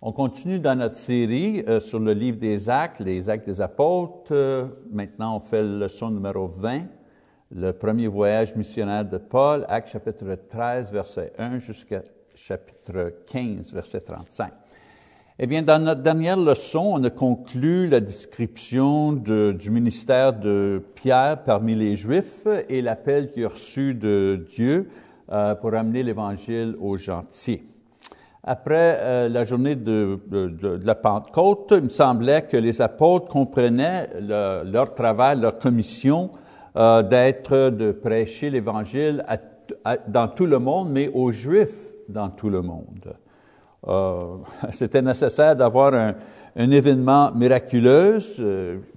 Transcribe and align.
On 0.00 0.12
continue 0.12 0.60
dans 0.60 0.78
notre 0.78 0.94
série 0.94 1.64
euh, 1.66 1.80
sur 1.80 1.98
le 1.98 2.12
livre 2.12 2.38
des 2.38 2.70
Actes, 2.70 3.00
les 3.00 3.28
Actes 3.28 3.46
des 3.46 3.60
Apôtres. 3.60 4.30
Euh, 4.30 4.66
maintenant, 4.92 5.34
on 5.34 5.40
fait 5.40 5.60
le 5.60 5.76
leçon 5.76 6.10
numéro 6.10 6.46
20, 6.46 6.82
le 7.50 7.72
premier 7.72 8.06
voyage 8.06 8.54
missionnaire 8.54 9.04
de 9.04 9.18
Paul, 9.18 9.66
Actes 9.68 9.88
chapitre 9.88 10.38
13, 10.48 10.92
verset 10.92 11.32
1 11.36 11.58
jusqu'à 11.58 12.02
chapitre 12.36 13.12
15, 13.26 13.72
verset 13.72 14.02
35. 14.02 14.52
Eh 15.40 15.48
bien, 15.48 15.62
dans 15.62 15.82
notre 15.82 16.02
dernière 16.02 16.36
leçon, 16.36 16.92
on 16.94 17.02
a 17.02 17.10
conclu 17.10 17.88
la 17.88 17.98
description 17.98 19.12
de, 19.12 19.50
du 19.50 19.72
ministère 19.72 20.32
de 20.32 20.80
Pierre 20.94 21.42
parmi 21.42 21.74
les 21.74 21.96
Juifs 21.96 22.46
et 22.68 22.82
l'appel 22.82 23.32
qu'il 23.32 23.46
a 23.46 23.48
reçu 23.48 23.96
de 23.96 24.44
Dieu 24.48 24.90
euh, 25.32 25.56
pour 25.56 25.74
amener 25.74 26.04
l'Évangile 26.04 26.76
aux 26.78 26.96
gentils. 26.96 27.62
Après 28.44 28.98
euh, 29.00 29.28
la 29.28 29.44
journée 29.44 29.74
de, 29.74 30.20
la 30.84 30.94
Pentecôte, 30.94 31.72
il 31.72 31.82
me 31.82 31.88
semblait 31.88 32.42
que 32.42 32.56
les 32.56 32.80
apôtres 32.80 33.26
comprenaient 33.26 34.08
le, 34.20 34.62
leur 34.64 34.94
travail, 34.94 35.40
leur 35.40 35.58
commission 35.58 36.30
euh, 36.76 37.02
d'être, 37.02 37.70
de 37.70 37.92
prêcher 37.92 38.50
l'Évangile 38.50 39.24
dans 40.06 40.28
tout 40.28 40.46
le 40.46 40.58
monde, 40.58 40.90
mais 40.90 41.10
aux 41.12 41.32
Juifs 41.32 41.94
dans 42.08 42.30
tout 42.30 42.48
le 42.48 42.62
monde. 42.62 43.14
Euh, 43.88 44.36
C'était 44.72 45.02
nécessaire 45.02 45.56
d'avoir 45.56 45.92
un, 45.94 46.14
événement 46.56 47.32
miraculeux, 47.32 48.18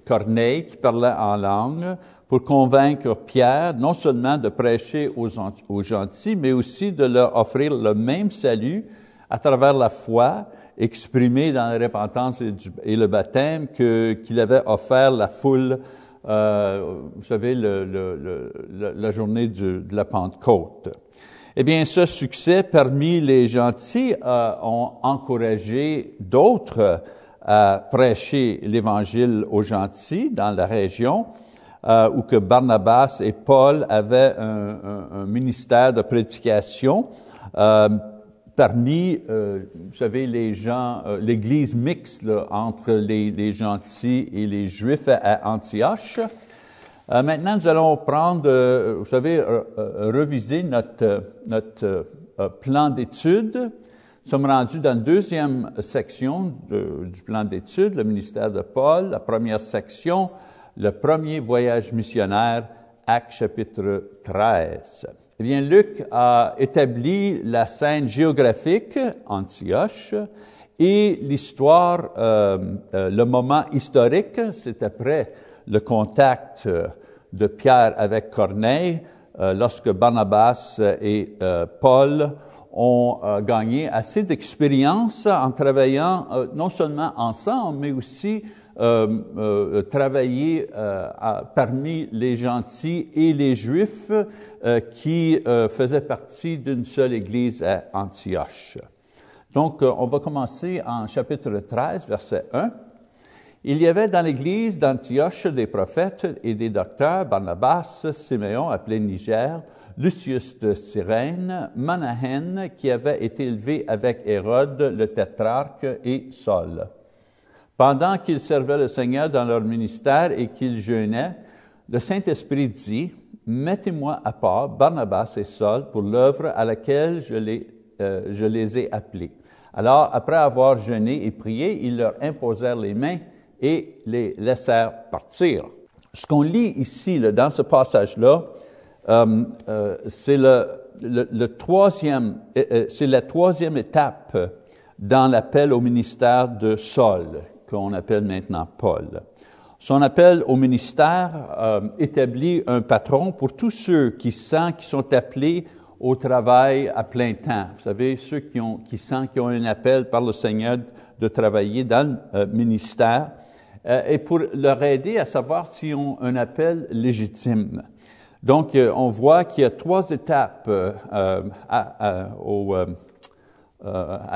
Corneille 0.04 0.66
qui 0.66 0.76
parlait 0.76 1.14
en 1.16 1.36
langue, 1.36 1.96
pour 2.26 2.42
convaincre 2.42 3.14
Pierre 3.14 3.74
non 3.74 3.94
seulement 3.94 4.38
de 4.38 4.48
prêcher 4.48 5.10
aux 5.16 5.82
gentils, 5.82 6.34
mais 6.34 6.52
aussi 6.52 6.90
de 6.90 7.04
leur 7.04 7.36
offrir 7.36 7.74
le 7.74 7.94
même 7.94 8.30
salut 8.30 8.84
à 9.32 9.38
travers 9.38 9.72
la 9.72 9.88
foi 9.88 10.44
exprimée 10.76 11.52
dans 11.52 11.64
la 11.64 11.78
repentance 11.78 12.42
et, 12.84 12.96
le 12.96 13.06
baptême 13.06 13.66
qu'il 13.68 14.38
avait 14.38 14.60
offert 14.66 15.10
la 15.10 15.26
foule, 15.26 15.78
euh, 16.28 17.00
vous 17.16 17.24
savez, 17.24 17.54
la 17.54 19.10
journée 19.10 19.48
de 19.48 19.82
la 19.90 20.04
Pentecôte. 20.04 20.90
Eh 21.56 21.64
bien, 21.64 21.82
ce 21.86 22.04
succès 22.04 22.62
parmi 22.62 23.20
les 23.20 23.48
gentils 23.48 24.14
euh, 24.22 24.52
ont 24.62 24.92
encouragé 25.02 26.14
d'autres 26.20 27.02
à 27.40 27.88
prêcher 27.90 28.60
l'Évangile 28.62 29.46
aux 29.50 29.62
gentils 29.62 30.28
dans 30.30 30.50
la 30.50 30.66
région, 30.66 31.24
euh, 31.88 32.10
où 32.14 32.20
que 32.20 32.36
Barnabas 32.36 33.22
et 33.24 33.32
Paul 33.32 33.86
avaient 33.88 34.34
un 34.38 35.24
ministère 35.24 35.94
de 35.94 36.02
prédication. 36.02 37.08
Euh, 37.56 37.88
parmi, 38.56 39.20
euh, 39.28 39.60
vous 39.74 39.94
savez, 39.94 40.26
les 40.26 40.54
gens, 40.54 41.02
euh, 41.06 41.18
l'Église 41.20 41.74
mixte 41.74 42.22
entre 42.50 42.92
les, 42.92 43.52
gentils 43.52 44.28
et 44.32 44.46
les 44.46 44.68
Juifs 44.68 45.08
à 45.08 45.48
Antioche. 45.50 46.20
Euh, 47.10 47.22
maintenant, 47.22 47.56
nous 47.56 47.68
allons 47.68 47.96
prendre, 47.96 48.94
vous 48.98 49.04
savez, 49.04 49.42
reviser 49.42 50.62
notre, 50.62 51.24
notre 51.46 52.06
plan 52.60 52.90
d'études. 52.90 53.56
Nous 54.24 54.30
sommes 54.30 54.46
rendus 54.46 54.78
dans 54.78 54.96
la 54.96 55.04
deuxième 55.04 55.72
section 55.80 56.54
du 56.70 57.22
plan 57.22 57.44
d'études, 57.44 57.96
le 57.96 58.04
ministère 58.04 58.50
de 58.50 58.60
Paul. 58.60 59.10
La 59.10 59.18
première 59.18 59.60
section, 59.60 60.30
le 60.76 60.90
premier 60.90 61.40
voyage 61.40 61.92
missionnaire, 61.92 62.68
Acte 63.04 63.32
chapitre 63.32 64.10
13. 64.22 65.06
Eh 65.42 65.44
bien, 65.44 65.60
Luc 65.60 66.04
a 66.12 66.54
établi 66.56 67.42
la 67.42 67.66
scène 67.66 68.06
géographique, 68.06 68.96
Antioche, 69.26 70.14
et 70.78 71.18
l'histoire, 71.20 72.10
euh, 72.16 72.58
euh, 72.94 73.10
le 73.10 73.24
moment 73.24 73.64
historique, 73.72 74.40
c'est 74.52 74.84
après 74.84 75.32
le 75.66 75.80
contact 75.80 76.68
de 77.32 77.46
Pierre 77.48 77.92
avec 77.96 78.30
Corneille, 78.30 79.00
euh, 79.40 79.52
lorsque 79.52 79.90
Barnabas 79.90 80.80
et 81.00 81.36
euh, 81.42 81.66
Paul 81.80 82.36
ont 82.72 83.18
euh, 83.24 83.40
gagné 83.40 83.88
assez 83.88 84.22
d'expérience 84.22 85.26
en 85.26 85.50
travaillant 85.50 86.28
non 86.54 86.68
seulement 86.68 87.14
ensemble, 87.16 87.78
mais 87.80 87.90
aussi 87.90 88.44
euh, 88.82 89.06
euh, 89.36 89.82
travailler 89.82 90.68
euh, 90.74 91.08
parmi 91.54 92.08
les 92.10 92.36
gentils 92.36 93.08
et 93.14 93.32
les 93.32 93.54
juifs 93.54 94.10
qui 94.92 95.40
faisaient 95.70 96.00
partie 96.02 96.56
d'une 96.56 96.84
seule 96.84 97.12
église 97.12 97.64
à 97.64 97.84
Antioche. 97.92 98.78
Donc, 99.52 99.82
on 99.82 100.06
va 100.06 100.20
commencer 100.20 100.80
en 100.86 101.08
chapitre 101.08 101.50
13, 101.50 102.06
verset 102.08 102.46
1. 102.52 102.70
Il 103.64 103.78
y 103.82 103.88
avait 103.88 104.06
dans 104.06 104.24
l'église 104.24 104.78
d'Antioche 104.78 105.48
des 105.48 105.66
prophètes 105.66 106.38
et 106.44 106.54
des 106.54 106.70
docteurs, 106.70 107.26
Barnabas, 107.26 108.06
Siméon, 108.12 108.70
appelé 108.70 109.00
Niger, 109.00 109.62
Lucius 109.98 110.56
de 110.60 110.74
Cyrène, 110.74 111.70
Manahen, 111.74 112.70
qui 112.76 112.88
avait 112.88 113.24
été 113.24 113.46
élevé 113.46 113.84
avec 113.88 114.22
Hérode, 114.26 114.94
le 114.96 115.08
tétrarque, 115.08 115.86
et 116.04 116.28
Saul. 116.30 116.86
Pendant 117.76 118.18
qu'ils 118.18 118.40
servaient 118.40 118.78
le 118.78 118.88
Seigneur 118.88 119.30
dans 119.30 119.44
leur 119.44 119.60
ministère 119.62 120.32
et 120.32 120.48
qu'ils 120.48 120.80
jeûnaient, 120.80 121.36
le 121.88 121.98
Saint-Esprit 121.98 122.68
dit, 122.68 123.12
Mettez-moi 123.46 124.20
à 124.24 124.32
part 124.32 124.68
Barnabas 124.68 125.34
et 125.36 125.44
Saul 125.44 125.90
pour 125.90 126.02
l'œuvre 126.02 126.52
à 126.54 126.64
laquelle 126.64 127.22
je 127.22 127.34
les, 127.34 127.66
euh, 128.00 128.76
ai 128.76 128.92
appelés. 128.92 129.32
Alors, 129.74 130.10
après 130.12 130.36
avoir 130.36 130.78
jeûné 130.78 131.26
et 131.26 131.30
prié, 131.32 131.84
ils 131.84 131.96
leur 131.96 132.14
imposèrent 132.20 132.76
les 132.76 132.94
mains 132.94 133.18
et 133.60 133.98
les 134.06 134.34
laissèrent 134.38 135.10
partir. 135.10 135.64
Ce 136.14 136.24
qu'on 136.26 136.42
lit 136.42 136.74
ici, 136.76 137.18
dans 137.18 137.50
ce 137.50 137.62
passage-là, 137.62 138.44
euh, 139.08 139.44
euh, 139.68 139.96
c'est 140.06 140.38
c'est 142.88 143.06
la 143.06 143.22
troisième 143.22 143.76
étape 143.76 144.36
dans 144.98 145.28
l'appel 145.28 145.72
au 145.72 145.80
ministère 145.80 146.48
de 146.48 146.76
Saul, 146.76 147.40
qu'on 147.72 147.92
appelle 147.94 148.24
maintenant 148.24 148.68
Paul. 148.76 149.22
Son 149.78 150.02
appel 150.02 150.44
au 150.46 150.56
ministère 150.56 151.30
euh, 151.58 151.80
établit 151.98 152.62
un 152.66 152.82
patron 152.82 153.32
pour 153.32 153.56
tous 153.56 153.70
ceux 153.70 154.10
qui 154.10 154.30
sentent 154.30 154.76
qu'ils 154.76 154.86
sont 154.86 155.12
appelés 155.12 155.66
au 155.98 156.14
travail 156.14 156.92
à 156.94 157.02
plein 157.02 157.32
temps. 157.34 157.68
Vous 157.74 157.80
savez, 157.80 158.16
ceux 158.16 158.40
qui, 158.40 158.60
ont, 158.60 158.76
qui 158.76 158.98
sentent 158.98 159.32
qu'ils 159.32 159.40
ont 159.40 159.48
un 159.48 159.64
appel 159.64 160.10
par 160.10 160.20
le 160.20 160.32
Seigneur 160.32 160.76
de 161.18 161.28
travailler 161.28 161.84
dans 161.84 162.06
le 162.06 162.18
euh, 162.38 162.46
ministère 162.46 163.32
euh, 163.86 164.02
et 164.06 164.18
pour 164.18 164.40
leur 164.52 164.82
aider 164.82 165.18
à 165.18 165.24
savoir 165.24 165.66
s'ils 165.66 165.94
ont 165.94 166.18
un 166.20 166.36
appel 166.36 166.86
légitime. 166.90 167.82
Donc, 168.42 168.76
on 168.76 169.10
voit 169.10 169.44
qu'il 169.44 169.62
y 169.62 169.64
a 169.64 169.70
trois 169.70 170.10
étapes 170.10 170.68
à 171.12 171.42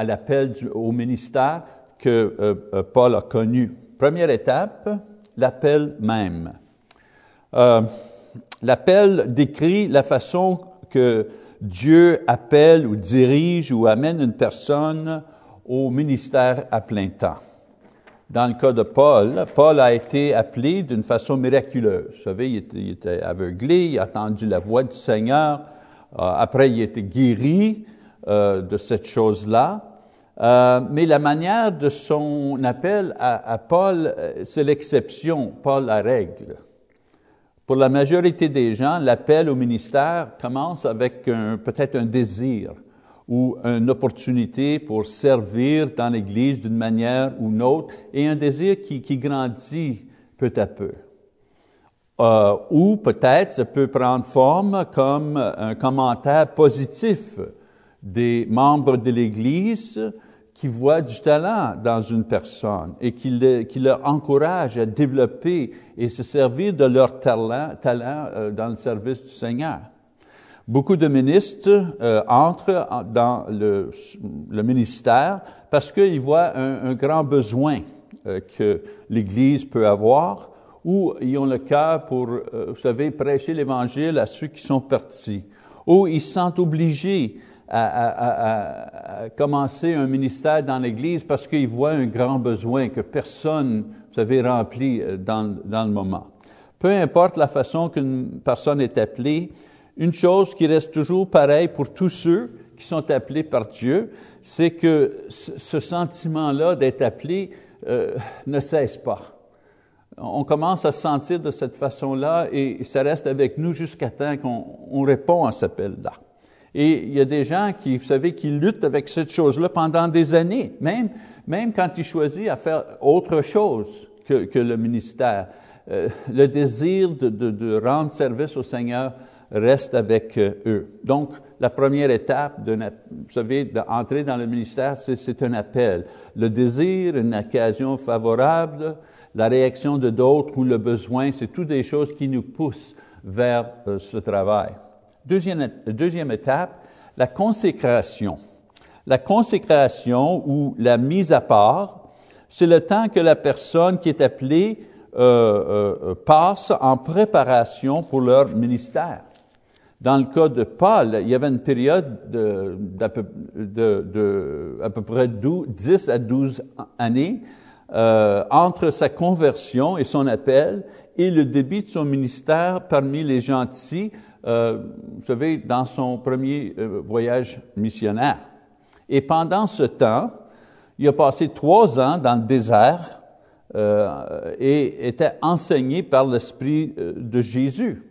l'appel 0.04 0.52
au 0.72 0.92
ministère 0.92 1.64
que 1.98 2.34
euh, 2.40 2.82
Paul 2.82 3.14
a 3.14 3.22
connu. 3.22 3.72
Première 3.98 4.30
étape, 4.30 4.88
l'appel 5.36 5.96
même. 6.00 6.52
Euh, 7.54 7.82
l'appel 8.62 9.32
décrit 9.34 9.88
la 9.88 10.02
façon 10.02 10.60
que 10.90 11.28
Dieu 11.60 12.22
appelle 12.26 12.86
ou 12.86 12.96
dirige 12.96 13.72
ou 13.72 13.86
amène 13.86 14.20
une 14.20 14.34
personne 14.34 15.22
au 15.64 15.90
ministère 15.90 16.66
à 16.70 16.80
plein 16.80 17.08
temps. 17.08 17.38
Dans 18.28 18.48
le 18.48 18.54
cas 18.54 18.72
de 18.72 18.82
Paul, 18.82 19.46
Paul 19.54 19.78
a 19.78 19.94
été 19.94 20.34
appelé 20.34 20.82
d'une 20.82 21.04
façon 21.04 21.36
miraculeuse. 21.36 22.06
Vous 22.10 22.22
savez, 22.22 22.50
il 22.50 22.90
était, 22.90 23.22
aveuglé, 23.22 23.86
il 23.86 23.98
a 24.00 24.04
entendu 24.04 24.46
la 24.46 24.58
voix 24.58 24.82
du 24.82 24.96
Seigneur. 24.96 25.60
Euh, 26.18 26.22
après, 26.36 26.70
il 26.70 26.80
a 26.80 26.84
été 26.84 27.04
guéri 27.04 27.86
euh, 28.26 28.62
de 28.62 28.76
cette 28.76 29.06
chose-là. 29.06 29.95
Euh, 30.38 30.80
mais 30.90 31.06
la 31.06 31.18
manière 31.18 31.72
de 31.72 31.88
son 31.88 32.62
appel 32.62 33.14
à, 33.18 33.58
Paul, 33.58 34.14
euh, 34.18 34.44
c'est 34.44 34.64
l'exception, 34.64 35.48
pas 35.48 35.80
la 35.80 36.02
règle. 36.02 36.56
Pour 37.66 37.76
la 37.76 37.88
majorité 37.88 38.48
des 38.48 38.74
gens, 38.74 38.98
l'appel 38.98 39.48
au 39.48 39.54
ministère 39.54 40.32
commence 40.40 40.84
avec 40.84 41.24
peut-être 41.24 41.96
un 41.96 42.04
désir 42.04 42.74
ou 43.26 43.56
une 43.64 43.90
opportunité 43.90 44.78
pour 44.78 45.04
servir 45.06 45.90
dans 45.96 46.08
l'Église 46.08 46.60
d'une 46.60 46.76
manière 46.76 47.32
ou 47.40 47.48
une 47.48 47.62
autre, 47.62 47.92
et 48.12 48.28
un 48.28 48.36
désir 48.36 48.80
qui, 48.82 49.02
qui 49.02 49.18
grandit 49.18 50.02
peu 50.38 50.52
à 50.56 50.66
peu. 50.66 50.92
Euh, 52.18 52.56
ou 52.70 52.96
peut-être 52.96 53.52
ça 53.52 53.64
peut 53.66 53.88
prendre 53.88 54.24
forme 54.24 54.86
comme 54.94 55.36
un 55.36 55.74
commentaire 55.74 56.54
positif 56.54 57.38
des 58.02 58.46
membres 58.48 58.96
de 58.96 59.10
l'Église 59.10 60.00
qui 60.56 60.68
voient 60.68 61.02
du 61.02 61.20
talent 61.20 61.74
dans 61.84 62.00
une 62.00 62.24
personne 62.24 62.94
et 62.98 63.12
qui, 63.12 63.28
le, 63.28 63.64
qui 63.64 63.78
leur 63.78 64.00
encourage 64.08 64.78
à 64.78 64.86
développer 64.86 65.72
et 65.98 66.08
se 66.08 66.22
servir 66.22 66.72
de 66.72 66.86
leur 66.86 67.20
talent, 67.20 67.72
talent 67.78 68.28
euh, 68.34 68.50
dans 68.50 68.68
le 68.68 68.76
service 68.76 69.22
du 69.22 69.28
Seigneur. 69.28 69.80
Beaucoup 70.66 70.96
de 70.96 71.08
ministres 71.08 71.94
euh, 72.00 72.22
entrent 72.26 72.88
dans 73.12 73.44
le, 73.50 73.90
ministère 74.62 75.42
parce 75.70 75.92
qu'ils 75.92 76.20
voient 76.20 76.56
un, 76.56 76.94
grand 76.94 77.22
besoin 77.22 77.80
euh, 78.26 78.40
que 78.40 78.80
l'Église 79.10 79.66
peut 79.66 79.86
avoir 79.86 80.48
ou 80.82 81.12
ils 81.20 81.36
ont 81.36 81.44
le 81.44 81.58
cœur 81.58 82.06
pour, 82.06 82.28
vous 82.28 82.76
savez, 82.76 83.10
prêcher 83.10 83.52
l'Évangile 83.52 84.18
à 84.18 84.24
ceux 84.24 84.46
qui 84.46 84.62
sont 84.62 84.80
partis, 84.80 85.42
ou 85.84 86.06
ils 86.06 86.20
se 86.20 86.34
sentent 86.34 86.60
obligés 86.60 87.40
à, 87.68 89.28
commencer 89.36 89.94
un 89.94 90.06
ministère 90.06 90.62
dans 90.62 90.78
l'Église 90.78 91.24
parce 91.24 91.46
qu'ils 91.46 91.68
voient 91.68 91.92
un 91.92 92.06
grand 92.06 92.38
besoin 92.38 92.88
que 92.88 93.00
personne, 93.00 93.84
vous 94.08 94.14
savez, 94.14 94.40
remplit 94.40 95.02
dans, 95.18 95.56
dans 95.64 95.84
le 95.84 95.90
moment. 95.90 96.28
Peu 96.78 96.90
importe 96.90 97.36
la 97.36 97.48
façon 97.48 97.88
qu'une 97.88 98.40
personne 98.44 98.80
est 98.80 98.98
appelée, 98.98 99.50
une 99.96 100.12
chose 100.12 100.54
qui 100.54 100.66
reste 100.66 100.92
toujours 100.92 101.28
pareille 101.28 101.68
pour 101.68 101.92
tous 101.92 102.10
ceux 102.10 102.50
qui 102.76 102.84
sont 102.84 103.10
appelés 103.10 103.42
par 103.42 103.66
Dieu, 103.66 104.12
c'est 104.42 104.70
que 104.70 105.24
ce 105.28 105.80
sentiment-là 105.80 106.76
d'être 106.76 107.02
appelé 107.02 107.50
euh, 107.86 108.16
ne 108.46 108.60
cesse 108.60 108.96
pas. 108.96 109.20
On 110.18 110.44
commence 110.44 110.84
à 110.84 110.92
se 110.92 111.00
sentir 111.00 111.40
de 111.40 111.50
cette 111.50 111.74
façon-là 111.74 112.48
et 112.52 112.84
ça 112.84 113.02
reste 113.02 113.26
avec 113.26 113.58
nous 113.58 113.72
jusqu'à 113.72 114.10
temps 114.10 114.36
qu'on 114.36 115.02
répond 115.02 115.44
à 115.44 115.52
cet 115.52 115.72
appel-là. 115.72 116.12
Et 116.78 117.04
il 117.04 117.14
y 117.14 117.20
a 117.20 117.24
des 117.24 117.42
gens 117.42 117.72
qui, 117.72 117.96
vous 117.96 118.04
savez, 118.04 118.34
qui 118.34 118.50
luttent 118.50 118.84
avec 118.84 119.08
cette 119.08 119.32
chose-là 119.32 119.70
pendant 119.70 120.08
des 120.08 120.34
années, 120.34 120.74
même, 120.78 121.08
même 121.46 121.72
quand 121.72 121.88
ils 121.96 122.04
choisissent 122.04 122.50
à 122.50 122.56
faire 122.56 122.84
autre 123.00 123.40
chose 123.40 124.06
que, 124.26 124.58
le 124.58 124.76
ministère. 124.76 125.48
Euh, 125.90 126.10
le 126.30 126.46
désir 126.46 127.08
de 127.08 127.80
rendre 127.82 128.10
service 128.10 128.58
au 128.58 128.62
Seigneur 128.62 129.14
reste 129.50 129.94
avec 129.94 130.36
euh, 130.36 130.52
eux. 130.66 131.00
Donc, 131.02 131.30
la 131.60 131.70
première 131.70 132.10
étape, 132.10 132.62
de, 132.62 132.74
vous 132.74 133.30
savez, 133.30 133.64
d'entrer 133.64 134.22
dans 134.22 134.36
le 134.36 134.46
ministère, 134.46 134.98
c'est 134.98 135.42
un 135.42 135.54
appel. 135.54 136.04
Le 136.34 136.50
désir, 136.50 137.16
une 137.16 137.34
occasion 137.34 137.96
favorable, 137.96 138.96
la 139.34 139.48
réaction 139.48 139.96
de 139.96 140.10
d'autres 140.10 140.58
ou 140.58 140.64
le 140.64 140.76
besoin, 140.76 141.32
c'est 141.32 141.46
toutes 141.46 141.68
des 141.68 141.82
choses 141.82 142.12
qui 142.12 142.28
nous 142.28 142.42
poussent 142.42 142.94
vers 143.24 143.70
euh, 143.86 143.98
ce 143.98 144.18
travail. 144.18 144.72
Deuxième, 145.26 146.30
étape, 146.30 146.82
la 147.16 147.26
consécration. 147.26 148.38
La 149.06 149.18
consécration 149.18 150.42
ou 150.46 150.74
la 150.78 150.98
mise 150.98 151.32
à 151.32 151.40
part, 151.40 152.10
c'est 152.48 152.66
le 152.66 152.80
temps 152.80 153.08
que 153.08 153.18
la 153.20 153.34
personne 153.34 153.98
qui 153.98 154.08
est 154.08 154.20
appelée 154.20 154.86
euh, 155.16 155.98
euh, 156.10 156.14
passe 156.14 156.72
en 156.80 156.96
préparation 156.96 158.02
pour 158.02 158.20
leur 158.20 158.48
ministère. 158.48 159.22
Dans 160.00 160.18
le 160.18 160.24
cas 160.24 160.48
de 160.48 160.62
Paul, 160.62 161.18
il 161.22 161.28
y 161.28 161.34
avait 161.34 161.48
une 161.48 161.58
période 161.58 162.30
de, 162.30 162.78
peu 164.94 165.02
près 165.02 165.26
12, 165.26 165.68
10 165.68 166.08
à 166.08 166.18
12 166.18 166.62
années 166.98 167.42
euh, 167.92 168.44
entre 168.50 168.90
sa 168.90 169.08
conversion 169.08 169.96
et 169.96 170.04
son 170.04 170.26
appel 170.26 170.84
et 171.16 171.30
le 171.30 171.44
début 171.44 171.82
de 171.82 171.88
son 171.88 172.04
ministère 172.04 172.88
parmi 172.88 173.22
les 173.22 173.40
gentils, 173.40 174.12
euh, 174.46 174.78
vous 175.18 175.24
savez, 175.24 175.56
dans 175.56 175.84
son 175.84 176.18
premier 176.18 176.72
euh, 176.78 177.00
voyage 177.04 177.60
missionnaire. 177.76 178.38
Et 179.08 179.20
pendant 179.20 179.66
ce 179.66 179.82
temps, 179.82 180.30
il 180.98 181.08
a 181.08 181.12
passé 181.12 181.48
trois 181.48 181.98
ans 181.98 182.16
dans 182.16 182.36
le 182.36 182.46
désert 182.46 183.22
euh, 183.74 184.54
et 184.58 185.08
était 185.08 185.32
enseigné 185.42 186.02
par 186.04 186.26
l'Esprit 186.26 186.94
de 186.96 187.42
Jésus. 187.42 188.02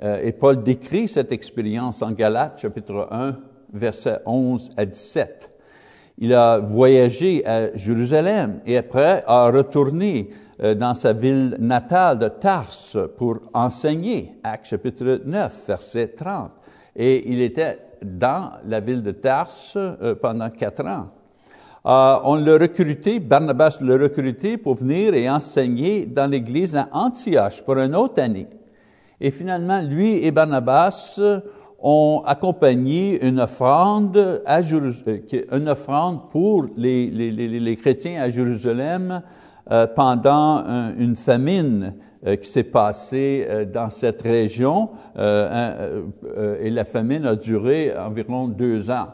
Et 0.00 0.32
Paul 0.32 0.62
décrit 0.62 1.06
cette 1.06 1.30
expérience 1.30 2.02
en 2.02 2.10
Galates, 2.10 2.60
chapitre 2.60 3.08
1, 3.10 3.36
versets 3.72 4.18
11 4.26 4.70
à 4.76 4.84
17. 4.84 5.50
Il 6.18 6.34
a 6.34 6.58
voyagé 6.58 7.46
à 7.46 7.76
Jérusalem 7.76 8.60
et 8.66 8.76
après 8.76 9.22
a 9.26 9.50
retourné 9.50 10.30
dans 10.62 10.94
sa 10.94 11.12
ville 11.12 11.56
natale 11.58 12.18
de 12.18 12.28
Tarse 12.28 12.96
pour 13.16 13.40
enseigner, 13.52 14.36
Actes 14.44 14.66
chapitre 14.66 15.20
9, 15.24 15.66
verset 15.66 16.08
30. 16.08 16.52
Et 16.94 17.32
il 17.32 17.40
était 17.40 17.78
dans 18.04 18.52
la 18.66 18.80
ville 18.80 19.02
de 19.02 19.10
Tarse 19.10 19.74
euh, 19.76 20.14
pendant 20.14 20.50
quatre 20.50 20.86
ans. 20.86 21.08
on 21.84 22.36
l'a 22.36 22.58
recruté, 22.58 23.18
Barnabas 23.18 23.78
l'a 23.80 23.96
recruté 23.96 24.56
pour 24.56 24.76
venir 24.76 25.14
et 25.14 25.28
enseigner 25.28 26.06
dans 26.06 26.30
l'église 26.30 26.76
à 26.76 26.88
Antioche 26.92 27.62
pour 27.62 27.78
une 27.78 27.94
autre 27.94 28.22
année. 28.22 28.46
Et 29.20 29.30
finalement, 29.30 29.80
lui 29.80 30.24
et 30.24 30.30
Barnabas 30.30 31.20
ont 31.80 32.22
accompagné 32.24 33.24
une 33.26 33.40
offrande, 33.40 34.42
à 34.46 34.60
euh, 34.60 35.18
une 35.52 35.68
offrande 35.68 36.28
pour 36.30 36.66
les, 36.76 37.10
les, 37.10 37.30
les, 37.32 37.48
les 37.48 37.76
chrétiens 37.76 38.22
à 38.22 38.30
Jérusalem 38.30 39.22
euh, 39.70 39.86
pendant 39.86 40.64
une 40.98 41.14
famine 41.14 41.94
euh, 42.26 42.34
qui 42.34 42.50
s'est 42.50 42.64
passée 42.64 43.46
euh, 43.48 43.64
dans 43.64 43.90
cette 43.90 44.22
région, 44.22 44.90
et 45.14 46.70
la 46.70 46.84
famine 46.84 47.26
a 47.26 47.36
duré 47.36 47.96
environ 47.96 48.48
deux 48.48 48.90
ans. 48.90 49.08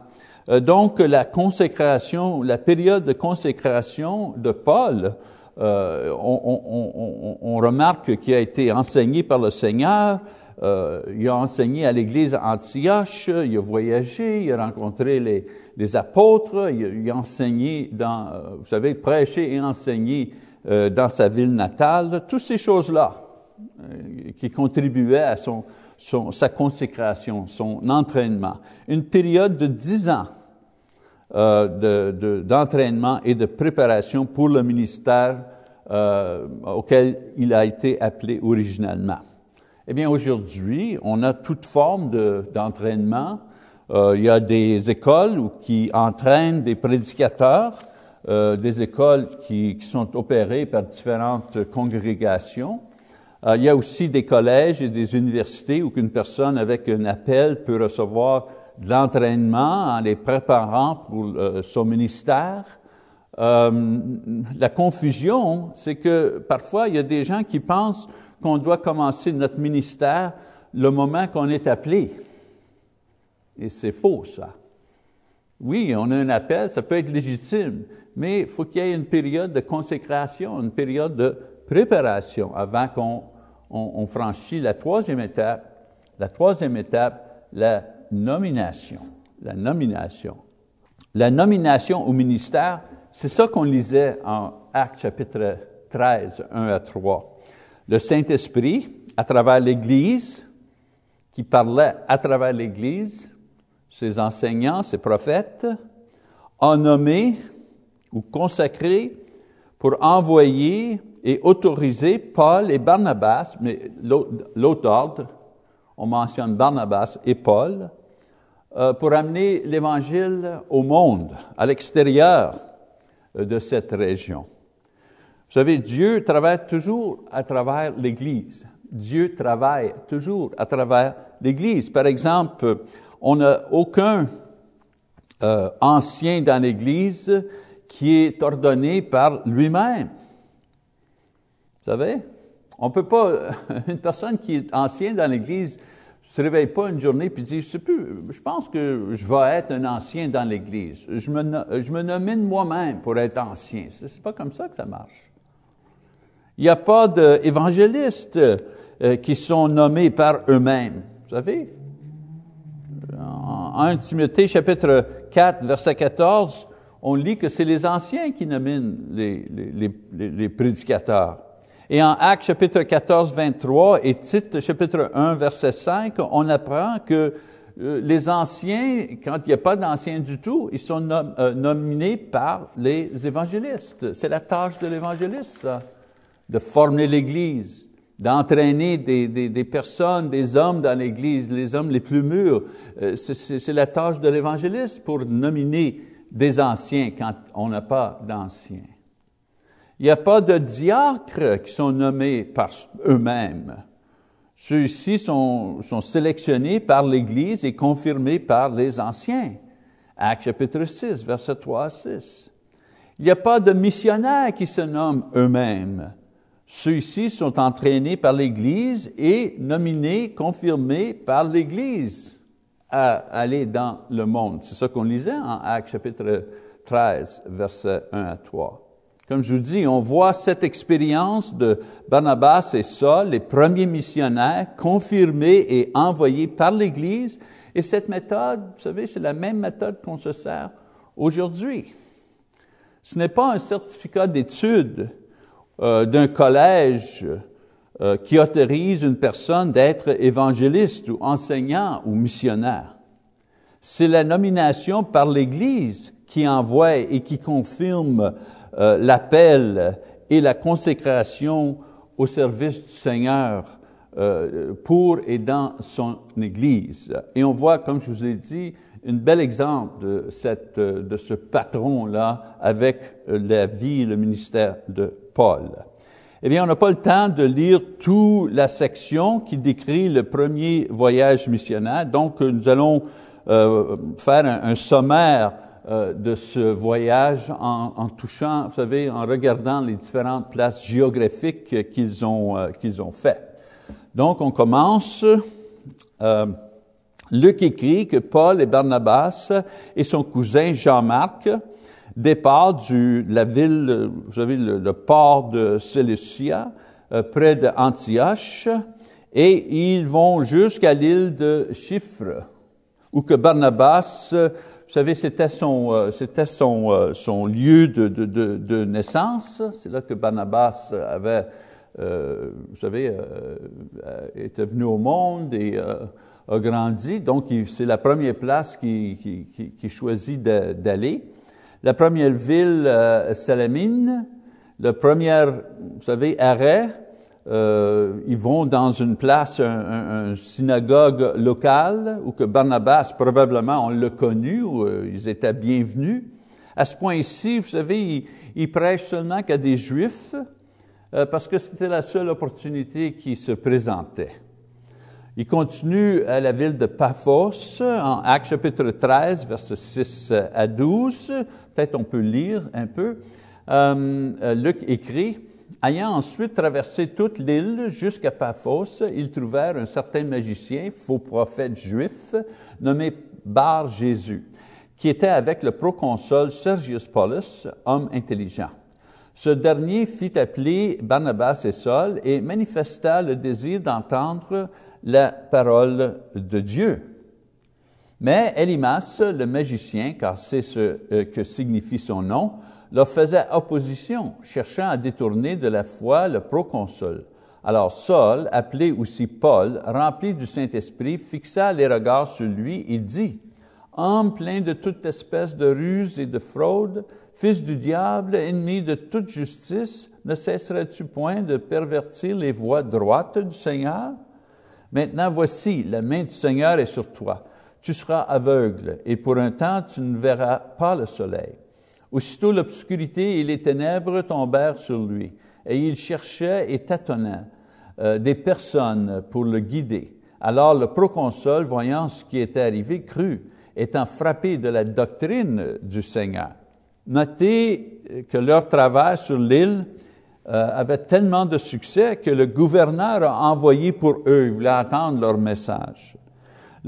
donc, 0.61 1.01
la 1.01 1.27
consécration, 1.27 2.43
la 2.43 2.57
période 2.57 3.05
de 3.05 3.13
consécration 3.13 4.33
de 4.37 4.53
Paul 4.53 5.17
on, 5.61 7.39
on, 7.43 7.57
remarque 7.57 8.17
qu'il 8.19 8.35
a 8.35 8.39
été 8.39 8.71
enseigné 8.71 9.25
par 9.25 9.41
le 9.41 9.51
Seigneur, 9.51 10.21
euh, 10.63 11.03
il 11.17 11.29
a 11.29 11.37
enseigné 11.37 11.87
à 11.87 11.93
l'église 11.93 12.35
Antioche, 12.35 13.29
il 13.29 13.57
a 13.57 13.61
voyagé, 13.61 14.45
il 14.45 14.53
a 14.53 14.65
rencontré 14.65 15.21
les, 15.21 15.97
apôtres, 15.97 16.71
il 16.71 17.09
a, 17.11 17.17
enseigné 17.17 17.89
dans, 17.93 18.27
euh, 18.27 18.41
vous 18.59 18.67
savez, 18.67 18.95
prêché 18.95 19.55
et 19.55 19.61
enseigné 19.61 20.33
euh, 20.69 20.91
dans 20.91 21.09
sa 21.09 21.29
ville 21.29 21.53
natale, 21.53 22.25
toutes 22.27 22.41
ces 22.41 22.59
choses-là 22.59 23.13
euh, 23.81 24.33
qui 24.37 24.51
contribuaient 24.51 25.19
à 25.19 25.37
sa 25.37 26.49
consécration, 26.49 27.47
son 27.47 27.89
entraînement. 27.89 28.57
Une 28.89 29.05
période 29.05 29.55
de 29.55 29.67
dix 29.67 30.09
ans 30.09 30.27
d'entraînement 31.31 33.17
de, 33.17 33.29
et 33.29 33.35
de 33.35 33.47
préparation 33.47 34.25
pour 34.25 34.49
le 34.49 34.63
ministère 34.63 35.45
auquel 36.65 37.33
il 37.37 37.53
a 37.53 37.67
été 37.67 38.01
appelé 38.01 38.41
originalement. 38.43 39.19
Eh 39.91 39.95
bien, 39.95 40.11
aujourd'hui, 40.11 40.99
on 41.01 41.23
a 41.23 41.33
toute 41.33 41.65
forme 41.65 42.11
d'entraînement. 42.53 43.41
euh, 43.91 44.19
il 44.19 44.25
y 44.25 44.29
a 44.29 44.39
des 44.39 44.91
écoles 44.91 45.49
qui 45.63 45.91
entraînent 45.95 46.63
des 46.63 46.75
prédicateurs, 46.75 47.73
euh, 48.29 48.55
des 48.57 48.83
écoles 48.83 49.31
qui, 49.41 49.79
sont 49.81 50.15
opérées 50.15 50.67
par 50.67 50.83
différentes 50.83 51.65
congrégations. 51.71 52.81
Euh, 53.47 53.57
il 53.57 53.63
y 53.63 53.71
a 53.71 53.75
aussi 53.75 54.11
des 54.11 54.27
collèges 54.27 54.83
et 54.83 54.91
des 54.91 55.17
universités 55.17 55.83
où 55.83 55.91
une 55.97 56.11
personne 56.11 56.59
avec 56.59 56.87
un 56.91 57.07
appel 57.07 57.65
peut 57.65 57.83
recevoir 57.83 58.49
de 58.77 58.91
l'entraînement 58.91 59.95
en 59.95 60.01
les 60.03 60.17
préparant 60.17 60.97
pour 60.97 61.35
son 61.63 61.87
ministère. 61.87 62.79
La 63.39 64.69
confusion, 64.69 65.71
c'est 65.75 65.97
que 65.97 66.45
parfois 66.47 66.89
il 66.89 66.97
y 66.97 66.99
a 66.99 67.03
des 67.03 67.25
gens 67.25 67.43
qui 67.43 67.61
pensent 67.61 68.07
qu'on 68.43 68.59
doit 68.59 68.79
commencer 68.79 69.33
notre 69.33 69.59
ministère 69.59 70.33
le 70.75 70.91
moment 70.91 71.27
qu'on 71.27 71.49
est 71.49 71.67
appelé. 71.67 72.13
Et 73.59 73.69
c'est 73.69 73.93
faux, 73.93 74.25
ça. 74.25 74.55
Oui, 75.61 75.93
on 75.97 76.11
a 76.11 76.17
un 76.17 76.29
appel, 76.29 76.71
ça 76.71 76.83
peut 76.83 76.97
être 76.97 77.11
légitime, 77.11 77.83
mais 78.15 78.41
il 78.41 78.47
faut 78.47 78.65
qu'il 78.65 78.83
y 78.83 78.85
ait 78.85 78.95
une 78.95 79.07
période 79.07 79.53
de 79.53 79.61
consécration, 79.61 80.61
une 80.61 80.71
période 80.71 81.17
de 81.17 81.37
préparation 81.67 82.55
avant 82.55 82.87
qu'on 82.89 83.25
on, 83.71 83.93
on 83.97 84.07
franchit 84.07 84.61
la 84.61 84.75
troisième 84.75 85.21
étape. 85.21 85.79
La 86.19 86.29
troisième 86.29 86.77
étape, 86.77 87.47
la 87.53 87.85
nomination. 88.11 89.01
La 89.43 89.55
nomination. 89.55 90.37
La 91.15 91.31
nomination 91.31 92.07
au 92.07 92.13
ministère, 92.13 92.83
c'est 93.13 93.29
ça 93.29 93.49
qu'on 93.49 93.65
lisait 93.65 94.19
en 94.25 94.53
Actes 94.73 95.01
chapitre 95.01 95.57
13, 95.91 96.47
1 96.51 96.69
à 96.69 96.81
3. 96.81 97.38
Le 97.89 97.99
Saint-Esprit, 97.99 98.89
à 99.17 99.25
travers 99.25 99.61
l'Église, 99.61 100.47
qui 101.33 101.43
parlait 101.43 101.95
à 102.07 102.19
travers 102.19 102.53
l'Église, 102.53 103.31
ses 103.89 104.19
enseignants, 104.19 104.83
ses 104.83 104.99
prophètes, 104.99 105.67
a 106.61 106.77
nommé 106.77 107.37
ou 108.13 108.21
consacré 108.21 109.17
pour 109.79 109.97
envoyer 110.01 111.01
et 111.25 111.41
autoriser 111.43 112.19
Paul 112.19 112.71
et 112.71 112.79
Barnabas, 112.79 113.57
mais 113.61 113.91
l'autre 114.03 114.89
ordre, 114.89 115.27
on 115.97 116.07
mentionne 116.07 116.55
Barnabas 116.55 117.19
et 117.25 117.35
Paul, 117.35 117.91
euh, 118.77 118.93
pour 118.93 119.13
amener 119.15 119.63
l'Évangile 119.65 120.61
au 120.69 120.83
monde, 120.83 121.35
à 121.57 121.65
l'extérieur 121.65 122.55
euh, 123.37 123.45
de 123.45 123.59
cette 123.59 123.93
région. 123.93 124.47
Vous 125.49 125.55
savez, 125.55 125.79
Dieu 125.79 126.23
travaille 126.25 126.67
toujours 126.67 127.25
à 127.33 127.43
travers 127.43 127.97
l'Église. 127.97 128.67
Dieu 128.91 129.35
travaille 129.35 129.95
toujours 130.07 130.53
à 130.59 130.67
travers 130.67 131.15
l'Église. 131.41 131.89
Par 131.89 132.07
exemple, 132.07 132.85
on 133.19 133.37
n'a 133.37 133.63
aucun 133.71 134.29
euh, 135.43 135.71
ancien 135.81 136.43
dans 136.43 136.61
l'Église 136.63 137.45
qui 137.89 138.17
est 138.17 138.43
ordonné 138.43 139.01
par 139.01 139.49
lui-même. 139.49 140.09
Vous 141.79 141.93
savez, 141.93 142.19
on 142.79 142.91
peut 142.91 143.09
pas, 143.09 143.51
une 143.89 143.99
personne 143.99 144.39
qui 144.39 144.57
est 144.57 144.75
ancienne 144.75 145.17
dans 145.17 145.31
l'Église 145.31 145.79
se 146.23 146.43
réveille 146.43 146.67
pas 146.67 146.91
une 146.91 147.01
journée 147.01 147.31
puis 147.31 147.43
dit, 147.43 147.63
je 147.63 147.79
plus, 147.79 148.19
je 148.29 148.41
pense 148.43 148.69
que 148.69 149.13
je 149.13 149.27
vais 149.27 149.57
être 149.57 149.73
un 149.73 149.87
ancien 149.87 150.29
dans 150.29 150.47
l'Église. 150.47 151.07
Je 151.09 151.31
me, 151.31 151.83
je 151.83 151.91
me 151.91 152.03
nomine 152.03 152.45
moi-même 152.45 153.01
pour 153.01 153.17
être 153.17 153.39
ancien. 153.39 153.87
C'est 153.89 154.23
pas 154.23 154.35
comme 154.35 154.53
ça 154.53 154.69
que 154.69 154.77
ça 154.77 154.85
marche. 154.85 155.33
Il 156.59 156.63
n'y 156.63 156.69
a 156.69 156.77
pas 156.77 157.07
d'évangélistes 157.07 158.37
euh, 158.37 159.17
qui 159.17 159.37
sont 159.37 159.69
nommés 159.69 160.11
par 160.11 160.41
eux-mêmes. 160.49 161.05
Vous 161.29 161.37
savez, 161.37 161.73
en 163.17 163.79
1 163.79 163.97
Timothée 163.99 164.49
chapitre 164.49 165.07
4, 165.31 165.65
verset 165.65 165.95
14, 165.95 166.67
on 167.01 167.15
lit 167.15 167.37
que 167.37 167.49
c'est 167.49 167.65
les 167.65 167.87
anciens 167.87 168.33
qui 168.33 168.45
nominent 168.45 168.97
les, 169.13 170.49
prédicateurs. 170.49 171.39
Et 171.89 172.03
en 172.03 172.15
Actes 172.19 172.45
chapitre 172.45 172.83
14, 172.83 173.33
23 173.33 174.01
et 174.05 174.17
Tite 174.17 174.61
chapitre 174.61 175.13
1, 175.15 175.37
verset 175.37 175.71
5, 175.71 176.15
on 176.19 176.49
apprend 176.49 176.97
que 177.07 177.35
euh, 177.81 178.01
les 178.03 178.29
anciens, 178.29 179.07
quand 179.23 179.39
il 179.47 179.49
n'y 179.49 179.55
a 179.55 179.59
pas 179.59 179.77
d'anciens 179.77 180.19
du 180.19 180.39
tout, 180.39 180.69
ils 180.73 180.81
sont 180.81 181.09
euh, 181.11 181.55
nominés 181.55 182.17
par 182.17 182.73
les 182.77 183.11
évangélistes. 183.25 184.13
C'est 184.13 184.29
la 184.29 184.41
tâche 184.41 184.81
de 184.81 184.89
l'évangéliste, 184.89 185.59
ça, 185.59 185.81
de 186.49 186.59
former 186.59 187.07
l'Église, 187.07 187.89
d'entraîner 188.19 188.99
des, 188.99 189.29
des, 189.29 189.65
personnes, 189.65 190.29
des 190.29 190.57
hommes 190.57 190.81
dans 190.81 190.99
l'Église, 190.99 191.51
les 191.51 191.75
hommes 191.75 191.91
les 191.91 192.01
plus 192.01 192.23
mûrs. 192.23 192.65
Euh, 193.01 193.17
c'est 193.17 193.73
la 193.73 193.87
tâche 193.87 194.21
de 194.21 194.29
l'évangéliste 194.29 195.05
pour 195.05 195.25
nominer 195.25 196.03
des 196.31 196.59
anciens 196.59 197.11
quand 197.17 197.35
on 197.55 197.69
n'a 197.69 197.83
pas 197.83 198.21
d'anciens. 198.27 198.83
Il 200.01 200.05
n'y 200.05 200.11
a 200.11 200.17
pas 200.17 200.41
de 200.41 200.59
diacres 200.59 201.63
qui 201.63 201.73
sont 201.73 201.93
nommés 201.93 202.45
par 202.45 202.71
eux-mêmes. 203.07 203.85
Ceux-ci 204.55 205.19
sont, 205.19 205.83
sont, 205.83 206.01
sélectionnés 206.01 206.81
par 206.81 207.05
l'Église 207.05 207.65
et 207.65 207.75
confirmés 207.75 208.41
par 208.41 208.71
les 208.71 208.99
anciens. 208.99 209.55
Acte 210.17 210.45
chapitre 210.45 210.85
6, 210.85 211.25
verset 211.25 211.55
3 211.55 211.85
à 211.85 211.91
6. 211.91 212.51
Il 213.21 213.25
n'y 213.25 213.31
a 213.31 213.37
pas 213.37 213.61
de 213.61 213.73
missionnaires 213.73 214.53
qui 214.53 214.67
se 214.67 214.81
nomment 214.81 215.31
eux-mêmes. 215.35 216.13
Ceux-ci 216.71 217.31
sont 217.31 217.59
entraînés 217.59 218.19
par 218.19 218.35
l'Église 218.35 219.11
et 219.17 219.57
nominés, 219.59 220.35
confirmés 220.35 221.15
par 221.15 221.45
l'Église 221.45 222.39
à 222.91 223.15
aller 223.31 223.65
dans 223.65 224.01
le 224.11 224.27
monde. 224.27 224.63
C'est 224.63 224.75
ça 224.75 224.87
qu'on 224.87 225.05
lisait 225.05 225.33
en 225.33 225.61
Acte 225.63 225.89
chapitre 225.89 226.45
13, 226.85 227.45
verset 227.47 228.03
1 228.13 228.23
à 228.23 228.37
3. 228.37 228.87
Comme 229.27 229.43
je 229.43 229.55
vous 229.55 229.61
dis, 229.61 229.87
on 229.87 230.01
voit 230.01 230.35
cette 230.35 230.63
expérience 230.63 231.55
de 231.55 231.81
Barnabas 232.07 232.75
et 232.75 232.83
Saul, 232.83 233.31
les 233.31 233.41
premiers 233.41 233.87
missionnaires, 233.87 234.77
confirmés 234.77 235.65
et 235.71 235.91
envoyés 235.95 236.49
par 236.49 236.73
l'Église. 236.73 237.39
Et 237.75 237.81
cette 237.81 238.11
méthode, 238.11 238.61
vous 238.77 238.83
savez, 238.83 239.07
c'est 239.07 239.21
la 239.21 239.33
même 239.33 239.59
méthode 239.59 240.03
qu'on 240.05 240.19
se 240.19 240.33
sert 240.33 240.69
aujourd'hui. 241.17 241.95
Ce 243.03 243.19
n'est 243.19 243.29
pas 243.29 243.55
un 243.55 243.59
certificat 243.59 244.27
d'études 244.27 245.11
euh, 245.81 246.07
d'un 246.07 246.27
collège 246.27 247.25
euh, 248.01 248.17
qui 248.17 248.37
autorise 248.37 249.03
une 249.03 249.15
personne 249.15 249.71
d'être 249.71 250.21
évangéliste 250.21 251.09
ou 251.09 251.19
enseignant 251.21 252.03
ou 252.05 252.17
missionnaire. 252.17 252.99
C'est 253.81 254.09
la 254.09 254.25
nomination 254.25 255.05
par 255.05 255.29
l'Église 255.29 256.15
qui 256.27 256.49
envoie 256.49 256.97
et 256.97 257.21
qui 257.21 257.39
confirme 257.39 258.35
euh, 258.77 258.99
l'appel 258.99 260.01
et 260.31 260.41
la 260.41 260.55
consécration 260.55 261.79
au 262.17 262.27
service 262.27 262.85
du 262.85 262.91
Seigneur 262.93 263.79
pour 264.83 265.19
et 265.29 265.39
dans 265.39 265.75
son 265.79 266.19
Église. 266.43 267.15
Et 267.37 267.45
on 267.45 267.53
voit, 267.53 267.79
comme 267.79 268.01
je 268.01 268.11
vous 268.11 268.25
ai 268.25 268.35
dit, 268.35 268.75
un 269.07 269.13
bel 269.13 269.39
exemple 269.39 270.05
de, 270.05 270.27
cette, 270.31 270.81
de 270.81 271.17
ce 271.17 271.35
patron-là 271.35 272.57
avec 272.61 272.99
la 273.29 273.67
vie 273.67 274.03
et 274.03 274.07
le 274.07 274.17
ministère 274.17 274.79
de 274.89 275.15
Paul. 275.39 275.71
Eh 276.43 276.49
bien, 276.49 276.65
on 276.65 276.67
n'a 276.67 276.75
pas 276.75 276.91
le 276.91 276.97
temps 276.97 277.29
de 277.29 277.45
lire 277.45 277.81
toute 278.01 278.53
la 278.53 278.67
section 278.67 279.39
qui 279.39 279.57
décrit 279.57 280.09
le 280.09 280.25
premier 280.25 280.89
voyage 280.91 281.47
missionnaire, 281.47 282.07
donc 282.07 282.41
nous 282.41 282.69
allons 282.69 283.03
euh, 283.49 283.97
faire 284.19 284.45
un, 284.45 284.75
sommaire 284.75 285.53
euh, 285.89 286.13
de 286.13 286.35
ce 286.35 286.59
voyage 286.59 287.53
en, 287.61 287.93
en, 287.97 288.09
touchant, 288.09 288.65
vous 288.65 288.75
savez, 288.75 289.09
en 289.09 289.21
regardant 289.27 289.81
les 289.81 289.95
différentes 289.95 290.51
places 290.51 290.85
géographiques 290.85 291.89
qu'ils 291.93 292.25
ont, 292.25 292.57
euh, 292.57 292.71
qu'ils 292.71 293.01
ont 293.01 293.13
fait. 293.13 293.63
Donc, 294.13 294.41
on 294.41 294.51
commence. 294.51 295.25
Euh, 296.21 296.47
Luc 297.31 297.63
écrit 297.63 298.09
que 298.09 298.17
Paul 298.17 298.61
et 298.61 298.67
Barnabas 298.67 299.53
et 299.95 300.03
son 300.03 300.25
cousin 300.25 300.73
Jean-Marc 300.73 301.49
départent 302.19 302.93
de 302.93 303.25
la 303.29 303.45
ville, 303.45 304.11
vous 304.27 304.33
savez, 304.33 304.57
le, 304.57 304.93
port 304.93 305.51
de 305.51 305.79
Cilicia, 305.79 306.73
euh, 307.13 307.23
près 307.23 307.57
d'Antioche, 307.57 308.69
et 309.33 309.95
ils 309.95 310.07
vont 310.07 310.43
jusqu'à 310.43 310.93
l'île 310.93 311.35
de 311.35 311.69
Chypre, 311.73 312.45
où 313.13 313.23
que 313.23 313.35
Barnabas 313.35 314.35
vous 314.89 314.95
savez, 314.95 315.15
c'était 315.15 315.51
son, 315.51 315.93
euh, 315.93 316.11
c'était 316.11 316.47
son, 316.47 316.91
euh, 316.91 317.13
son 317.13 317.45
lieu 317.45 317.89
de, 317.89 318.09
de, 318.09 318.25
de, 318.25 318.57
de 318.57 318.85
naissance. 318.87 319.61
C'est 319.75 319.93
là 319.93 320.01
que 320.01 320.15
Barnabas 320.15 320.95
avait, 321.07 321.47
euh, 321.99 322.53
vous 322.71 322.77
savez, 322.77 323.11
euh, 323.11 323.57
était 324.35 324.65
venu 324.65 324.85
au 324.85 324.97
monde 324.97 325.53
et 325.53 325.79
a 325.79 326.59
grandi. 326.59 327.21
Donc, 327.21 327.53
c'est 327.67 327.85
la 327.85 327.99
première 327.99 328.35
place 328.35 328.79
qu'il 328.79 329.19
qui, 329.19 329.75
qui, 329.77 329.89
choisit 329.91 330.43
d'aller. 330.43 331.23
La 331.85 331.95
première 331.95 332.33
ville, 332.33 332.87
euh, 332.89 333.33
Salamine. 333.35 334.27
Le 334.81 334.93
premier, 334.93 335.45
vous 335.47 336.01
savez, 336.01 336.35
arrêt, 336.41 336.89
euh, 337.47 338.15
ils 338.27 338.37
vont 338.37 338.67
dans 338.67 338.91
une 338.91 339.15
place, 339.15 339.61
un, 339.61 340.35
synagogue 340.35 341.35
locale, 341.37 342.21
où 342.25 342.33
que 342.33 342.43
Barnabas, 342.43 343.13
probablement, 343.17 343.87
on 343.87 343.91
l'a 343.91 344.11
connu, 344.11 344.63
où 344.63 344.83
euh, 344.83 345.09
ils 345.13 345.29
étaient 345.29 345.53
bienvenus. 345.53 346.25
À 346.75 346.85
ce 346.85 346.97
point-ci, 346.97 347.61
vous 347.61 347.69
savez, 347.69 348.27
ils, 348.57 348.73
prêchent 348.73 349.05
seulement 349.05 349.43
qu'à 349.43 349.57
des 349.57 349.77
Juifs, 349.77 350.35
parce 351.31 351.49
que 351.49 351.59
c'était 351.59 351.89
la 351.89 352.03
seule 352.03 352.29
opportunité 352.29 353.15
qui 353.15 353.35
se 353.35 353.53
présentait. 353.53 354.33
Il 355.37 355.47
continue 355.47 356.25
à 356.25 356.41
la 356.41 356.51
ville 356.51 356.77
de 356.77 356.87
Paphos, 356.87 357.81
en 357.81 358.21
Actes 358.25 358.49
chapitre 358.49 358.91
13, 358.91 359.47
versets 359.47 359.77
6 359.77 360.33
à 360.53 360.67
12. 360.67 361.33
Peut-être 361.79 361.95
on 361.95 362.03
peut 362.03 362.19
lire 362.19 362.69
un 362.75 362.89
peu. 362.89 363.19
Euh, 363.71 364.55
Luc 364.57 364.79
écrit, 364.89 365.39
Ayant 365.81 366.09
ensuite 366.09 366.53
traversé 366.53 367.07
toute 367.07 367.39
l'île 367.39 367.87
jusqu'à 367.87 368.33
Paphos, 368.33 369.05
ils 369.15 369.31
trouvèrent 369.31 369.77
un 369.77 369.87
certain 369.87 370.25
magicien, 370.25 370.91
faux 370.93 371.21
prophète 371.21 371.77
juif, 371.77 372.35
nommé 372.81 373.13
Bar 373.45 373.87
Jésus, 373.87 374.43
qui 374.97 375.09
était 375.09 375.29
avec 375.29 375.63
le 375.63 375.71
proconsul 375.71 376.51
Sergius 376.51 377.07
Paulus, 377.07 377.69
homme 377.85 378.09
intelligent. 378.13 378.71
Ce 379.37 379.51
dernier 379.51 380.07
fit 380.07 380.37
appeler 380.37 380.99
Barnabas 381.01 381.63
et 381.65 381.71
Saul 381.71 382.21
et 382.25 382.41
manifesta 382.41 383.23
le 383.23 383.37
désir 383.37 383.79
d'entendre 383.79 384.69
la 385.05 385.31
parole 385.31 386.23
de 386.35 386.59
Dieu. 386.59 387.08
Mais 388.21 388.53
Elimas, 388.57 389.21
le 389.21 389.47
magicien, 389.47 390.13
car 390.13 390.37
c'est 390.37 390.63
ce 390.63 390.99
euh, 391.13 391.25
que 391.25 391.45
signifie 391.45 392.01
son 392.01 392.23
nom, 392.23 392.55
leur 392.91 393.09
faisait 393.09 393.47
opposition, 393.53 394.35
cherchant 394.43 394.89
à 394.89 394.97
détourner 394.97 395.57
de 395.57 395.69
la 395.69 395.85
foi 395.85 396.27
le 396.27 396.41
proconsul. 396.41 397.25
Alors 397.63 397.93
Saul, 397.93 398.49
appelé 398.51 398.93
aussi 398.93 399.27
Paul, 399.27 399.81
rempli 399.85 400.35
du 400.35 400.47
Saint-Esprit, 400.47 401.19
fixa 401.19 401.73
les 401.73 401.87
regards 401.87 402.29
sur 402.29 402.47
lui 402.47 402.85
et 402.89 402.99
dit, 402.99 403.41
Homme 403.97 404.35
plein 404.35 404.61
de 404.61 404.73
toute 404.73 405.05
espèce 405.07 405.57
de 405.57 405.67
ruse 405.67 406.19
et 406.19 406.27
de 406.27 406.39
fraude, 406.39 407.05
fils 407.35 407.63
du 407.63 407.77
diable, 407.77 408.37
ennemi 408.37 408.81
de 408.81 408.95
toute 408.95 409.29
justice, 409.29 410.11
ne 410.25 410.35
cesserais-tu 410.35 411.05
point 411.05 411.43
de 411.43 411.57
pervertir 411.57 412.37
les 412.37 412.53
voies 412.53 412.83
droites 412.83 413.39
du 413.39 413.55
Seigneur? 413.55 414.13
Maintenant 414.93 415.31
voici, 415.31 415.83
la 415.85 416.01
main 416.01 416.23
du 416.23 416.31
Seigneur 416.31 416.79
est 416.79 416.87
sur 416.87 417.11
toi. 417.11 417.45
Tu 417.81 417.95
seras 417.95 418.21
aveugle, 418.21 418.99
et 419.05 419.17
pour 419.17 419.37
un 419.39 419.51
temps 419.51 419.83
tu 419.83 420.01
ne 420.01 420.17
verras 420.17 420.59
pas 420.59 420.95
le 420.97 421.07
soleil. 421.07 421.55
Aussitôt 422.11 422.53
l'obscurité 422.53 423.39
et 423.39 423.45
les 423.45 423.61
ténèbres 423.61 424.23
tombèrent 424.23 424.79
sur 424.79 425.05
lui, 425.07 425.33
et 425.67 425.79
il 425.79 425.97
cherchait 425.97 426.73
et 426.73 426.79
tâtonnait, 426.81 427.45
euh, 428.01 428.19
des 428.19 428.35
personnes 428.35 429.23
pour 429.31 429.45
le 429.45 429.61
guider. 429.61 430.19
Alors 430.41 430.75
le 430.75 430.87
proconsul, 430.87 431.65
voyant 431.65 432.09
ce 432.09 432.25
qui 432.25 432.39
était 432.39 432.61
arrivé, 432.61 433.03
crut, 433.03 433.43
étant 433.77 434.07
frappé 434.07 434.57
de 434.57 434.69
la 434.69 434.85
doctrine 434.85 435.79
du 435.83 436.03
Seigneur. 436.03 436.51
Notez 437.07 438.27
que 438.29 438.39
leur 438.39 438.69
travail 438.69 439.17
sur 439.17 439.39
l'île 439.39 439.87
euh, 440.49 440.69
avait 440.73 440.99
tellement 440.99 441.47
de 441.47 441.59
succès 441.59 442.17
que 442.17 442.31
le 442.31 442.47
gouverneur 442.47 443.23
a 443.23 443.51
envoyé 443.51 443.93
pour 443.93 444.23
eux, 444.27 444.47
il 444.47 444.53
voulait 444.53 444.69
attendre 444.69 445.21
leur 445.21 445.39
message. 445.39 446.17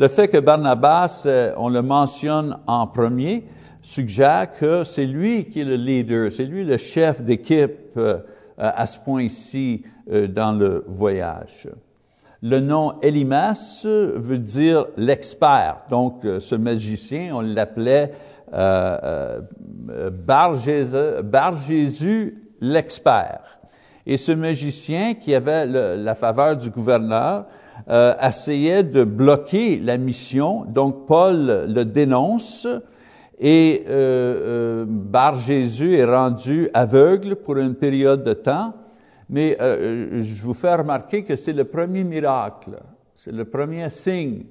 Le 0.00 0.08
fait 0.08 0.28
que 0.28 0.38
Barnabas, 0.38 1.24
euh, 1.26 1.52
on 1.58 1.68
le 1.68 1.82
mentionne 1.82 2.56
en 2.66 2.86
premier, 2.86 3.44
suggère 3.82 4.50
que 4.50 4.82
c'est 4.82 5.04
lui 5.04 5.44
qui 5.44 5.60
est 5.60 5.64
le 5.64 5.76
leader, 5.76 6.32
c'est 6.32 6.46
lui 6.46 6.64
le 6.64 6.78
chef 6.78 7.20
d'équipe 7.20 7.98
euh, 7.98 8.20
à 8.56 8.86
ce 8.86 8.98
point-ci 8.98 9.82
dans 10.10 10.58
le 10.58 10.86
voyage. 10.88 11.68
Le 12.40 12.60
nom 12.60 12.94
Elimas 13.02 13.82
veut 13.84 14.38
dire 14.38 14.86
l'expert. 14.96 15.82
Donc, 15.90 16.22
ce 16.24 16.54
magicien, 16.54 17.36
on 17.36 17.42
l'appelait 17.42 18.14
euh, 18.54 19.40
Bar 20.10 20.54
Jésus 21.56 22.42
l'expert. 22.62 23.42
Et 24.06 24.16
ce 24.16 24.32
magicien 24.32 25.12
qui 25.12 25.34
avait 25.34 25.66
la 25.66 26.14
faveur 26.14 26.56
du 26.56 26.70
gouverneur 26.70 27.44
euh, 27.90 28.14
essayait 28.22 28.84
de 28.84 29.04
bloquer 29.04 29.78
la 29.78 29.98
mission. 29.98 30.64
Donc 30.66 31.06
Paul 31.06 31.66
le 31.68 31.84
dénonce 31.84 32.66
et 33.38 33.84
euh, 33.88 34.82
euh, 34.82 34.84
Bar 34.86 35.34
Jésus 35.34 35.96
est 35.96 36.04
rendu 36.04 36.70
aveugle 36.72 37.36
pour 37.36 37.56
une 37.56 37.74
période 37.74 38.22
de 38.22 38.34
temps. 38.34 38.74
Mais 39.28 39.56
euh, 39.60 40.22
je 40.22 40.42
vous 40.42 40.54
fais 40.54 40.74
remarquer 40.74 41.24
que 41.24 41.36
c'est 41.36 41.52
le 41.52 41.64
premier 41.64 42.04
miracle, 42.04 42.72
c'est 43.14 43.32
le 43.32 43.44
premier 43.44 43.88
signe 43.88 44.44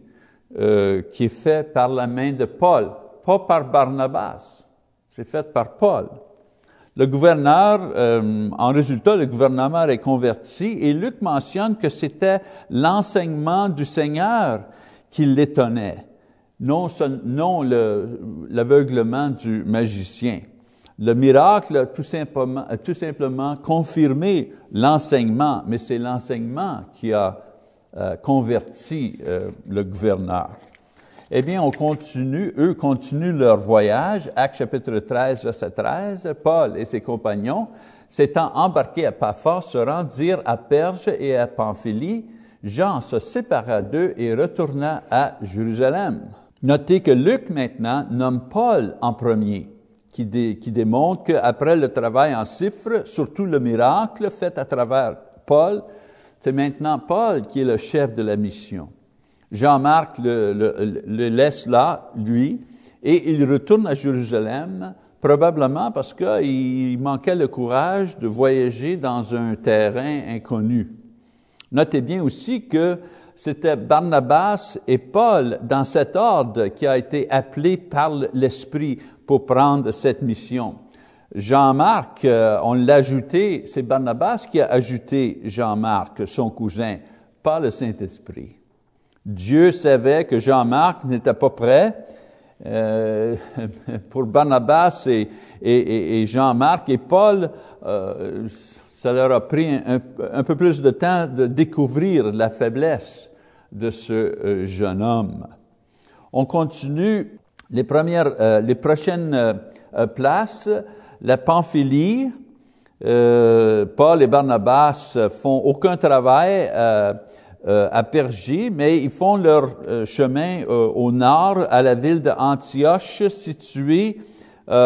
euh, 0.57 1.01
qui 1.01 1.25
est 1.25 1.29
fait 1.29 1.73
par 1.73 1.89
la 1.89 2.07
main 2.07 2.31
de 2.31 2.45
Paul, 2.45 2.91
pas 3.25 3.39
par 3.39 3.69
Barnabas. 3.69 4.63
C'est 5.07 5.27
fait 5.27 5.51
par 5.51 5.75
Paul. 5.75 6.07
Le 6.95 7.05
gouverneur, 7.05 7.91
euh, 7.95 8.49
en 8.57 8.69
résultat, 8.69 9.15
le 9.15 9.25
gouvernement 9.25 9.85
est 9.85 9.99
converti 9.99 10.77
et 10.81 10.93
Luc 10.93 11.21
mentionne 11.21 11.77
que 11.77 11.89
c'était 11.89 12.41
l'enseignement 12.69 13.69
du 13.69 13.85
Seigneur 13.85 14.63
qui 15.09 15.25
l'étonnait, 15.25 16.05
non, 16.59 16.87
non 17.23 17.61
l'aveuglement 18.49 19.29
du 19.29 19.63
magicien. 19.65 20.41
Le 20.97 21.13
miracle 21.13 21.77
a 21.77 21.85
tout 21.85 22.03
simplement, 22.03 22.65
tout 22.83 22.93
simplement 22.93 23.55
confirmé 23.55 24.51
l'enseignement, 24.73 25.63
mais 25.65 25.77
c'est 25.77 25.97
l'enseignement 25.97 26.81
qui 26.93 27.13
a 27.13 27.39
euh, 27.97 28.17
converti 28.17 29.17
euh, 29.25 29.51
le 29.67 29.83
gouverneur. 29.83 30.49
Eh 31.31 31.43
bien, 31.43 31.61
on 31.61 31.69
continue, 31.69 32.51
eux 32.57 32.73
continuent 32.73 33.37
leur 33.37 33.57
voyage. 33.57 34.31
Acte 34.35 34.55
chapitre 34.55 34.97
13, 34.97 35.43
verset 35.43 35.69
13. 35.69 36.33
Paul 36.43 36.75
et 36.75 36.85
ses 36.85 37.01
compagnons, 37.01 37.67
s'étant 38.07 38.51
embarqués 38.55 39.05
à 39.05 39.11
Paphos, 39.11 39.61
se 39.61 39.77
rendirent 39.77 40.41
à 40.43 40.57
Perge 40.57 41.07
et 41.19 41.37
à 41.37 41.45
Pamphylie. 41.45 42.25
Jean 42.63 42.99
se 43.01 43.19
sépara 43.19 43.83
d'eux 43.83 44.15
et 44.17 44.33
retourna 44.33 45.03
à 45.11 45.35
Jérusalem. 45.43 46.31
Notez 46.63 47.01
que 47.01 47.11
Luc 47.11 47.51
maintenant 47.51 48.07
nomme 48.09 48.49
Paul 48.49 48.95
en 48.99 49.13
premier, 49.13 49.69
qui, 50.11 50.27
qui 50.59 50.71
démontre 50.71 51.25
qu'après 51.25 51.75
le 51.75 51.93
travail 51.93 52.35
en 52.35 52.43
chiffres, 52.43 53.03
surtout 53.05 53.45
le 53.45 53.59
miracle 53.59 54.31
fait 54.31 54.57
à 54.57 54.65
travers 54.65 55.15
Paul, 55.45 55.83
c'est 56.39 56.51
maintenant 56.51 56.97
Paul 56.97 57.41
qui 57.43 57.61
est 57.61 57.65
le 57.65 57.77
chef 57.77 58.15
de 58.15 58.23
la 58.23 58.35
mission. 58.35 58.89
Jean-Marc 59.51 60.17
le, 60.19 61.29
laisse 61.29 61.65
là, 61.65 62.09
lui, 62.15 62.61
et 63.01 63.31
il 63.31 63.49
retourne 63.49 63.87
à 63.87 63.95
Jérusalem, 63.95 64.93
probablement 65.21 65.91
parce 65.91 66.13
qu'il 66.13 66.99
manquait 66.99 67.35
le 67.35 67.47
courage 67.47 68.17
de 68.19 68.27
voyager 68.27 68.97
dans 68.97 69.33
un 69.33 69.55
terrain 69.55 70.21
inconnu. 70.27 70.91
Notez 71.71 72.01
bien 72.01 72.23
aussi 72.23 72.67
que 72.67 72.99
c'était 73.35 73.75
Barnabas 73.75 74.77
et 74.87 74.97
Paul 74.97 75.59
dans 75.63 75.83
cet 75.83 76.15
ordre 76.15 76.67
qui 76.67 76.85
a 76.85 76.97
été 76.97 77.29
appelé 77.31 77.77
par 77.77 78.11
l'Esprit 78.33 78.99
pour 79.25 79.45
prendre 79.45 79.91
cette 79.91 80.21
mission. 80.21 80.75
Jean-Marc, 81.33 82.25
euh, 82.25 82.59
on 82.63 82.73
l'a 82.73 82.95
ajouté, 82.95 83.63
c'est 83.65 83.83
Barnabas 83.83 84.47
qui 84.51 84.59
a 84.59 84.67
ajouté 84.67 85.41
Jean-Marc, 85.43 86.27
son 86.27 86.49
cousin, 86.49 86.97
par 87.43 87.59
le 87.59 87.69
Saint-Esprit. 87.69 88.58
Dieu 89.25 89.71
savait 89.71 90.25
que 90.25 90.39
Jean-Marc 90.39 91.03
n'était 91.03 91.33
pas 91.33 91.49
prêt. 91.49 92.05
Euh, 92.65 93.37
pour 94.09 94.25
Barnabas 94.25 95.07
et, 95.61 96.25
Jean-Marc 96.27 96.89
et 96.89 96.97
Paul, 96.97 97.49
euh, 97.85 98.47
ça 98.91 99.13
leur 99.13 99.31
a 99.31 99.47
pris 99.47 99.79
un, 99.85 100.43
peu 100.43 100.55
plus 100.55 100.81
de 100.81 100.89
temps 100.89 101.27
de 101.27 101.47
découvrir 101.47 102.33
la 102.33 102.49
faiblesse 102.49 103.29
de 103.71 103.89
ce 103.89 104.13
euh, 104.13 104.65
jeune 104.65 105.01
homme. 105.01 105.47
On 106.33 106.45
continue 106.45 107.39
les 107.71 107.83
premières, 107.83 108.61
les 108.61 108.75
prochaines 108.75 109.59
places, 110.15 110.69
la 111.21 111.37
Pamphylie. 111.37 112.31
Paul 112.99 114.21
et 114.21 114.27
Barnabas 114.27 115.17
font 115.29 115.57
aucun 115.57 115.95
travail 115.97 116.71
à 117.65 118.03
Pergé, 118.03 118.69
mais 118.69 118.99
ils 118.99 119.09
font 119.09 119.35
leur 119.35 119.69
euh, 119.87 120.05
chemin 120.05 120.61
euh, 120.61 120.87
au 120.87 121.11
nord 121.11 121.65
à 121.69 121.81
la 121.81 121.93
ville 121.93 122.21
d'Antioche, 122.21 123.27
située 123.27 124.19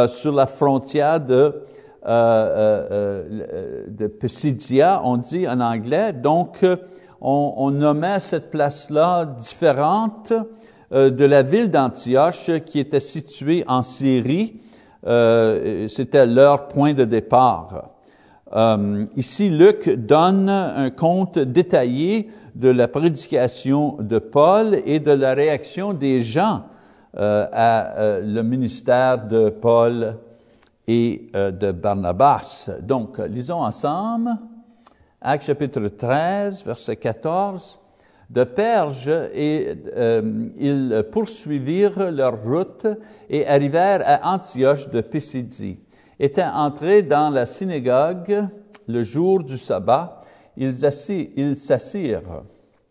sur 0.08 0.32
la 0.32 0.48
frontière 0.48 1.20
de, 1.20 1.62
de 2.06 4.08
Pisidia, 4.08 5.02
on 5.04 5.18
dit 5.18 5.46
en 5.46 5.60
anglais. 5.60 6.14
Donc, 6.14 6.66
on, 7.20 7.54
on 7.58 7.72
nommait 7.72 8.22
cette 8.22 8.50
place-là 8.50 9.26
différente 9.26 10.32
de 10.90 11.26
la 11.26 11.44
ville 11.44 11.70
d'Antioche 11.70 12.50
qui 12.66 12.80
était 12.80 13.02
située 13.02 13.66
en 13.68 13.82
Syrie. 13.82 14.62
C'était 15.04 16.26
leur 16.26 16.70
point 16.70 16.94
de 16.94 17.04
départ. 17.04 17.93
Ici, 19.16 19.50
Luc 19.50 19.90
donne 19.90 20.50
un 20.50 20.90
compte 20.92 21.40
détaillé 21.40 22.30
de 22.56 22.70
la 22.70 22.88
prédication 22.88 23.98
de 24.00 24.20
Paul 24.20 24.80
et 24.86 25.00
de 25.00 25.12
la 25.12 25.34
réaction 25.34 25.94
des 25.94 26.22
gens 26.22 26.64
euh, 27.16 27.48
à 27.52 27.98
euh, 28.00 28.22
le 28.22 28.42
ministère 28.42 29.28
de 29.28 29.50
Paul 29.50 30.18
et 30.88 31.30
euh, 31.36 31.52
de 31.52 31.72
Barnabas. 31.72 32.70
Donc, 32.82 33.20
lisons 33.20 33.62
ensemble 33.62 34.32
Acte 35.22 35.46
chapitre 35.46 35.88
13, 35.88 36.66
verset 36.66 36.96
14. 36.96 37.80
De 38.30 38.44
Perge, 38.46 39.10
et, 39.34 39.76
ils 40.58 41.06
poursuivirent 41.12 42.10
leur 42.10 42.44
route 42.44 42.88
et 43.30 43.46
arrivèrent 43.46 44.02
à 44.04 44.34
Antioche 44.34 44.90
de 44.90 45.02
Pisidie. 45.02 45.78
Étant 46.20 46.54
entrés 46.56 47.04
dans 47.04 47.30
la 47.30 47.46
synagogue 47.46 48.48
le 48.88 49.04
jour 49.04 49.44
du 49.44 49.58
sabbat, 49.58 50.22
ils 50.56 50.76
s'assirent. 51.56 52.44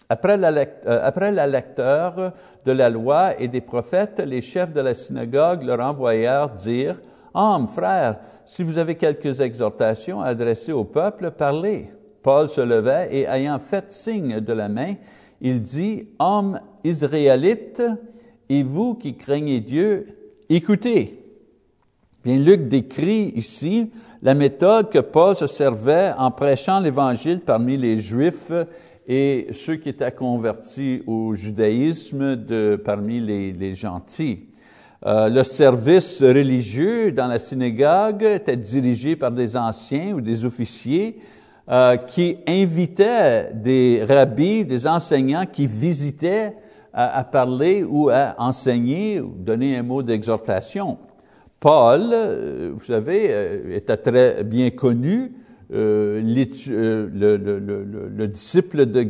Après 0.09 0.37
la, 0.37 0.53
euh, 0.87 1.47
lecteur 1.47 2.33
de 2.67 2.73
la 2.73 2.91
loi 2.91 3.41
et 3.41 3.49
des 3.49 3.61
prophètes, 3.61 4.23
les 4.27 4.43
chefs 4.43 4.73
de 4.73 4.81
la 4.81 4.95
synagogue 4.95 5.63
leur 5.63 5.81
envoyèrent 5.81 6.51
dire, 6.51 7.01
Homme, 7.35 7.67
frère, 7.67 8.17
si 8.45 8.63
vous 8.63 8.77
avez 8.77 8.97
quelques 8.97 9.41
exhortations 9.41 10.21
adressées 10.21 10.73
au 10.73 10.85
peuple, 10.85 11.31
parlez. 11.31 11.89
Paul 12.23 12.51
se 12.51 12.61
levait 12.61 13.09
et 13.11 13.27
ayant 13.27 13.59
fait 13.59 13.91
signe 13.91 14.41
de 14.41 14.53
la 14.53 14.69
main, 14.69 14.95
il 15.41 15.63
dit, 15.63 16.09
Hommes 16.19 16.61
israélites, 16.85 17.83
et 18.49 18.63
vous 18.63 18.95
qui 18.95 19.17
craignez 19.17 19.61
Dieu, 19.61 20.07
écoutez. 20.51 21.22
Bien, 22.25 22.39
Luc 22.39 22.69
décrit 22.69 23.33
ici 23.35 23.91
la 24.23 24.35
méthode 24.35 24.91
que 24.91 25.01
Paul 25.01 25.35
se 25.35 25.49
servait 25.49 26.13
en 26.17 26.31
prêchant 26.31 26.79
l'Évangile 26.79 27.41
parmi 27.41 27.77
les 27.77 27.99
Juifs 27.99 28.53
et 29.09 29.49
ceux 29.51 29.75
qui 29.75 29.89
étaient 29.89 30.13
convertis 30.13 31.03
au 31.09 31.35
judaïsme 31.35 32.37
parmi 32.85 33.19
les, 33.19 33.75
gentils. 33.75 34.45
Euh, 35.05 35.29
le 35.31 35.43
service 35.43 36.23
religieux 36.23 37.11
dans 37.11 37.27
la 37.27 37.41
synagogue 37.41 38.23
était 38.23 38.57
dirigé 38.57 39.17
par 39.17 39.33
des 39.33 39.57
anciens 39.57 40.13
ou 40.13 40.21
des 40.21 40.45
officiers 40.45 41.19
euh, 41.69 41.97
qui 41.97 42.37
invitaient 42.47 43.51
des 43.53 44.05
rabbis, 44.09 44.65
des 44.65 44.87
enseignants 44.87 45.47
qui 45.51 45.67
visitaient 45.67 46.55
à 46.95 47.25
parler 47.25 47.83
ou 47.83 48.11
à 48.11 48.35
enseigner 48.39 49.19
ou 49.19 49.35
donner 49.37 49.79
un 49.79 49.83
mot 49.83 50.05
d'exhortation. 50.05 50.99
Paul, 51.63 52.11
euh, 52.13 52.73
vous 52.75 52.85
savez, 52.85 53.29
euh, 53.31 53.77
était 53.77 53.97
très 53.97 54.43
bien 54.43 54.71
connu 54.71 55.31
euh, 55.73 56.21
le, 56.21 57.07
le, 57.07 57.37
le, 57.37 58.09
le, 58.09 58.27
disciple 58.27 58.87
de 58.87 59.03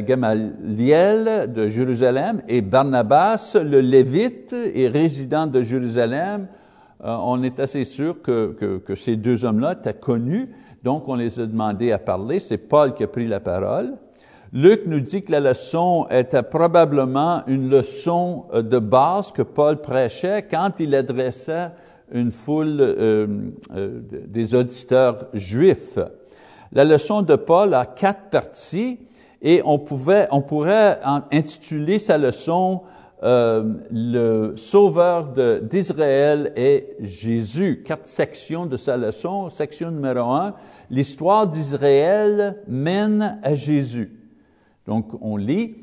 Gamaliel 0.00 1.52
de 1.52 1.68
Jérusalem 1.68 2.40
et 2.48 2.62
Barnabas, 2.62 3.54
le 3.62 3.80
Lévite 3.80 4.56
et 4.74 4.88
résident 4.88 5.46
de 5.46 5.62
Jérusalem. 5.62 6.46
on 7.04 7.42
est 7.42 7.60
assez 7.60 7.84
sûr 7.84 8.22
que, 8.22 8.78
que, 8.78 8.94
ces 8.94 9.16
deux 9.16 9.44
hommes-là 9.44 9.74
étaient 9.78 9.92
connus, 9.92 10.48
donc 10.82 11.06
on 11.06 11.16
les 11.16 11.38
a 11.38 11.44
demandé 11.44 11.92
à 11.92 11.98
parler. 11.98 12.40
C'est 12.40 12.56
Paul 12.56 12.94
qui 12.94 13.04
a 13.04 13.08
pris 13.08 13.26
la 13.26 13.40
parole. 13.40 13.92
Luc 14.54 14.84
nous 14.86 15.00
dit 15.00 15.22
que 15.22 15.32
la 15.32 15.40
leçon 15.40 16.06
était 16.10 16.42
probablement 16.42 17.42
une 17.46 17.68
leçon 17.68 18.46
de 18.54 18.78
base 18.78 19.32
que 19.32 19.42
Paul 19.42 19.82
prêchait 19.82 20.46
quand 20.50 20.80
il 20.80 20.94
adressait 20.94 21.70
une 22.12 22.32
foule 22.32 22.78
euh, 22.80 23.26
euh, 23.74 24.00
des 24.26 24.54
auditeurs 24.54 25.26
juifs. 25.32 25.98
La 26.72 26.84
leçon 26.84 27.22
de 27.22 27.36
Paul 27.36 27.74
a 27.74 27.86
quatre 27.86 28.30
parties 28.30 28.98
et 29.42 29.62
on, 29.64 29.78
pouvait, 29.78 30.28
on 30.30 30.42
pourrait 30.42 31.00
intituler 31.30 31.98
sa 31.98 32.18
leçon 32.18 32.82
euh, 33.22 33.74
Le 33.90 34.54
Sauveur 34.56 35.28
d'Israël 35.62 36.52
est 36.56 36.96
Jésus. 37.00 37.82
Quatre 37.84 38.06
sections 38.06 38.66
de 38.66 38.76
sa 38.76 38.96
leçon. 38.96 39.50
Section 39.50 39.90
numéro 39.90 40.30
un, 40.30 40.54
l'histoire 40.90 41.46
d'Israël 41.46 42.62
mène 42.68 43.40
à 43.42 43.54
Jésus. 43.54 44.12
Donc 44.86 45.10
on 45.20 45.36
lit, 45.36 45.76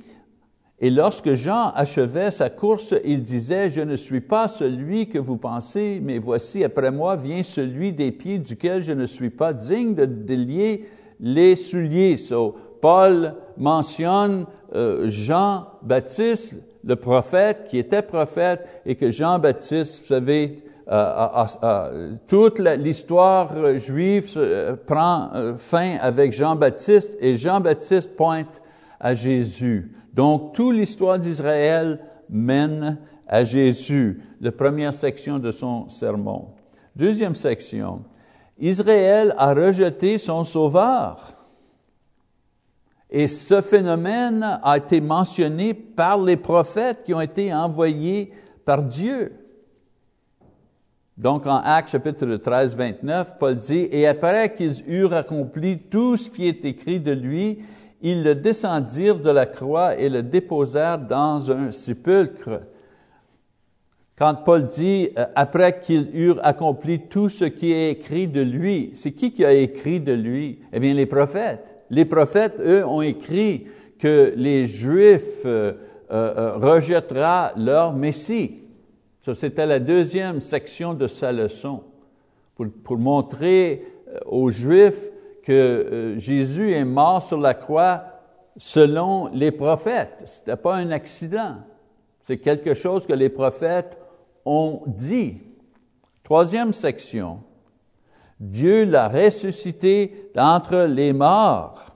et 0.80 0.92
lorsque 0.92 1.34
Jean 1.34 1.72
achevait 1.74 2.30
sa 2.30 2.52
course, 2.52 2.94
il 3.04 3.24
disait, 3.24 3.72
Je 3.72 3.82
ne 3.82 3.96
suis 3.96 4.22
pas 4.22 4.48
celui 4.48 5.10
que 5.10 5.18
vous 5.18 5.38
pensez, 5.38 6.00
mais 6.04 6.20
voici, 6.20 6.64
après 6.64 6.92
moi 6.92 7.16
vient 7.16 7.42
celui 7.42 7.94
des 7.94 8.12
pieds 8.12 8.38
duquel 8.38 8.84
je 8.84 8.92
ne 8.92 9.08
suis 9.08 9.32
pas 9.32 9.54
digne 9.54 9.96
de 9.96 10.06
délier 10.06 10.88
les 11.20 11.56
souliers. 11.56 12.18
So, 12.18 12.56
Paul 12.80 13.34
mentionne 13.58 14.46
euh, 14.76 15.10
Jean-Baptiste, 15.10 16.58
le 16.84 16.96
prophète, 16.96 17.66
qui 17.68 17.80
était 17.80 18.04
prophète, 18.04 18.64
et 18.86 18.94
que 18.94 19.10
Jean-Baptiste, 19.10 20.02
vous 20.02 20.08
savez, 20.08 20.64
euh, 20.90 21.28
euh, 21.64 22.12
toute 22.28 22.60
l'histoire 22.60 23.80
juive 23.80 24.40
prend 24.86 25.56
fin 25.58 25.98
avec 26.00 26.34
Jean-Baptiste, 26.34 27.18
et 27.20 27.36
Jean-Baptiste 27.36 28.16
pointe 28.16 28.62
à 29.00 29.16
Jésus. 29.16 29.92
Donc, 30.18 30.54
toute 30.54 30.76
l'histoire 30.76 31.20
d'Israël 31.20 32.00
mène 32.28 32.98
à 33.28 33.44
Jésus, 33.44 34.20
la 34.42 34.52
première 34.52 34.92
section 34.92 35.38
de 35.38 35.52
son 35.52 35.90
sermon. 35.90 36.56
Deuxième 36.96 37.36
section, 37.36 38.02
Israël 38.58 39.36
a 39.38 39.54
rejeté 39.54 40.18
son 40.18 40.44
sauveur. 40.44 41.34
Et 43.12 43.28
ce 43.28 43.62
phénomène 43.62 44.60
a 44.64 44.78
été 44.78 45.02
mentionné 45.02 45.76
par 45.76 46.20
les 46.20 46.36
prophètes 46.36 47.04
qui 47.04 47.14
ont 47.14 47.22
été 47.22 47.54
envoyés 47.54 48.34
par 48.66 48.84
Dieu. 48.84 49.34
Donc 51.16 51.46
en 51.46 51.58
Actes 51.58 51.92
chapitre 51.92 52.38
13, 52.38 52.76
29, 52.76 53.38
Paul 53.38 53.56
dit, 53.56 53.88
Et 53.92 54.08
après 54.08 54.56
qu'ils 54.56 54.84
eurent 54.88 55.14
accompli 55.14 55.78
tout 55.78 56.18
ce 56.18 56.32
qui 56.32 56.48
est 56.48 56.66
écrit 56.66 57.00
de 57.00 57.12
lui, 57.12 57.60
ils 58.02 58.24
le 58.24 58.36
descendirent 58.36 59.20
de 59.20 59.32
la 59.32 59.46
croix 59.46 59.98
et 59.98 60.10
le 60.10 60.24
déposèrent 60.24 61.00
dans 61.00 61.52
un 61.52 61.72
sépulcre. 61.72 62.62
Quand 64.18 64.36
Paul 64.44 64.66
dit, 64.66 65.10
euh, 65.18 65.26
après 65.36 65.80
qu'ils 65.80 66.10
eurent 66.16 66.40
accompli 66.44 67.02
tout 67.08 67.30
ce 67.30 67.46
qui 67.46 67.72
est 67.72 67.92
écrit 67.92 68.28
de 68.28 68.42
lui, 68.42 68.92
c'est 68.96 69.12
qui 69.12 69.32
qui 69.32 69.46
a 69.46 69.54
écrit 69.54 70.00
de 70.00 70.14
lui? 70.14 70.60
Eh 70.74 70.80
bien, 70.80 70.94
les 70.94 71.06
prophètes. 71.06 71.76
Les 71.90 72.06
prophètes, 72.06 72.60
eux, 72.60 72.86
ont 72.86 73.02
écrit 73.02 73.68
que 74.00 74.34
les 74.36 74.66
Juifs 74.66 75.44
euh, 75.46 75.74
euh, 76.12 76.54
rejettera 76.56 77.54
leur 77.58 77.94
Messie. 77.94 78.56
Ça, 79.20 79.36
c'était 79.36 79.66
la 79.66 79.80
deuxième 79.80 80.42
section 80.42 80.94
de 80.94 81.06
sa 81.06 81.32
leçon, 81.32 81.84
pour 82.84 82.98
montrer 82.98 83.86
aux 84.26 84.50
Juifs 84.50 85.12
que 85.48 85.54
euh, 85.54 86.20
Jésus 86.20 86.74
est 86.74 86.84
mort 86.84 87.24
sur 87.24 87.40
la 87.40 87.54
croix 87.54 88.04
selon 88.58 89.28
les 89.28 89.54
prophètes. 89.54 90.24
Ce 90.26 90.40
n'était 90.42 90.58
pas 90.58 90.76
un 90.76 90.92
accident. 90.92 91.56
C'est 92.24 92.40
quelque 92.40 92.74
chose 92.74 93.08
que 93.08 93.14
les 93.14 93.30
prophètes 93.30 93.98
ont 94.44 94.82
dit. 94.88 95.38
Troisième 96.22 96.74
section. 96.74 97.40
Dieu 98.42 98.84
l'a 98.84 99.08
ressuscité 99.08 100.30
d'entre 100.36 100.80
les 100.80 101.14
morts. 101.14 101.96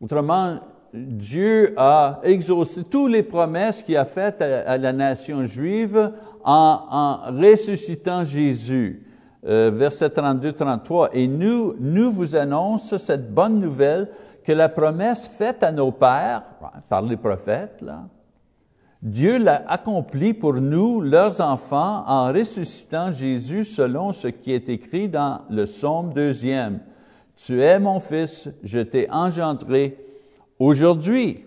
Autrement, 0.00 0.58
Dieu 0.92 1.74
a 1.76 2.18
exaucé 2.24 2.82
toutes 2.82 3.12
les 3.12 3.22
promesses 3.22 3.84
qu'il 3.84 3.96
a 3.96 4.04
faites 4.04 4.42
à, 4.42 4.76
la 4.78 4.92
nation 4.92 5.46
juive 5.46 6.12
en, 6.42 6.80
en 6.90 7.40
ressuscitant 7.40 8.24
Jésus. 8.24 9.06
Euh, 9.46 9.70
verset 9.72 10.08
32-33. 10.08 11.10
Et 11.12 11.26
nous, 11.26 11.74
nous 11.78 12.12
vous 12.12 12.36
annonce 12.36 12.96
cette 12.98 13.32
bonne 13.32 13.58
nouvelle 13.58 14.08
que 14.44 14.52
la 14.52 14.68
promesse 14.68 15.28
faite 15.28 15.62
à 15.62 15.72
nos 15.72 15.92
pères, 15.92 16.42
par 16.88 17.02
les 17.02 17.16
prophètes, 17.16 17.80
là, 17.82 18.04
Dieu 19.02 19.38
l'a 19.38 19.64
accomplie 19.66 20.34
pour 20.34 20.54
nous, 20.54 21.00
leurs 21.00 21.40
enfants, 21.40 22.04
en 22.06 22.30
ressuscitant 22.34 23.12
Jésus 23.12 23.64
selon 23.64 24.12
ce 24.12 24.28
qui 24.28 24.52
est 24.52 24.68
écrit 24.68 25.08
dans 25.08 25.40
le 25.48 25.64
psaume 25.64 26.12
deuxième. 26.12 26.80
Tu 27.34 27.62
es 27.62 27.78
mon 27.78 27.98
fils, 27.98 28.50
je 28.62 28.80
t'ai 28.80 29.10
engendré 29.10 29.96
aujourd'hui. 30.58 31.46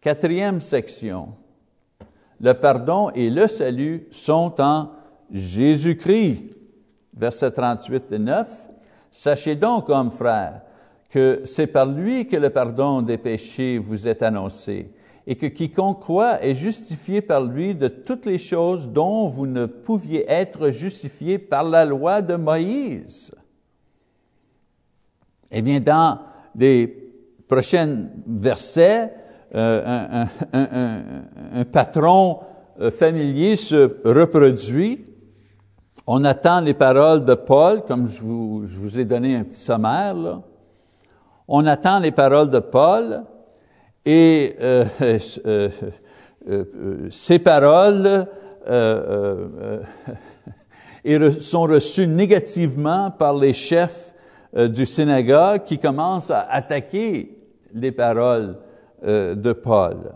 Quatrième 0.00 0.60
section. 0.60 1.30
Le 2.40 2.52
pardon 2.52 3.10
et 3.10 3.28
le 3.28 3.48
salut 3.48 4.06
sont 4.12 4.54
en 4.60 4.90
Jésus-Christ 5.32 6.55
versets 7.16 7.50
38 7.50 8.12
et 8.12 8.18
9. 8.18 8.68
Sachez 9.10 9.54
donc, 9.54 9.88
hommes 9.88 10.10
frères, 10.10 10.60
que 11.10 11.42
c'est 11.44 11.66
par 11.66 11.86
lui 11.86 12.26
que 12.26 12.36
le 12.36 12.50
pardon 12.50 13.02
des 13.02 13.18
péchés 13.18 13.78
vous 13.78 14.06
est 14.06 14.22
annoncé, 14.22 14.92
et 15.26 15.36
que 15.36 15.46
quiconque 15.46 16.00
croit 16.00 16.44
est 16.44 16.54
justifié 16.54 17.20
par 17.20 17.42
lui 17.44 17.74
de 17.74 17.88
toutes 17.88 18.26
les 18.26 18.38
choses 18.38 18.88
dont 18.88 19.26
vous 19.26 19.46
ne 19.46 19.66
pouviez 19.66 20.30
être 20.30 20.70
justifiés 20.70 21.38
par 21.38 21.64
la 21.64 21.84
loi 21.84 22.22
de 22.22 22.36
Moïse. 22.36 23.32
Eh 25.50 25.62
bien, 25.62 25.80
dans 25.80 26.18
les 26.54 26.86
prochains 27.48 28.08
versets, 28.26 29.12
euh, 29.54 30.26
un, 30.52 31.64
patron 31.64 32.40
euh, 32.80 32.90
familier 32.90 33.56
se 33.56 33.96
reproduit 34.04 35.06
on 36.06 36.24
attend 36.24 36.60
les 36.60 36.74
paroles 36.74 37.24
de 37.24 37.34
Paul, 37.34 37.82
comme 37.82 38.08
je 38.08 38.22
vous, 38.22 38.98
ai 38.98 39.04
donné 39.04 39.36
un 39.36 39.44
petit 39.44 39.58
sommaire. 39.58 40.14
On 41.48 41.66
attend 41.66 41.98
les 41.98 42.12
paroles 42.12 42.50
de 42.50 42.60
Paul 42.60 43.24
et 44.04 44.54
euh, 44.60 44.84
euh, 45.00 45.18
euh, 46.48 47.08
ces 47.10 47.40
paroles 47.40 48.26
sont 51.40 51.62
reçues 51.62 52.06
négativement 52.06 53.10
par 53.10 53.34
les 53.34 53.52
chefs 53.52 54.14
du 54.54 54.86
synagogue 54.86 55.64
qui 55.64 55.78
commencent 55.78 56.30
à 56.30 56.40
attaquer 56.40 57.36
les 57.74 57.90
paroles 57.92 58.56
de 59.04 59.52
Paul. 59.52 60.14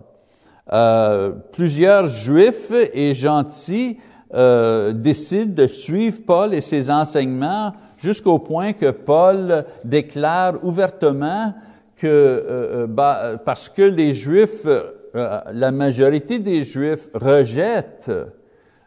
plusieurs 1.53 2.07
juifs 2.07 2.73
et 2.93 3.15
gentils 3.15 3.99
euh, 4.35 4.93
décide 4.93 5.55
de 5.55 5.67
suivre 5.67 6.21
Paul 6.27 6.55
et 6.55 6.61
ses 6.61 6.91
enseignements 6.91 7.73
jusqu'au 7.99 8.39
point 8.39 8.73
que 8.73 8.91
Paul 8.91 9.65
déclare 9.85 10.65
ouvertement 10.65 11.55
que 11.97 12.87
bah, 12.89 13.39
parce 13.45 13.69
que 13.69 13.83
les 13.83 14.15
Juifs, 14.15 14.67
la 15.13 15.71
majorité 15.71 16.39
des 16.39 16.65
Juifs 16.65 17.11
rejettent 17.13 18.11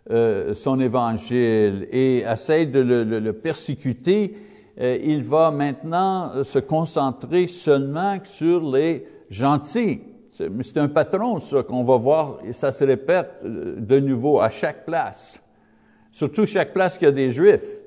son 0.10 0.80
évangile 0.80 1.88
et 1.92 2.24
essayent 2.24 2.66
de 2.66 2.80
le 2.80 3.34
persécuter, 3.34 4.36
il 4.82 5.24
va 5.24 5.52
maintenant 5.52 6.44
se 6.44 6.58
concentrer 6.58 7.46
seulement 7.46 8.18
sur 8.24 8.72
les 8.72 9.06
gentils. 9.30 10.02
C'est 10.34 10.78
un 10.78 10.88
patron, 10.88 11.38
ça, 11.38 11.62
qu'on 11.62 11.84
va 11.84 11.96
voir, 11.98 12.40
et 12.44 12.54
ça 12.54 12.72
se 12.72 12.84
répète 12.84 13.30
euh, 13.46 13.76
de 13.78 14.00
nouveau 14.00 14.40
à 14.40 14.50
chaque 14.50 14.84
place. 14.84 15.40
Surtout 16.12 16.48
chaque 16.48 16.74
place 16.74 16.98
qui 16.98 17.06
a 17.06 17.12
des 17.12 17.30
Juifs. 17.30 17.82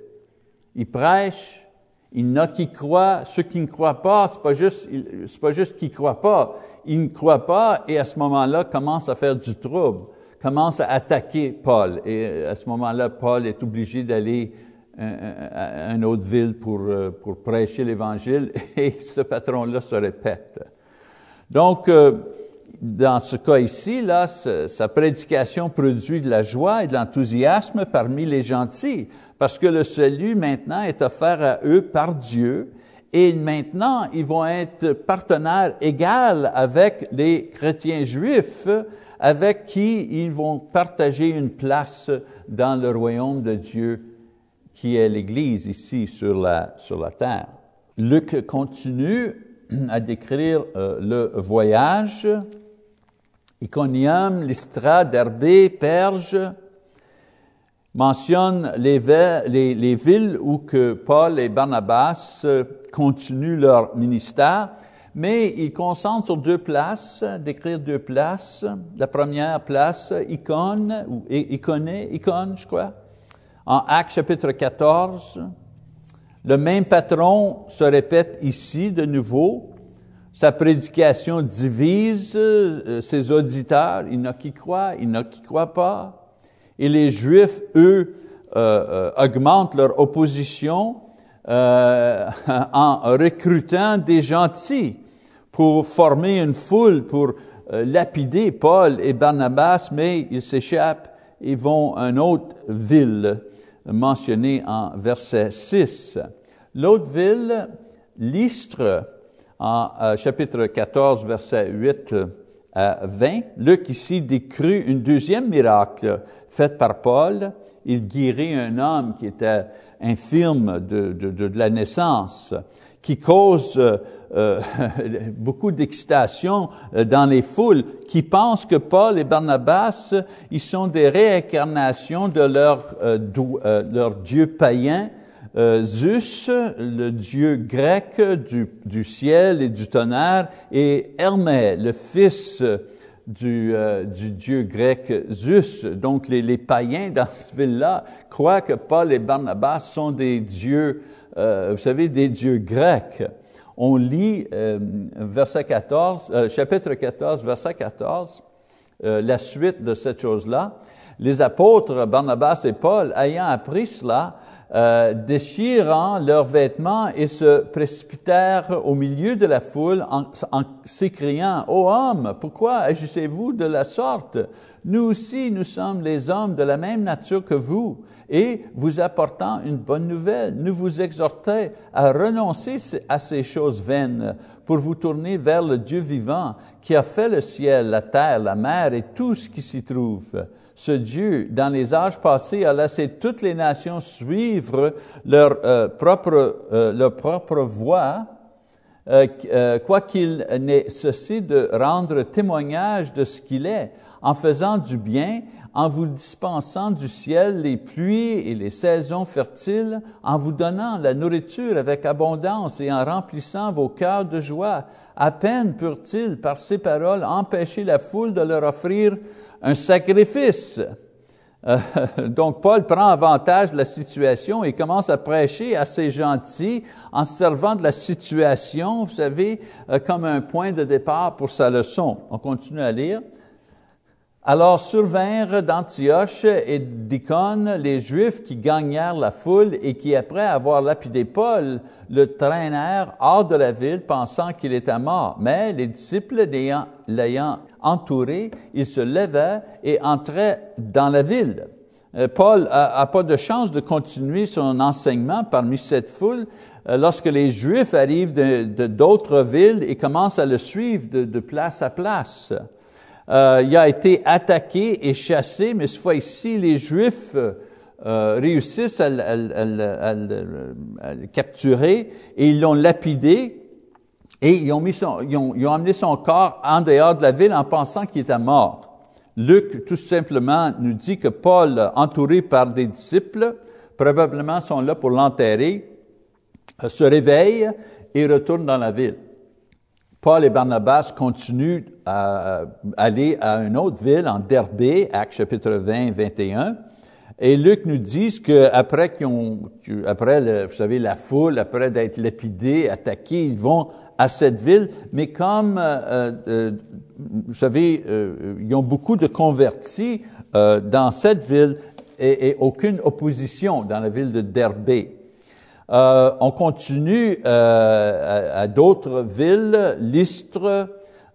Ils 0.77 0.89
prêchent, 0.89 1.67
il 2.13 2.25
y 2.25 2.31
en 2.31 2.37
a 2.37 2.47
qui 2.47 2.71
croient, 2.71 3.25
ceux 3.25 3.43
qui 3.43 3.59
ne 3.59 3.67
croient 3.67 4.01
pas, 4.01 4.29
c'est 4.29 4.41
pas 4.41 4.55
juste, 4.55 4.89
c'est 5.27 5.41
pas 5.41 5.51
juste 5.51 5.77
qu'ils 5.77 5.91
croient 5.91 6.21
pas, 6.21 6.61
ils 6.85 7.03
ne 7.03 7.09
croient 7.09 7.45
pas 7.47 7.83
et 7.89 7.99
à 7.99 8.05
ce 8.05 8.17
moment-là 8.21 8.63
commencent 8.63 9.09
à 9.09 9.17
faire 9.17 9.35
du 9.35 9.57
trouble, 9.57 10.07
commencent 10.41 10.79
à 10.79 10.87
attaquer 10.87 11.51
Paul. 11.51 12.01
Et 12.05 12.45
à 12.45 12.55
ce 12.55 12.69
moment-là, 12.69 13.09
Paul 13.09 13.45
est 13.45 13.61
obligé 13.61 14.05
d'aller 14.05 14.53
une 14.97 16.05
autre 16.05 16.23
ville 16.23 16.55
euh, 16.65 17.11
pour 17.11 17.43
prêcher 17.43 17.83
l'Évangile 17.83 18.53
et 18.77 18.93
ce 18.93 19.23
patron-là 19.23 19.81
se 19.81 19.97
répète. 19.97 20.61
Donc, 21.51 21.89
euh, 21.89 22.13
dans 22.81 23.21
ce 23.21 23.37
cas 23.37 23.59
ici, 23.59 24.03
là, 24.03 24.27
sa 24.27 24.89
prédication 24.89 25.71
produit 25.71 26.21
de 26.21 26.29
la 26.29 26.43
joie 26.43 26.85
et 26.85 26.87
de 26.87 26.95
l'enthousiasme 26.95 27.87
parmi 27.87 28.27
les 28.27 28.43
gentils, 28.43 29.09
parce 29.39 29.59
que 29.59 29.67
le 29.67 29.85
salut 29.85 30.35
maintenant 30.35 30.83
est 30.83 31.03
offert 31.03 31.43
à 31.43 31.59
eux 31.65 31.83
par 31.83 32.15
Dieu, 32.15 32.73
et 33.13 33.33
maintenant 33.35 34.09
ils 34.13 34.27
vont 34.27 34.45
être 34.45 34.93
partenaires 34.93 35.77
égaux 35.81 36.47
avec 36.53 37.09
les 37.13 37.49
chrétiens 37.49 38.05
juifs, 38.05 38.69
avec 39.19 39.65
qui 39.65 40.25
ils 40.25 40.31
vont 40.31 40.59
partager 40.59 41.31
une 41.31 41.51
place 41.51 42.11
dans 42.49 42.81
le 42.81 42.91
royaume 42.91 43.43
de 43.43 43.55
Dieu 43.55 44.03
qui 44.75 44.97
est 44.97 45.09
l'Église 45.09 45.67
ici 45.67 46.07
sur 46.07 46.39
la, 46.39 46.75
sur 46.77 47.01
la 47.01 47.11
terre. 47.11 47.47
Luc 47.97 48.45
continue 48.47 49.46
à 49.89 50.01
décrire 50.01 50.65
euh, 50.77 50.99
le 51.01 51.33
voyage. 51.41 52.29
Iconium, 53.61 54.43
Lystra, 54.43 55.05
Derbé, 55.05 55.71
Perge 55.71 56.39
mentionne 57.95 58.73
les, 58.77 58.99
les, 59.49 59.75
les, 59.75 59.95
villes 59.95 60.39
où 60.39 60.59
que 60.59 60.93
Paul 60.93 61.41
et 61.41 61.49
Barnabas 61.49 62.43
euh, 62.45 62.63
continuent 62.93 63.59
leur 63.59 63.97
ministère, 63.97 64.73
mais 65.15 65.55
ils 65.57 65.73
concentrent 65.73 66.27
sur 66.27 66.37
deux 66.37 66.59
places, 66.59 67.25
décrire 67.41 67.81
deux 67.81 67.99
places. 67.99 68.67
La 68.99 69.07
première 69.07 69.63
place, 69.63 70.13
Icône, 70.29 71.07
ou 71.09 71.25
Iconé, 71.31 72.15
Icône, 72.15 72.57
je 72.59 72.67
crois, 72.67 72.93
en 73.65 73.79
Actes 73.89 74.13
chapitre 74.13 74.53
14. 74.53 75.41
Le 76.47 76.57
même 76.57 76.85
patron 76.85 77.65
se 77.67 77.83
répète 77.83 78.39
ici 78.41 78.93
de 78.93 79.05
nouveau. 79.05 79.71
Sa 80.33 80.53
prédication 80.53 81.43
divise 81.43 82.35
euh, 82.37 83.01
ses 83.01 83.33
auditeurs. 83.33 84.05
Il 84.09 84.25
y 84.25 84.29
en 84.29 84.33
qui 84.33 84.55
il 85.01 85.13
y 85.13 85.19
en 85.19 85.25
qui 85.25 85.43
pas. 85.75 86.37
Et 86.79 86.89
les 86.89 87.11
Juifs, 87.11 87.63
eux, 87.75 88.15
euh, 88.55 88.85
euh 88.89 89.11
augmentent 89.19 89.75
leur 89.75 89.99
opposition 89.99 91.01
en 91.49 92.99
recrutant 93.05 93.99
des 93.99 94.21
gentils 94.21 94.97
pour 95.51 95.87
former 95.87 96.41
une 96.41 96.53
foule, 96.53 97.05
pour 97.05 97.35
lapider 97.71 98.51
Paul 98.51 98.99
et 99.01 99.13
Barnabas, 99.13 99.91
mais 99.93 100.27
ils 100.33 100.43
s'échappent 100.43 101.17
et 101.41 101.55
vont 101.55 101.95
à 101.95 102.11
une 102.11 102.19
autre 102.19 102.57
ville 102.69 103.41
mentionné 103.93 104.63
en 104.67 104.97
verset 104.97 105.51
6. 105.51 106.19
L'autre 106.75 107.11
ville, 107.11 107.69
Lystre, 108.19 109.05
en 109.59 109.91
euh, 110.01 110.17
chapitre 110.17 110.67
14, 110.67 111.25
verset 111.25 111.71
8 111.71 112.15
à 112.75 113.07
20, 113.07 113.41
Luc 113.57 113.89
ici 113.89 114.21
décrit 114.21 114.85
un 114.87 114.95
deuxième 114.95 115.49
miracle 115.49 116.21
fait 116.49 116.77
par 116.77 117.01
Paul. 117.01 117.53
Il 117.85 118.07
guérit 118.07 118.55
un 118.55 118.79
homme 118.79 119.15
qui 119.19 119.27
était 119.27 119.67
infirme 120.01 120.81
de, 120.81 121.13
de, 121.13 121.31
de 121.31 121.59
la 121.59 121.71
naissance, 121.71 122.53
qui 123.01 123.17
cause 123.17 123.81
euh, 124.37 124.61
beaucoup 125.37 125.73
d'excitation 125.73 126.69
euh, 126.95 127.05
dans 127.05 127.25
les 127.25 127.41
foules 127.41 127.85
qui 128.07 128.23
pensent 128.23 128.67
que 128.67 128.77
Paul 128.77 129.19
et 129.19 129.25
Barnabas, 129.25 130.13
ils 130.51 130.61
sont 130.61 130.89
des 130.89 131.09
réincarnations 131.09 132.29
de 132.29 132.43
leur, 132.43 132.85
euh, 133.03 133.83
leur 133.91 134.17
dieu 134.17 134.47
païen, 134.47 135.11
Zeus, 135.59 136.51
le 136.51 137.09
dieu 137.09 137.57
grec 137.57 138.21
du, 138.47 138.69
du, 138.85 139.05
ciel 139.05 139.63
et 139.63 139.71
du 139.71 139.87
tonnerre, 139.87 140.49
et 140.71 141.15
Hermès, 141.17 141.79
le 141.79 141.93
fils 141.93 142.63
du, 143.27 143.73
du, 144.15 144.31
dieu 144.33 144.65
grec 144.65 145.11
Zeus. 145.31 145.87
Donc 145.87 146.29
les, 146.29 146.43
les 146.43 146.59
païens 146.59 147.09
dans 147.09 147.27
cette 147.33 147.57
ville-là 147.57 148.05
croient 148.29 148.61
que 148.61 148.75
Paul 148.75 149.15
et 149.15 149.19
Barnabas 149.19 149.79
sont 149.79 150.11
des 150.11 150.41
dieux, 150.41 151.01
vous 151.35 151.79
savez, 151.79 152.11
des 152.11 152.29
dieux 152.29 152.59
grecs 152.59 153.23
on 153.77 153.97
lit 153.97 154.47
euh, 154.53 154.79
verset 155.17 155.65
14, 155.65 156.31
euh, 156.33 156.49
chapitre 156.49 156.95
14, 156.95 157.45
verset 157.45 157.75
14, 157.75 158.43
euh, 159.05 159.21
la 159.21 159.39
suite 159.39 159.85
de 159.85 159.95
cette 159.95 160.21
chose-là. 160.21 160.77
Les 161.19 161.41
apôtres 161.41 162.07
Barnabas 162.07 162.63
et 162.65 162.73
Paul, 162.73 163.13
ayant 163.17 163.47
appris 163.47 163.87
cela, 163.87 164.37
déchirant 165.15 166.19
leurs 166.19 166.45
vêtements 166.45 167.07
et 167.15 167.29
se 167.29 167.61
précipitèrent 167.61 168.85
au 168.85 168.97
milieu 168.97 169.37
de 169.37 169.47
la 169.47 169.61
foule 169.61 170.05
en, 170.11 170.25
en 170.51 170.63
s'écriant, 170.85 171.65
Ô 171.69 171.89
hommes, 171.89 172.35
pourquoi 172.41 172.79
agissez-vous 172.79 173.53
de 173.53 173.65
la 173.65 173.85
sorte? 173.85 174.39
Nous 174.85 175.03
aussi, 175.03 175.53
nous 175.53 175.65
sommes 175.65 176.03
les 176.03 176.31
hommes 176.31 176.57
de 176.57 176.65
la 176.65 176.77
même 176.77 177.05
nature 177.05 177.45
que 177.45 177.55
vous 177.55 178.03
et 178.29 178.65
vous 178.75 179.01
apportant 179.01 179.61
une 179.65 179.77
bonne 179.77 180.07
nouvelle. 180.07 180.55
Nous 180.55 180.75
vous 180.75 181.01
exhortons 181.01 181.71
à 181.93 182.13
renoncer 182.13 182.77
à 183.09 183.19
ces 183.19 183.43
choses 183.43 183.83
vaines 183.83 184.37
pour 184.65 184.79
vous 184.79 184.95
tourner 184.95 185.37
vers 185.37 185.63
le 185.63 185.79
Dieu 185.79 186.01
vivant 186.01 186.57
qui 186.83 186.95
a 186.95 187.03
fait 187.03 187.29
le 187.29 187.41
ciel, 187.41 187.91
la 187.91 188.03
terre, 188.03 188.39
la 188.41 188.55
mer 188.55 188.93
et 188.93 189.05
tout 189.15 189.35
ce 189.35 189.49
qui 189.49 189.63
s'y 189.63 189.83
trouve. 189.83 190.47
Ce 190.75 190.93
Dieu, 190.93 191.49
dans 191.51 191.73
les 191.73 191.95
âges 191.95 192.19
passés, 192.19 192.65
a 192.65 192.73
laissé 192.73 193.09
toutes 193.09 193.41
les 193.41 193.55
nations 193.55 193.99
suivre 193.99 194.95
leur, 195.25 195.57
euh, 195.65 195.89
propre, 195.89 196.67
euh, 196.71 196.93
leur 196.93 197.17
propre 197.17 197.63
voie, 197.63 198.27
euh, 199.09 199.27
euh 199.53 199.79
quoiqu'il 199.79 200.47
n'ait 200.61 200.91
ceci 200.91 201.41
de 201.41 201.71
rendre 201.73 202.23
témoignage 202.25 203.13
de 203.15 203.25
ce 203.25 203.41
qu'il 203.41 203.67
est, 203.67 203.91
en 204.27 204.35
faisant 204.35 204.77
du 204.77 204.97
bien 204.97 205.43
en 205.73 205.89
vous 205.89 206.07
dispensant 206.07 206.91
du 206.91 207.07
ciel 207.07 207.63
les 207.63 207.77
pluies 207.77 208.33
et 208.33 208.57
les 208.57 208.71
saisons 208.71 209.25
fertiles, 209.25 210.03
en 210.25 210.37
vous 210.37 210.51
donnant 210.51 210.99
la 210.99 211.15
nourriture 211.15 211.77
avec 211.77 212.05
abondance 212.05 212.81
et 212.81 212.91
en 212.91 213.05
remplissant 213.05 213.71
vos 213.71 213.89
cœurs 213.89 214.25
de 214.25 214.41
joie. 214.41 214.87
À 215.15 215.31
peine 215.31 215.77
purent-ils, 215.77 216.41
par 216.41 216.57
ces 216.57 216.79
paroles, 216.79 217.23
empêcher 217.23 217.85
la 217.85 218.01
foule 218.01 218.35
de 218.35 218.41
leur 218.41 218.65
offrir 218.65 219.17
un 219.63 219.77
sacrifice. 219.77 220.81
Euh, 221.69 221.79
donc 222.27 222.61
Paul 222.61 222.85
prend 222.85 223.07
avantage 223.07 223.71
de 223.71 223.77
la 223.77 223.85
situation 223.85 224.65
et 224.65 224.73
commence 224.73 225.09
à 225.09 225.19
prêcher 225.19 225.77
à 225.77 225.87
ces 225.87 226.11
gentils 226.11 226.83
en 227.13 227.25
servant 227.25 227.77
de 227.77 227.85
la 227.85 227.93
situation, 227.93 229.05
vous 229.05 229.15
savez, 229.15 229.61
euh, 229.89 230.01
comme 230.01 230.25
un 230.25 230.41
point 230.41 230.73
de 230.73 230.83
départ 230.83 231.37
pour 231.37 231.51
sa 231.51 231.71
leçon. 231.71 232.19
On 232.31 232.39
continue 232.39 232.83
à 232.83 232.91
lire. 232.91 233.21
Alors 234.49 234.79
survinrent 234.79 235.61
d'Antioche 235.61 236.45
et 236.45 236.79
d'Icône 236.79 237.69
les 237.83 237.99
Juifs 237.99 238.45
qui 238.45 238.55
gagnèrent 238.55 239.17
la 239.17 239.33
foule 239.33 239.77
et 239.83 239.95
qui, 239.95 240.15
après 240.15 240.47
avoir 240.47 240.83
lapidé 240.83 241.25
Paul, 241.25 241.81
le 242.09 242.27
traînèrent 242.27 243.11
hors 243.19 243.45
de 243.45 243.57
la 243.57 243.73
ville 243.73 244.03
pensant 244.03 244.53
qu'il 244.53 244.73
était 244.73 245.01
mort. 245.01 245.37
Mais 245.41 245.73
les 245.73 245.89
disciples 245.89 246.49
l'ayant 247.09 247.59
entouré, 247.81 248.53
ils 248.73 248.87
se 248.87 249.01
levaient 249.01 249.63
et 249.83 250.01
entraient 250.01 250.63
dans 250.79 251.09
la 251.09 251.25
ville. 251.25 251.67
Euh, 252.15 252.29
Paul 252.29 252.69
a, 252.71 253.05
pas 253.07 253.25
de 253.25 253.37
chance 253.37 253.73
de 253.73 253.81
continuer 253.81 254.47
son 254.47 254.79
enseignement 254.79 255.43
parmi 255.43 255.77
cette 255.77 256.09
foule 256.09 256.47
euh, 256.89 256.97
lorsque 256.97 257.27
les 257.27 257.51
Juifs 257.51 257.95
arrivent 257.95 258.33
de 258.33 258.87
d'autres 258.87 259.43
villes 259.43 259.83
et 259.83 259.97
commencent 259.97 260.39
à 260.39 260.47
le 260.47 260.57
suivre 260.57 261.11
de, 261.11 261.25
de 261.25 261.41
place 261.41 261.83
à 261.83 261.91
place 261.91 262.53
euh, 263.29 263.61
il 263.65 263.77
a 263.77 263.89
été 263.89 264.23
attaqué 264.25 265.09
et 265.09 265.15
chassé, 265.15 265.75
mais 265.75 265.89
cette 265.89 266.01
fois-ci, 266.01 266.59
les 266.59 266.79
Juifs 266.79 267.35
euh, 267.35 268.39
réussissent 268.41 269.01
à, 269.01 269.09
le 269.09 271.27
capturer 271.33 272.13
et 272.37 272.51
ils 272.51 272.61
l'ont 272.61 272.75
lapidé 272.75 273.63
et 274.43 274.53
ils 274.53 274.71
ont, 274.73 274.81
mis 274.81 274.93
son, 274.93 275.23
ils, 275.23 275.37
ont, 275.37 275.73
amené 275.73 275.93
son 275.93 276.17
corps 276.19 276.61
en 276.63 276.83
dehors 276.83 277.17
de 277.17 277.23
la 277.23 277.33
ville 277.33 277.53
en 277.53 277.65
pensant 277.65 278.07
qu'il 278.07 278.21
était 278.21 278.39
mort. 278.39 278.83
Luc, 279.37 279.85
tout 279.87 279.97
simplement, 279.97 280.73
nous 280.79 280.93
dit 280.93 281.19
que 281.19 281.27
Paul, 281.29 281.91
entouré 281.95 282.43
par 282.43 282.67
des 282.67 282.87
disciples, 282.87 283.57
probablement 283.97 284.61
sont 284.61 284.81
là 284.81 284.95
pour 284.95 285.11
l'enterrer, 285.11 285.99
euh, 286.85 286.89
se 286.89 287.03
réveille 287.03 287.69
et 288.15 288.27
retourne 288.27 288.67
dans 288.67 288.79
la 288.79 288.93
ville. 288.93 289.17
Paul 290.27 290.45
et 290.45 290.51
Barnabas 290.51 291.13
continuent 291.17 291.85
à 292.05 292.65
aller 292.97 293.39
à 293.41 293.59
une 293.59 293.77
autre 293.77 294.03
ville, 294.03 294.27
en 294.27 294.41
Derbé, 294.41 295.09
Actes 295.13 295.35
chapitre 295.35 295.71
20, 295.71 296.11
21. 296.11 296.79
Et 297.39 297.57
Luc 297.57 297.87
nous 297.87 297.99
dit 297.99 298.43
qu'après 298.43 299.13
qu'ils 299.13 299.27
ont, 299.27 299.71
après, 300.05 300.67
vous 300.67 300.73
savez, 300.73 300.99
la 300.99 301.15
foule, 301.15 301.61
après 301.61 301.93
d'être 301.93 302.17
lapidés, 302.17 302.89
attaqués, 302.89 303.47
ils 303.47 303.57
vont 303.57 303.91
à 304.19 304.27
cette 304.27 304.59
ville, 304.59 304.89
mais 305.13 305.29
comme, 305.29 305.79
euh, 305.79 306.33
euh, 306.49 306.73
vous 307.47 307.55
savez, 307.55 308.03
euh, 308.09 308.57
ils 308.59 308.75
ont 308.75 308.83
beaucoup 308.83 309.15
de 309.15 309.29
convertis 309.29 310.23
dans 310.53 311.13
cette 311.13 311.45
ville, 311.45 311.77
et, 312.19 312.49
et 312.49 312.57
aucune 312.59 312.99
opposition 313.05 313.83
dans 313.85 314.01
la 314.01 314.09
ville 314.09 314.33
de 314.33 314.41
Derbé. 314.41 315.26
Euh, 315.91 316.33
on 316.41 316.51
continue 316.51 317.39
euh, 317.45 318.63
à, 318.63 318.67
d'autres 318.67 319.23
villes, 319.23 319.97
Lystre, 320.01 320.89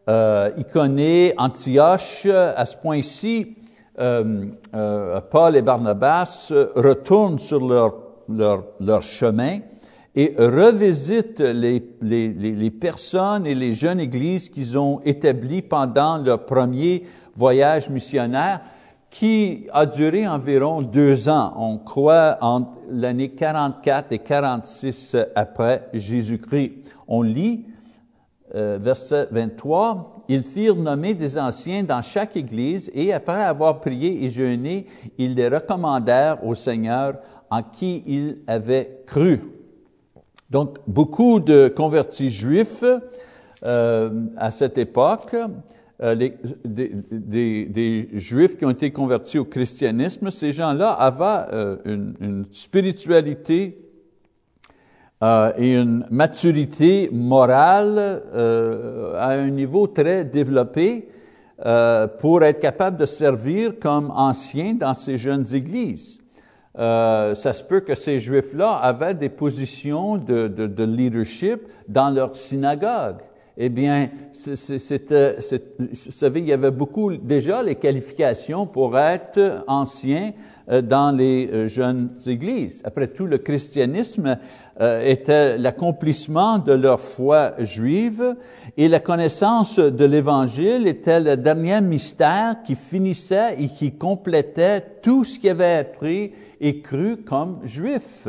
euh, 0.09 0.49
Iconée, 0.57 1.33
Antioche. 1.37 2.25
À 2.25 2.65
ce 2.65 2.75
point-ci, 2.75 3.55
euh, 3.99 4.45
euh, 4.75 5.21
Paul 5.21 5.55
et 5.55 5.61
Barnabas 5.61 6.51
retournent 6.75 7.39
sur 7.39 7.65
leur, 7.65 7.95
leur, 8.27 9.03
chemin 9.03 9.59
et 10.15 10.35
revisitent 10.37 11.39
les, 11.39 11.81
les, 12.01 12.29
les 12.33 12.71
personnes 12.71 13.47
et 13.47 13.55
les 13.55 13.73
jeunes 13.73 14.01
églises 14.01 14.49
qu'ils 14.49 14.77
ont 14.77 14.99
établies 15.05 15.61
pendant 15.61 16.17
leur 16.17 16.45
premier 16.45 17.05
voyage 17.35 17.89
missionnaire 17.89 18.59
qui 19.11 19.67
a 19.73 19.85
duré 19.85 20.27
environ 20.27 20.81
deux 20.81 21.29
ans. 21.29 21.53
On 21.57 21.77
croit 21.77 22.37
entre 22.41 22.71
l'année 22.89 23.29
44 23.29 24.13
et 24.13 24.19
46 24.19 25.17
après 25.35 25.89
Jésus-Christ. 25.93 26.95
On 27.07 27.21
lit 27.21 27.65
euh, 28.55 28.77
verset 28.81 29.27
23, 29.31 30.13
ils 30.27 30.43
firent 30.43 30.75
nommer 30.75 31.13
des 31.13 31.37
anciens 31.37 31.83
dans 31.83 32.01
chaque 32.01 32.35
église 32.35 32.91
et 32.93 33.13
après 33.13 33.41
avoir 33.41 33.79
prié 33.79 34.25
et 34.25 34.29
jeûné, 34.29 34.87
ils 35.17 35.35
les 35.35 35.47
recommandèrent 35.47 36.45
au 36.45 36.53
Seigneur 36.53 37.19
en 37.49 37.63
qui 37.63 38.03
ils 38.05 38.39
avaient 38.47 39.03
cru. 39.05 39.39
Donc, 40.49 40.79
beaucoup 40.85 41.39
de 41.39 41.69
convertis 41.69 42.29
juifs 42.29 42.83
euh, 43.63 44.09
à 44.35 44.51
cette 44.51 44.77
époque 44.77 45.33
euh, 46.03 46.15
des, 46.15 46.33
des, 46.65 47.65
des, 47.65 48.09
Juifs 48.13 48.57
qui 48.57 48.65
ont 48.65 48.71
été 48.71 48.91
convertis 48.91 49.37
au 49.37 49.45
christianisme, 49.45 50.31
ces 50.31 50.51
gens-là 50.51 50.91
avaient 50.91 51.53
euh, 51.53 51.77
une, 51.85 52.15
une, 52.19 52.45
spiritualité 52.51 53.77
euh, 55.23 55.51
et 55.55 55.77
une 55.77 56.03
maturité 56.09 57.07
morale 57.11 58.23
euh, 58.33 59.13
à 59.19 59.33
un 59.33 59.51
niveau 59.51 59.85
très 59.85 60.25
développé 60.25 61.09
euh, 61.63 62.07
pour 62.07 62.41
être 62.41 62.59
capable 62.59 62.97
de 62.97 63.05
servir 63.05 63.73
comme 63.79 64.11
anciens 64.15 64.73
dans 64.73 64.95
ces 64.95 65.19
jeunes 65.19 65.45
églises. 65.53 66.19
ça 66.75 67.53
se 67.53 67.63
peut 67.63 67.81
que 67.81 67.93
ces 67.93 68.19
Juifs-là 68.19 68.71
avaient 68.77 69.13
des 69.13 69.29
positions 69.29 70.17
de, 70.17 70.47
de, 70.47 70.65
de 70.65 70.83
leadership 70.83 71.67
dans 71.87 72.09
leur 72.09 72.35
synagogue 72.35 73.17
eh 73.57 73.69
bien, 73.69 74.09
c'était, 74.33 75.35
vous 75.77 76.11
savez, 76.11 76.39
il 76.39 76.47
y 76.47 76.53
avait 76.53 76.71
beaucoup 76.71 77.15
déjà 77.15 77.61
les 77.61 77.75
qualifications 77.75 78.65
pour 78.65 78.97
être 78.97 79.63
ancien 79.67 80.31
euh, 80.69 80.81
dans 80.81 81.11
les 81.11 81.49
euh, 81.51 81.67
jeunes 81.67 82.11
églises. 82.25 82.81
Après 82.85 83.07
tout, 83.07 83.25
le 83.25 83.39
christianisme 83.39 84.37
euh, 84.79 85.03
était 85.03 85.57
l'accomplissement 85.57 86.59
de 86.59 86.71
leur 86.71 87.01
foi 87.01 87.53
juive 87.59 88.35
et 88.77 88.87
la 88.87 88.99
connaissance 88.99 89.79
de 89.79 90.05
l'Évangile 90.05 90.87
était 90.87 91.19
le 91.19 91.35
dernier 91.35 91.81
mystère 91.81 92.57
qui 92.63 92.75
finissait 92.75 93.55
et 93.59 93.67
qui 93.67 93.97
complétait 93.97 94.81
tout 95.01 95.25
ce 95.25 95.39
qui 95.39 95.49
avait 95.49 95.79
appris 95.79 96.31
et 96.61 96.79
cru 96.79 97.17
comme 97.17 97.59
juif. 97.65 98.27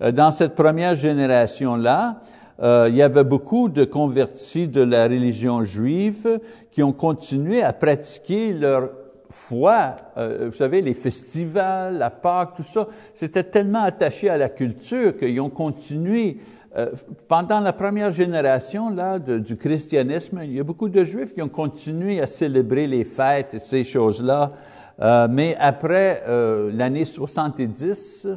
Dans 0.00 0.30
cette 0.30 0.54
première 0.54 0.94
génération-là, 0.94 2.22
euh, 2.62 2.88
il 2.90 2.96
y 2.96 3.02
avait 3.02 3.24
beaucoup 3.24 3.68
de 3.68 3.84
convertis 3.84 4.68
de 4.68 4.82
la 4.82 5.04
religion 5.04 5.64
juive 5.64 6.40
qui 6.70 6.82
ont 6.82 6.92
continué 6.92 7.62
à 7.62 7.72
pratiquer 7.72 8.52
leur 8.52 8.90
foi. 9.30 9.96
Euh, 10.18 10.48
vous 10.50 10.56
savez, 10.56 10.82
les 10.82 10.92
festivals, 10.92 11.96
la 11.96 12.10
Pâque, 12.10 12.54
tout 12.56 12.62
ça, 12.62 12.86
c'était 13.14 13.44
tellement 13.44 13.82
attaché 13.82 14.28
à 14.28 14.36
la 14.36 14.50
culture 14.50 15.16
qu'ils 15.16 15.40
ont 15.40 15.48
continué. 15.48 16.38
Euh, 16.76 16.90
pendant 17.28 17.60
la 17.60 17.72
première 17.72 18.10
génération 18.10 18.90
là, 18.90 19.18
du 19.18 19.56
christianisme, 19.56 20.40
il 20.44 20.52
y 20.52 20.60
a 20.60 20.64
beaucoup 20.64 20.88
de 20.88 21.02
juifs 21.02 21.32
qui 21.32 21.42
ont 21.42 21.48
continué 21.48 22.20
à 22.20 22.26
célébrer 22.26 22.86
les 22.86 23.04
fêtes 23.04 23.54
et 23.54 23.58
ces 23.58 23.84
choses-là. 23.84 24.52
Mais 25.30 25.56
après 25.58 26.22
l'année 26.74 27.06
70, 27.06 28.28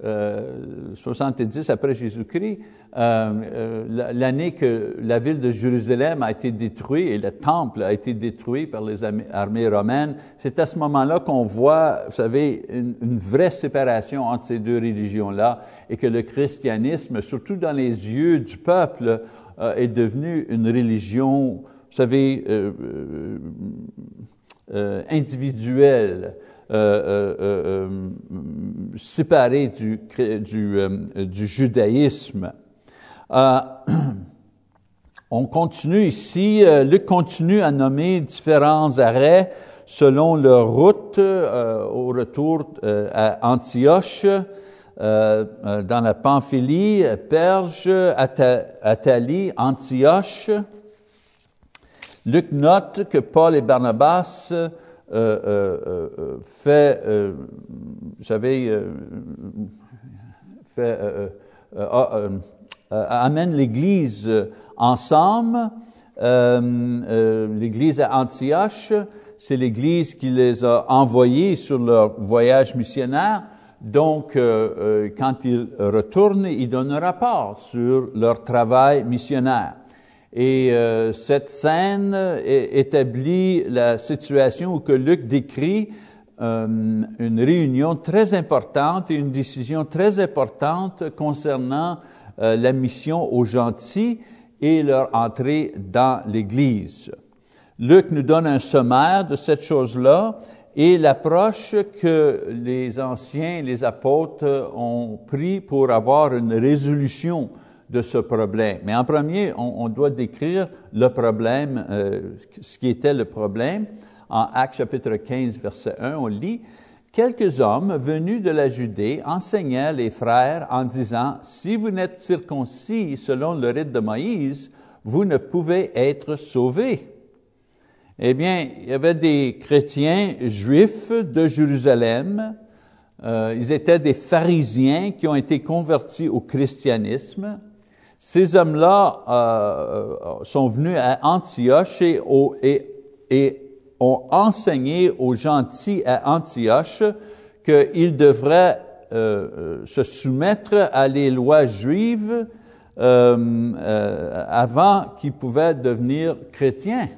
70 0.00 1.70
après 1.70 1.94
Jésus-Christ, 1.94 2.60
euh, 2.96 3.32
euh, 3.52 4.12
l'année 4.12 4.52
que 4.52 4.96
la 5.00 5.18
ville 5.18 5.40
de 5.40 5.50
Jérusalem 5.50 6.22
a 6.22 6.30
été 6.30 6.52
détruite 6.52 7.10
et 7.10 7.18
le 7.18 7.32
temple 7.32 7.82
a 7.82 7.92
été 7.92 8.14
détruit 8.14 8.66
par 8.66 8.82
les 8.82 9.02
armées 9.04 9.68
romaines, 9.68 10.16
c'est 10.38 10.58
à 10.58 10.66
ce 10.66 10.78
moment-là 10.78 11.20
qu'on 11.20 11.42
voit, 11.42 12.04
vous 12.06 12.14
savez, 12.14 12.64
une, 12.70 13.18
vraie 13.18 13.50
séparation 13.50 14.24
entre 14.24 14.44
ces 14.44 14.58
deux 14.58 14.76
religions-là 14.76 15.66
et 15.90 15.96
que 15.96 16.06
le 16.06 16.22
christianisme, 16.22 17.20
surtout 17.20 17.56
dans 17.56 17.72
les 17.72 18.08
yeux 18.08 18.38
du 18.38 18.56
peuple, 18.56 19.22
euh, 19.60 19.74
est 19.74 19.88
devenu 19.88 20.46
une 20.48 20.66
religion, 20.66 21.64
vous 21.64 21.96
savez, 21.96 22.44
euh, 22.48 22.70
euh, 24.72 25.02
individuelle. 25.10 26.34
Euh, 26.70 27.34
euh, 27.40 27.88
séparée 28.96 29.68
du, 29.68 30.00
du, 30.18 30.78
du 31.14 31.46
judaïsme. 31.46 32.52
Euh, 33.30 33.60
on 35.30 35.46
continue 35.46 36.02
ici, 36.02 36.62
euh, 36.64 36.84
Luc 36.84 37.06
continue 37.06 37.62
à 37.62 37.70
nommer 37.70 38.20
différents 38.20 38.98
arrêts 38.98 39.50
selon 39.86 40.36
leur 40.36 40.68
route 40.68 41.18
euh, 41.18 41.84
au 41.84 42.08
retour 42.08 42.74
euh, 42.84 43.08
à 43.14 43.50
Antioche, 43.50 44.26
euh, 45.00 45.44
dans 45.82 46.02
la 46.02 46.12
Pamphylie, 46.12 47.04
Perge, 47.30 47.88
Athalie, 47.88 49.52
Antioche. 49.56 50.50
Luc 52.26 52.52
note 52.52 53.08
que 53.08 53.16
Paul 53.16 53.56
et 53.56 53.62
Barnabas 53.62 54.52
fait, 56.42 57.02
savez, 58.22 58.80
fait, 60.66 60.98
euh, 62.90 63.04
amènent 63.06 63.54
l'Église 63.54 64.26
euh, 64.26 64.50
ensemble. 64.78 65.70
Euh, 66.22 67.46
L'Église 67.54 68.00
à 68.00 68.16
Antioche, 68.16 68.94
c'est 69.36 69.56
l'Église 69.56 70.14
qui 70.14 70.30
les 70.30 70.64
a 70.64 70.86
envoyés 70.88 71.54
sur 71.54 71.78
leur 71.78 72.18
voyage 72.18 72.74
missionnaire. 72.74 73.44
Donc, 73.80 74.36
quand 74.36 75.44
ils 75.44 75.68
retournent, 75.78 76.46
ils 76.46 76.68
donnent 76.68 76.90
un 76.90 76.98
rapport 76.98 77.60
sur 77.60 78.08
leur 78.12 78.42
travail 78.42 79.04
missionnaire. 79.04 79.74
Et 80.32 80.72
cette 81.12 81.48
scène 81.48 82.14
établit 82.44 83.64
la 83.64 83.96
situation 83.96 84.74
où 84.74 84.80
que 84.80 84.92
Luc 84.92 85.26
décrit 85.26 85.88
une 86.38 87.40
réunion 87.40 87.96
très 87.96 88.34
importante 88.34 89.10
et 89.10 89.14
une 89.14 89.30
décision 89.30 89.84
très 89.84 90.20
importante 90.20 91.10
concernant 91.16 91.98
euh, 92.40 92.56
la 92.56 92.72
mission 92.72 93.32
aux 93.32 93.44
gentils 93.44 94.20
et 94.60 94.84
leur 94.84 95.08
entrée 95.12 95.72
dans 95.76 96.22
l'Église. 96.26 97.10
Luc 97.80 98.12
nous 98.12 98.22
donne 98.22 98.46
un 98.46 98.60
sommaire 98.60 99.24
de 99.24 99.34
cette 99.34 99.62
chose-là 99.62 100.38
et 100.76 100.98
l'approche 100.98 101.74
que 102.00 102.46
les 102.50 103.00
anciens, 103.00 103.62
les 103.62 103.82
apôtres 103.82 104.70
ont 104.76 105.18
pris 105.26 105.60
pour 105.60 105.90
avoir 105.90 106.32
une 106.34 106.52
résolution 106.52 107.50
de 107.90 108.02
ce 108.02 108.18
problème. 108.18 108.78
Mais 108.84 108.94
en 108.94 109.04
premier, 109.04 109.52
on, 109.56 109.88
doit 109.88 110.10
décrire 110.10 110.68
le 110.92 111.08
problème, 111.08 111.86
euh, 111.90 112.20
ce 112.60 112.78
qui 112.78 112.88
était 112.88 113.14
le 113.14 113.24
problème. 113.24 113.86
En 114.28 114.46
Actes 114.52 114.76
chapitre 114.76 115.16
15, 115.16 115.58
verset 115.58 115.94
1, 115.98 116.16
on 116.16 116.26
lit, 116.26 116.60
quelques 117.12 117.60
hommes 117.60 117.96
venus 117.96 118.42
de 118.42 118.50
la 118.50 118.68
Judée 118.68 119.22
enseignaient 119.24 119.92
les 119.92 120.10
frères 120.10 120.66
en 120.70 120.84
disant, 120.84 121.38
si 121.42 121.76
vous 121.76 121.90
n'êtes 121.90 122.18
circoncis 122.18 123.16
selon 123.16 123.54
le 123.54 123.70
rite 123.70 123.92
de 123.92 124.00
Moïse, 124.00 124.70
vous 125.02 125.24
ne 125.24 125.38
pouvez 125.38 125.90
être 125.94 126.36
sauvés. 126.36 127.08
Eh 128.18 128.34
bien, 128.34 128.66
il 128.82 128.88
y 128.88 128.92
avait 128.92 129.14
des 129.14 129.58
chrétiens 129.58 130.34
juifs 130.40 131.10
de 131.10 131.48
Jérusalem, 131.48 132.56
euh, 133.24 133.56
ils 133.56 133.72
étaient 133.72 133.98
des 133.98 134.14
pharisiens 134.14 135.12
qui 135.12 135.26
ont 135.26 135.34
été 135.34 135.60
convertis 135.60 136.28
au 136.28 136.40
christianisme. 136.40 137.58
Ces 138.18 138.56
hommes-là 138.56 139.22
euh, 139.28 140.16
sont 140.42 140.68
venus 140.68 140.96
à 140.98 141.18
Antioche 141.22 142.02
et, 142.02 143.62
ont 144.00 144.26
enseigné 144.30 145.10
aux 145.10 145.34
gentils 145.34 146.02
à 146.06 146.30
Antioche 146.32 147.02
qu'ils 147.64 148.16
devraient 148.16 148.80
euh, 149.12 149.48
euh, 149.58 149.86
se 149.86 150.02
soumettre 150.02 150.90
à 150.92 151.08
les 151.08 151.30
lois 151.30 151.66
juives 151.66 152.46
euh, 153.00 153.72
euh, 153.78 154.44
avant 154.48 155.04
qu'ils 155.16 155.32
pouvaient 155.32 155.72
devenir 155.72 156.36
chrétiens. 156.50 157.08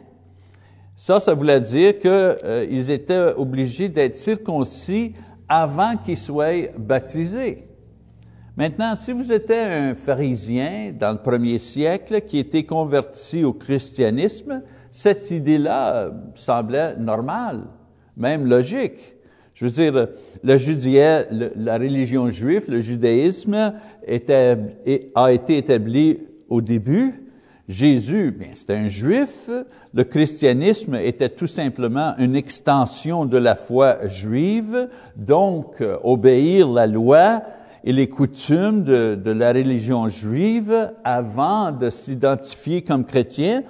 Ça, 0.95 1.21
ça 1.21 1.33
voulait 1.33 1.61
dire 1.63 1.99
qu'ils 1.99 2.11
euh, 2.11 2.85
étaient 2.91 3.33
obligés 3.35 3.89
d'être 3.89 4.15
circoncis 4.15 5.15
avant 5.49 5.97
qu'ils 5.97 6.19
soient 6.19 6.69
baptisés. 6.77 7.70
Maintenant, 8.57 8.97
si 8.97 9.13
vous 9.13 9.31
étiez 9.33 9.61
un 9.61 9.95
pharisien 9.95 10.93
dans 10.99 11.13
le 11.13 11.19
premier 11.19 11.59
siècle 11.59 12.23
qui 12.23 12.39
était 12.39 12.65
converti 12.65 13.45
au 13.45 13.53
christianisme, 13.53 14.63
cette 14.91 15.31
idée-là 15.31 15.95
euh, 15.95 16.11
semblait 16.35 16.97
normale, 16.97 17.63
même 18.17 18.47
logique. 18.47 19.15
Je 19.55 19.67
veux 19.67 19.71
dire, 19.71 20.09
le 20.43 21.53
la 21.57 21.79
religion 21.79 22.31
juive, 22.31 22.65
le 22.69 22.81
judaïsme 22.81 23.75
a 25.15 25.33
été 25.33 25.57
établi 25.59 26.19
au 26.49 26.61
début. 26.61 27.27
Jésus, 27.69 28.33
bien, 28.33 28.49
c'était 28.55 28.75
un 28.75 28.89
juif. 28.89 29.49
Le 29.95 30.03
christianisme 30.03 30.97
était 30.97 31.29
tout 31.29 31.47
simplement 31.47 32.15
une 32.19 32.35
extension 32.35 33.27
de 33.27 33.37
la 33.37 33.55
foi 33.55 34.07
juive. 34.07 34.89
Donc, 35.15 35.81
euh, 35.81 35.99
obéir 36.03 36.69
la 36.69 36.89
loi 36.89 37.43
et 37.85 37.93
les 37.93 38.09
coutumes 38.09 38.85
de, 38.85 39.31
la 39.31 39.53
religion 39.53 40.09
juive 40.09 40.93
avant 41.05 41.73
de 41.73 41.91
s'identifier 41.91 42.83
comme 42.83 43.05
chrétien, 43.05 43.63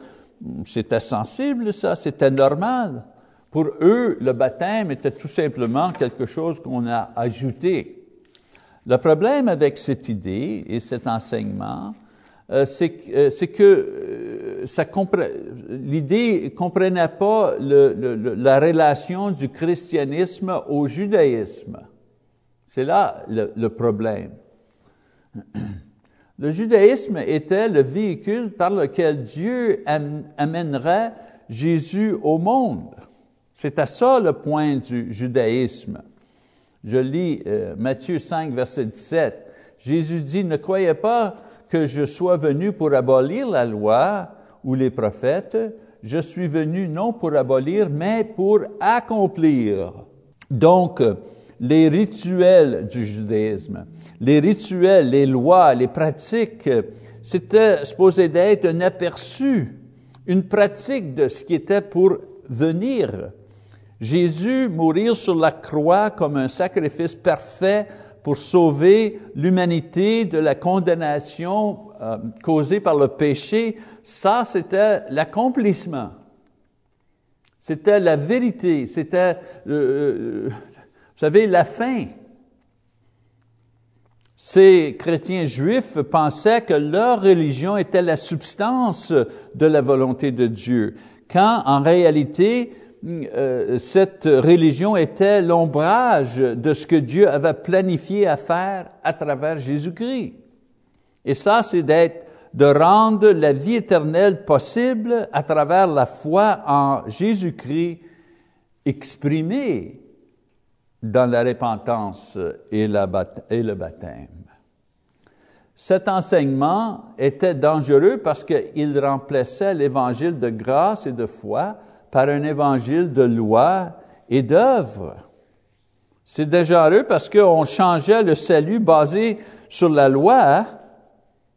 c'était 0.64 1.00
sensible, 1.00 1.72
ça, 1.72 1.96
c'était 1.96 2.30
normal. 2.30 3.04
Pour 3.50 3.66
eux, 3.80 4.16
le 4.20 4.32
baptême 4.32 4.90
était 4.90 5.10
tout 5.10 5.28
simplement 5.28 5.90
quelque 5.90 6.26
chose 6.26 6.60
qu'on 6.60 6.86
a 6.86 7.10
ajouté. 7.16 8.04
Le 8.86 8.96
problème 8.96 9.48
avec 9.48 9.76
cette 9.76 10.08
idée 10.08 10.64
et 10.66 10.80
cet 10.80 11.06
enseignement, 11.06 11.94
euh, 12.50 12.64
c'est 12.64 12.92
euh, 13.12 13.30
que 13.46 13.62
euh, 13.62 14.66
ça 14.66 14.84
l'idée 15.68 16.42
ne 16.44 16.48
comprenait 16.48 17.08
pas 17.08 17.54
la 17.60 18.60
relation 18.60 19.30
du 19.30 19.48
christianisme 19.50 20.60
au 20.68 20.88
judaïsme. 20.88 21.78
C'est 22.70 22.84
là 22.84 23.24
le, 23.26 23.66
problème. 23.66 24.30
Le 26.38 26.50
judaïsme 26.52 27.16
était 27.16 27.68
le 27.68 27.82
véhicule 27.82 28.52
par 28.52 28.70
lequel 28.70 29.24
Dieu 29.24 29.82
amènerait 30.36 31.12
Jésus 31.48 32.16
au 32.22 32.38
monde. 32.38 32.94
C'était 33.54 33.86
ça 33.86 34.20
le 34.20 34.34
point 34.34 34.76
du 34.76 35.12
judaïsme. 35.12 36.00
Je 36.84 36.96
lis 36.98 37.42
euh, 37.44 37.74
Matthieu 37.76 38.20
5, 38.20 38.52
verset 38.52 38.86
17. 38.86 39.46
Jésus 39.80 40.20
dit, 40.20 40.44
ne 40.44 40.56
croyez 40.56 40.94
pas 40.94 41.38
que 41.68 41.88
je 41.88 42.06
sois 42.06 42.36
venu 42.36 42.70
pour 42.70 42.94
abolir 42.94 43.50
la 43.50 43.64
loi 43.64 44.28
ou 44.62 44.76
les 44.76 44.90
prophètes. 44.90 45.58
Je 46.04 46.18
suis 46.18 46.46
venu 46.46 46.86
non 46.86 47.12
pour 47.12 47.34
abolir, 47.34 47.90
mais 47.90 48.22
pour 48.22 48.60
accomplir. 48.78 49.92
Donc, 50.48 51.02
les 51.60 51.88
rituels 51.88 52.88
du 52.90 53.04
judaïsme, 53.04 53.84
les 54.20 54.40
rituels, 54.40 55.10
les 55.10 55.26
lois, 55.26 55.74
les 55.74 55.88
pratiques, 55.88 56.70
c'était 57.22 57.84
supposé 57.84 58.28
d'être 58.28 58.64
un 58.64 58.80
aperçu, 58.80 59.76
une 60.26 60.42
pratique 60.42 61.14
de 61.14 61.28
ce 61.28 61.44
qui 61.44 61.54
était 61.54 61.82
pour 61.82 62.16
venir. 62.48 63.30
Jésus 64.00 64.70
mourir 64.70 65.14
sur 65.14 65.34
la 65.34 65.52
croix 65.52 66.10
comme 66.10 66.36
un 66.36 66.48
sacrifice 66.48 67.14
parfait 67.14 67.86
pour 68.22 68.38
sauver 68.38 69.20
l'humanité 69.34 70.24
de 70.24 70.38
la 70.38 70.54
condamnation 70.54 71.90
euh, 72.00 72.16
causée 72.42 72.80
par 72.80 72.94
le 72.94 73.08
péché, 73.08 73.76
ça 74.02 74.44
c'était 74.46 75.02
l'accomplissement. 75.10 76.10
C'était 77.58 78.00
la 78.00 78.16
vérité, 78.16 78.86
c'était, 78.86 79.36
euh, 79.66 80.48
euh, 80.48 80.50
savez, 81.20 81.46
la 81.46 81.66
fin. 81.66 82.06
Ces 84.38 84.96
chrétiens 84.98 85.44
juifs 85.44 86.00
pensaient 86.10 86.62
que 86.62 86.72
leur 86.72 87.20
religion 87.20 87.76
était 87.76 88.00
la 88.00 88.16
substance 88.16 89.12
de 89.54 89.66
la 89.66 89.82
volonté 89.82 90.32
de 90.32 90.46
Dieu, 90.46 90.96
quand 91.30 91.62
en 91.66 91.82
réalité, 91.82 92.72
euh, 93.04 93.76
cette 93.76 94.24
religion 94.24 94.96
était 94.96 95.42
l'ombrage 95.42 96.36
de 96.38 96.72
ce 96.72 96.86
que 96.86 96.96
Dieu 96.96 97.28
avait 97.28 97.52
planifié 97.52 98.26
à 98.26 98.38
faire 98.38 98.90
à 99.04 99.12
travers 99.12 99.58
Jésus-Christ. 99.58 100.32
Et 101.26 101.34
ça, 101.34 101.62
c'est 101.62 101.82
d'être, 101.82 102.26
de 102.54 102.64
rendre 102.64 103.30
la 103.30 103.52
vie 103.52 103.76
éternelle 103.76 104.46
possible 104.46 105.28
à 105.32 105.42
travers 105.42 105.86
la 105.86 106.06
foi 106.06 106.62
en 106.66 107.02
Jésus-Christ 107.08 108.00
exprimée 108.86 110.00
dans 111.02 111.30
la 111.30 111.42
repentance 111.42 112.38
et, 112.70 112.86
le 112.86 113.74
baptême. 113.74 114.28
Cet 115.74 116.08
enseignement 116.08 117.04
était 117.18 117.54
dangereux 117.54 118.18
parce 118.22 118.44
qu'il 118.44 118.98
remplaçait 118.98 119.72
l'évangile 119.72 120.38
de 120.38 120.50
grâce 120.50 121.06
et 121.06 121.12
de 121.12 121.24
foi 121.24 121.76
par 122.10 122.28
un 122.28 122.42
évangile 122.42 123.12
de 123.12 123.22
loi 123.22 123.92
et 124.28 124.42
d'œuvre. 124.42 125.16
C'est 126.24 126.46
dangereux 126.48 127.04
parce 127.08 127.28
qu'on 127.30 127.64
changeait 127.64 128.22
le 128.22 128.34
salut 128.34 128.78
basé 128.78 129.38
sur 129.70 129.88
la 129.88 130.08
loi. 130.08 130.66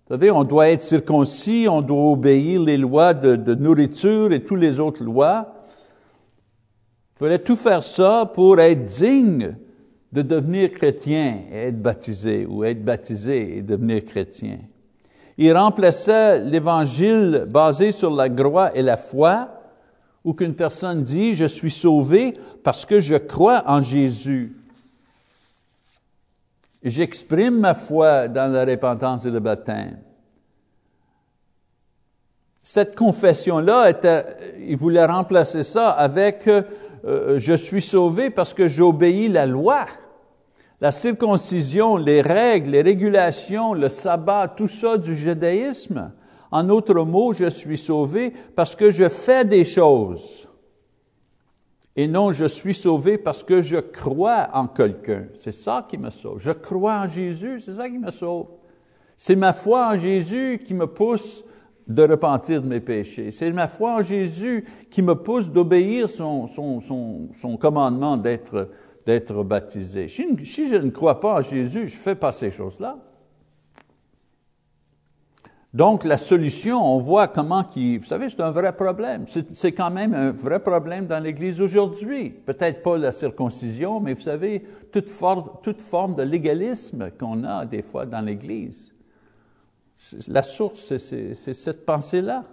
Vous 0.08 0.16
savez, 0.16 0.32
on 0.32 0.44
doit 0.46 0.70
être 0.70 0.82
circoncis, 0.82 1.68
on 1.70 1.82
doit 1.82 2.12
obéir 2.12 2.62
les 2.62 2.78
lois 2.78 3.14
de, 3.14 3.36
de 3.36 3.56
nourriture 3.56 4.32
et 4.32 4.44
toutes 4.44 4.60
les 4.60 4.80
autres 4.80 5.04
lois. 5.04 5.63
Il 7.24 7.28
fallait 7.28 7.40
tout 7.40 7.56
faire 7.56 7.82
ça 7.82 8.30
pour 8.34 8.60
être 8.60 8.84
digne 8.84 9.56
de 10.12 10.22
devenir 10.22 10.72
chrétien 10.72 11.38
et 11.50 11.68
être 11.68 11.82
baptisé, 11.82 12.46
ou 12.46 12.66
être 12.66 12.84
baptisé 12.84 13.60
et 13.60 13.62
devenir 13.62 14.04
chrétien. 14.04 14.58
Il 15.38 15.56
remplaçait 15.56 16.40
l'évangile 16.40 17.46
basé 17.48 17.94
sur 17.94 18.14
la 18.14 18.28
croix 18.28 18.76
et 18.76 18.82
la 18.82 18.98
foi 18.98 19.48
ou 20.26 20.34
qu'une 20.34 20.54
personne 20.54 21.02
dit, 21.02 21.34
je 21.34 21.46
suis 21.46 21.72
sauvé 21.72 22.34
parce 22.62 22.86
que 22.86 23.00
je 23.00 23.16
crois 23.16 23.64
en 23.68 23.82
Jésus. 23.82 24.58
J'exprime 26.84 27.58
ma 27.58 27.74
foi 27.74 28.28
dans 28.28 28.52
la 28.52 28.66
repentance 28.66 29.24
et 29.24 29.32
le 29.32 29.40
baptême. 29.40 29.98
Cette 32.66 32.98
confession-là, 32.98 33.94
il 34.60 34.76
voulait 34.76 35.06
remplacer 35.06 35.64
ça 35.64 35.92
avec 35.92 36.50
euh, 37.06 37.40
je 37.40 37.54
suis 37.54 37.82
sauvé 37.82 38.30
parce 38.30 38.54
que 38.54 38.68
j'obéis 38.68 39.28
la 39.28 39.46
loi. 39.46 39.86
La 40.82 40.92
circoncision, 40.92 41.98
les 41.98 42.22
règles, 42.22 42.72
les 42.72 42.82
régulations, 42.82 43.74
le 43.74 43.90
sabbat, 43.90 44.50
tout 44.50 44.68
ça 44.68 44.98
du 44.98 45.16
judaïsme. 45.16 46.12
En 46.52 46.70
autre 46.70 46.94
mots, 47.06 47.34
je 47.34 47.50
suis 47.50 47.78
sauvé 47.78 48.34
parce 48.56 48.76
que 48.76 48.92
je 48.92 49.08
fais 49.08 49.46
des 49.46 49.66
choses. 49.66 50.48
Et 51.96 52.08
non, 52.08 52.32
je 52.32 52.46
suis 52.46 52.74
sauvé 52.74 53.18
parce 53.18 53.44
que 53.44 53.62
je 53.62 53.78
crois 53.78 54.50
en 54.54 54.68
quelqu'un. 54.68 55.28
C'est 55.40 55.52
ça 55.52 55.86
qui 55.88 55.98
me 55.98 56.10
sauve. 56.10 56.40
Je 56.40 56.52
crois 56.52 57.02
en 57.02 57.08
Jésus, 57.08 57.60
c'est 57.60 57.74
ça 57.74 57.88
qui 57.88 58.00
me 58.00 58.12
sauve. 58.12 58.48
C'est 59.16 59.36
ma 59.36 59.54
foi 59.54 59.94
en 59.94 59.98
Jésus 59.98 60.60
qui 60.66 60.74
me 60.74 60.88
pousse 60.88 61.44
de 61.88 62.04
repentir 62.04 62.62
de 62.62 62.68
mes 62.68 62.80
péchés. 62.80 63.32
C'est 63.32 63.52
ma 63.52 63.68
foi 63.68 63.98
en 63.98 64.02
Jésus 64.02 64.66
qui 64.90 65.02
me 65.02 65.16
pousse 65.16 65.50
d'obéir 65.50 66.10
son, 66.10 66.48
commandement 67.60 68.18
d'être, 68.18 69.44
baptisé. 69.44 70.08
Si, 70.08 70.26
si 70.46 70.68
je 70.68 70.76
ne 70.76 70.90
crois 70.90 71.20
pas 71.20 71.40
en 71.40 71.42
Jésus, 71.42 71.88
je 71.88 71.96
ne 71.96 72.02
fais 72.02 72.16
pas 72.16 72.32
ces 72.32 72.52
choses-là. 72.52 72.98
Donc, 75.74 76.04
la 76.04 76.20
solution, 76.20 76.86
on 76.86 77.00
voit 77.00 77.28
comment 77.28 77.64
qui, 77.64 77.98
vous 77.98 78.04
savez, 78.04 78.30
c'est 78.30 78.42
un 78.42 78.52
vrai 78.52 78.76
problème. 78.76 79.26
C'est 79.28 79.72
quand 79.72 79.90
même 79.90 80.14
un 80.14 80.32
vrai 80.32 80.60
problème 80.60 81.08
dans 81.08 81.22
l'Église 81.22 81.60
aujourd'hui. 81.60 82.30
Peut-être 82.30 82.84
pas 82.84 82.96
la 82.96 83.12
circoncision, 83.12 84.00
mais 84.00 84.14
vous 84.14 84.22
savez, 84.22 84.64
toute, 84.92 85.12
toute 85.64 85.82
forme 85.82 86.14
de 86.14 86.22
légalisme 86.22 87.10
qu'on 87.20 87.44
a 87.44 87.66
des 87.66 87.82
fois 87.82 88.06
dans 88.06 88.22
l'Église. 88.22 88.93
La 90.28 90.44
source, 90.44 90.98
c'est 90.98 91.54
cette 91.54 91.86
pensée-là. 91.86 92.44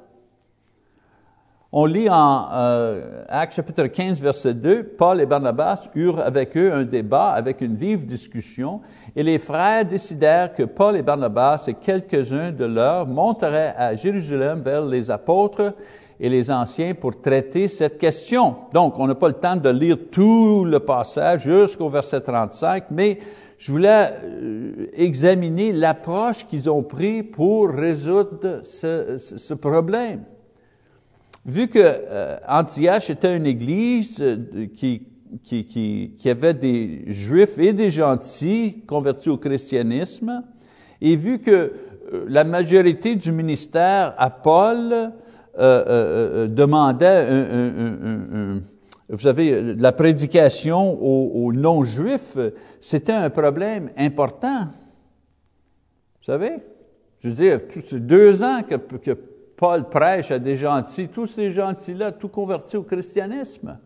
On 1.73 1.85
lit 1.85 2.11
en 2.11 2.49
euh, 2.53 3.23
Actes 3.29 3.55
chapitre 3.55 3.87
15, 3.87 4.21
verset 4.21 4.55
2, 4.55 4.83
Paul 4.83 5.21
et 5.21 5.27
Barnabas 5.27 5.89
eurent 5.95 6.19
avec 6.19 6.57
eux 6.57 6.73
un 6.73 6.83
débat 6.83 7.31
avec 7.31 7.61
une 7.61 7.77
vive 7.77 8.05
discussion, 8.05 8.81
et 9.15 9.23
les 9.23 9.39
frères 9.39 9.85
décidèrent 9.85 10.53
que 10.53 10.65
Paul 10.65 10.97
et 10.97 11.03
Barnabas 11.03 11.67
et 11.69 11.75
quelques-uns 11.75 12.51
de 12.51 12.65
leurs 12.65 13.07
monteraient 13.07 13.73
à 13.79 13.95
Jérusalem 13.95 14.63
vers 14.63 14.85
les 14.85 15.13
apôtres 15.13 15.73
et 16.19 16.29
les 16.29 16.51
anciens 16.51 16.93
pour 16.95 17.21
traiter 17.21 17.69
cette 17.69 17.99
question. 17.99 18.57
Donc, 18.75 18.99
on 18.99 19.07
n'a 19.07 19.15
pas 19.15 19.29
le 19.29 19.35
temps 19.35 19.57
de 19.57 19.71
lire 19.71 19.97
tout 20.11 20.65
le 20.65 20.81
passage 20.81 21.43
jusqu'au 21.43 21.89
verset 21.89 22.21
35, 22.21 22.87
mais 22.91 23.17
je 23.61 23.73
voulais 23.73 24.09
euh, 24.25 24.87
examiner 24.95 25.73
l'approche 25.75 26.47
qu'ils 26.47 26.71
ont 26.71 26.83
pris 26.83 27.23
pour 27.23 27.69
résoudre 27.69 28.63
ce, 28.65 29.53
problème. 29.53 30.23
Vu 31.45 31.69
que 31.69 31.79
euh, 31.79 32.37
Antioche 32.49 33.11
était 33.11 33.37
une 33.37 33.45
église 33.45 34.21
euh, 34.23 34.67
qui 34.75 35.07
qui, 35.45 35.65
qui, 35.65 36.15
qui 36.17 36.29
avait 36.29 36.55
des 36.55 37.05
juifs 37.07 37.57
et 37.59 37.73
des 37.73 37.89
gentils 37.89 38.83
convertis 38.85 39.29
au 39.29 39.37
christianisme, 39.37 40.43
et 41.01 41.15
vu 41.15 41.39
que 41.39 41.73
la 42.27 42.43
majorité 42.43 43.15
du 43.15 43.31
ministère 43.31 44.13
à 44.19 44.29
Paul 44.29 45.13
demandait 45.57 47.27
un, 47.29 48.61
vous 49.11 49.19
savez, 49.19 49.75
la 49.75 49.93
prédication 49.93 50.97
aux, 51.03 51.53
non-juifs, 51.53 52.39
c'était 52.81 53.13
un 53.13 53.29
problème 53.29 53.91
important. 53.97 54.67
Vous 56.21 56.25
savez? 56.25 56.59
Je 57.19 57.29
veux 57.29 57.35
dire, 57.35 57.59
deux 57.93 58.43
ans 58.45 58.63
que, 58.63 58.77
Paul 59.57 59.91
prêche 59.91 60.31
à 60.31 60.39
des 60.39 60.57
gentils, 60.57 61.09
tous 61.09 61.27
ces 61.27 61.51
gentils-là, 61.51 62.13
tout 62.13 62.29
convertis 62.29 62.77
au 62.77 62.83
christianisme. 62.83 63.79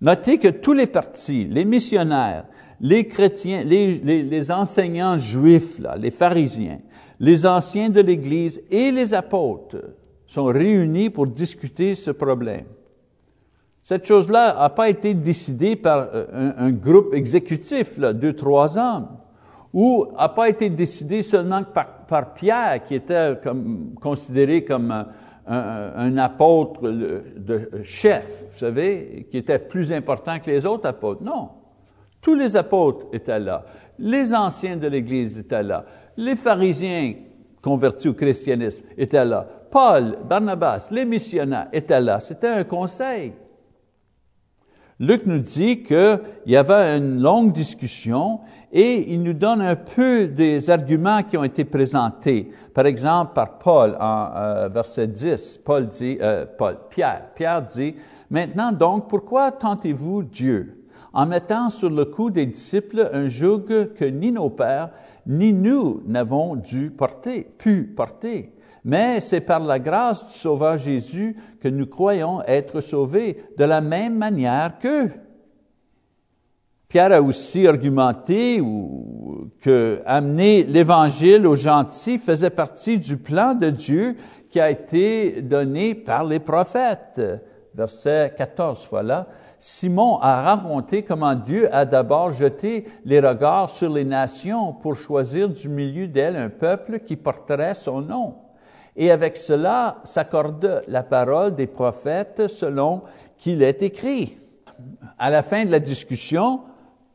Notez 0.00 0.38
que 0.38 0.48
tous 0.48 0.72
les 0.72 0.86
partis, 0.86 1.44
les 1.44 1.66
missionnaires, 1.66 2.46
les 2.80 3.06
chrétiens, 3.06 3.62
les, 3.62 4.50
enseignants 4.50 5.18
juifs, 5.18 5.80
les 5.98 6.10
pharisiens, 6.10 6.78
les 7.18 7.44
anciens 7.44 7.90
de 7.90 8.00
l'Église 8.00 8.62
et 8.70 8.90
les 8.90 9.12
apôtres 9.12 9.84
sont 10.26 10.46
réunis 10.46 11.10
pour 11.10 11.26
discuter 11.26 11.94
ce 11.94 12.12
problème. 12.12 12.64
Cette 13.90 14.06
chose-là 14.06 14.54
n'a 14.56 14.68
pas 14.68 14.88
été 14.88 15.14
décidée 15.14 15.74
par 15.74 16.10
euh, 16.14 16.52
un, 16.56 16.70
groupe 16.70 17.12
exécutif, 17.12 17.98
là, 17.98 18.12
deux, 18.12 18.34
trois 18.34 18.78
hommes, 18.78 19.08
ou 19.72 20.06
n'a 20.16 20.28
pas 20.28 20.48
été 20.48 20.70
décidée 20.70 21.24
seulement 21.24 21.62
par, 21.64 22.32
Pierre, 22.32 22.84
qui 22.84 22.94
était 22.94 23.40
considéré 24.00 24.64
comme 24.64 24.94
un, 25.44 26.16
apôtre 26.18 26.88
de 26.88 27.68
chef, 27.82 28.44
vous 28.52 28.58
savez, 28.58 29.26
qui 29.28 29.38
était 29.38 29.58
plus 29.58 29.92
important 29.92 30.38
que 30.38 30.52
les 30.52 30.64
autres 30.64 30.88
apôtres. 30.88 31.24
Non. 31.24 31.48
Tous 32.20 32.36
les 32.36 32.54
apôtres 32.54 33.08
étaient 33.12 33.40
là. 33.40 33.64
Les 33.98 34.32
anciens 34.32 34.76
de 34.76 34.86
l'Église 34.86 35.36
étaient 35.36 35.64
là. 35.64 35.84
Les 36.16 36.36
pharisiens 36.36 37.14
convertis 37.60 38.06
au 38.06 38.14
christianisme 38.14 38.84
étaient 38.96 39.24
là. 39.24 39.48
Paul, 39.68 40.16
Barnabas, 40.28 40.90
les 40.92 41.04
missionnaires 41.04 41.66
étaient 41.72 42.00
là. 42.00 42.20
C'était 42.20 42.46
un 42.46 42.62
conseil. 42.62 43.32
Luc 45.00 45.24
nous 45.24 45.38
dit 45.38 45.82
qu'il 45.82 46.20
y 46.44 46.56
avait 46.56 46.98
une 46.98 47.22
longue 47.22 47.52
discussion 47.52 48.40
et 48.70 49.14
il 49.14 49.22
nous 49.22 49.32
donne 49.32 49.62
un 49.62 49.74
peu 49.74 50.28
des 50.28 50.68
arguments 50.68 51.22
qui 51.22 51.38
ont 51.38 51.44
été 51.44 51.64
présentés. 51.64 52.50
Par 52.74 52.84
exemple, 52.84 53.32
par 53.34 53.56
Paul 53.58 53.96
en 53.98 54.28
euh, 54.36 54.68
verset 54.68 55.06
10, 55.06 55.62
Paul 55.64 55.86
dit, 55.86 56.18
euh, 56.20 56.44
Paul, 56.58 56.76
Pierre, 56.90 57.30
Pierre 57.34 57.62
dit, 57.62 57.94
Maintenant 58.28 58.72
donc, 58.72 59.08
pourquoi 59.08 59.50
tentez-vous 59.52 60.22
Dieu 60.22 60.84
en 61.14 61.24
mettant 61.24 61.70
sur 61.70 61.88
le 61.88 62.04
cou 62.04 62.28
des 62.28 62.44
disciples 62.44 63.08
un 63.12 63.30
joug 63.30 63.64
que 63.64 64.04
ni 64.04 64.30
nos 64.30 64.50
pères, 64.50 64.90
ni 65.26 65.54
nous 65.54 66.02
n'avons 66.06 66.56
dû 66.56 66.90
porter, 66.90 67.50
pu 67.56 67.84
porter? 67.84 68.52
Mais 68.84 69.20
c'est 69.20 69.40
par 69.40 69.60
la 69.60 69.78
grâce 69.78 70.26
du 70.26 70.32
Sauveur 70.32 70.78
Jésus 70.78 71.36
que 71.60 71.68
nous 71.68 71.86
croyons 71.86 72.42
être 72.46 72.80
sauvés 72.80 73.44
de 73.56 73.64
la 73.64 73.80
même 73.80 74.16
manière 74.16 74.78
qu'eux. 74.78 75.12
Pierre 76.88 77.12
a 77.12 77.22
aussi 77.22 77.68
argumenté 77.68 78.60
que 79.60 80.00
amener 80.04 80.64
l'Évangile 80.64 81.46
aux 81.46 81.54
gentils 81.54 82.18
faisait 82.18 82.50
partie 82.50 82.98
du 82.98 83.16
plan 83.16 83.54
de 83.54 83.70
Dieu 83.70 84.16
qui 84.48 84.58
a 84.58 84.70
été 84.70 85.40
donné 85.40 85.94
par 85.94 86.24
les 86.24 86.40
prophètes. 86.40 87.20
Verset 87.74 88.34
14, 88.36 88.88
voilà. 88.90 89.28
Simon 89.60 90.18
a 90.20 90.42
raconté 90.42 91.04
comment 91.04 91.34
Dieu 91.34 91.72
a 91.72 91.84
d'abord 91.84 92.32
jeté 92.32 92.86
les 93.04 93.20
regards 93.20 93.70
sur 93.70 93.92
les 93.92 94.04
nations 94.04 94.72
pour 94.72 94.96
choisir 94.96 95.48
du 95.48 95.68
milieu 95.68 96.08
d'elles 96.08 96.34
un 96.34 96.48
peuple 96.48 97.00
qui 97.00 97.14
porterait 97.14 97.74
son 97.74 98.00
nom 98.00 98.34
et 99.00 99.10
avec 99.10 99.38
cela 99.38 99.96
s'accorde 100.04 100.84
la 100.86 101.02
parole 101.02 101.54
des 101.54 101.66
prophètes 101.66 102.48
selon 102.48 103.00
qu'il 103.38 103.62
est 103.62 103.82
écrit. 103.82 104.36
À 105.18 105.30
la 105.30 105.42
fin 105.42 105.64
de 105.64 105.70
la 105.70 105.80
discussion, 105.80 106.60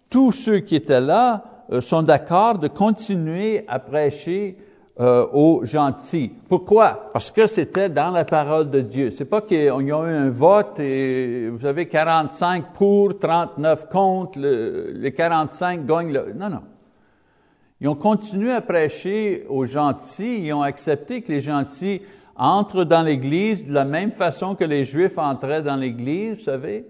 tous 0.10 0.32
ceux 0.32 0.62
qui 0.62 0.76
étaient 0.76 1.00
là 1.00 1.44
euh, 1.72 1.82
sont 1.82 2.02
d'accord 2.02 2.58
de 2.58 2.68
continuer 2.68 3.66
à 3.68 3.78
prêcher 3.78 4.58
euh, 5.00 5.28
aux 5.32 5.64
gentils. 5.64 6.32
Pourquoi? 6.50 7.12
Parce 7.14 7.30
que 7.30 7.46
c'était 7.46 7.90
dans 7.90 8.10
la 8.10 8.26
parole 8.26 8.72
de 8.72 8.82
Dieu. 8.82 9.12
C'est 9.12 9.26
pas 9.26 9.42
qu'ils 9.42 9.72
ont 9.72 9.82
eu 9.82 9.92
un 9.92 10.32
vote 10.32 10.80
et 10.80 11.50
vous 11.50 11.68
avez 11.68 11.88
45 11.88 12.74
pour, 12.74 13.20
39 13.20 13.90
contre, 13.90 14.40
le, 14.40 14.92
les 14.96 15.12
45 15.12 15.86
gagnent 15.86 16.14
le... 16.14 16.34
Non, 16.34 16.50
non. 16.50 16.62
Ils 17.82 17.88
ont 17.88 17.96
continué 17.96 18.52
à 18.52 18.62
prêcher 18.62 19.46
aux 19.50 19.66
gentils, 19.66 20.40
ils 20.46 20.54
ont 20.54 20.62
accepté 20.62 21.22
que 21.22 21.32
les 21.32 21.42
gentils 21.42 22.02
entrent 22.36 22.84
dans 22.84 23.02
l'Église 23.02 23.66
de 23.66 23.74
la 23.74 23.86
même 23.86 24.12
façon 24.12 24.56
que 24.56 24.64
les 24.64 24.86
Juifs 24.86 25.18
entraient 25.18 25.62
dans 25.62 25.76
l'Église, 25.76 26.38
vous 26.38 26.44
savez, 26.44 26.86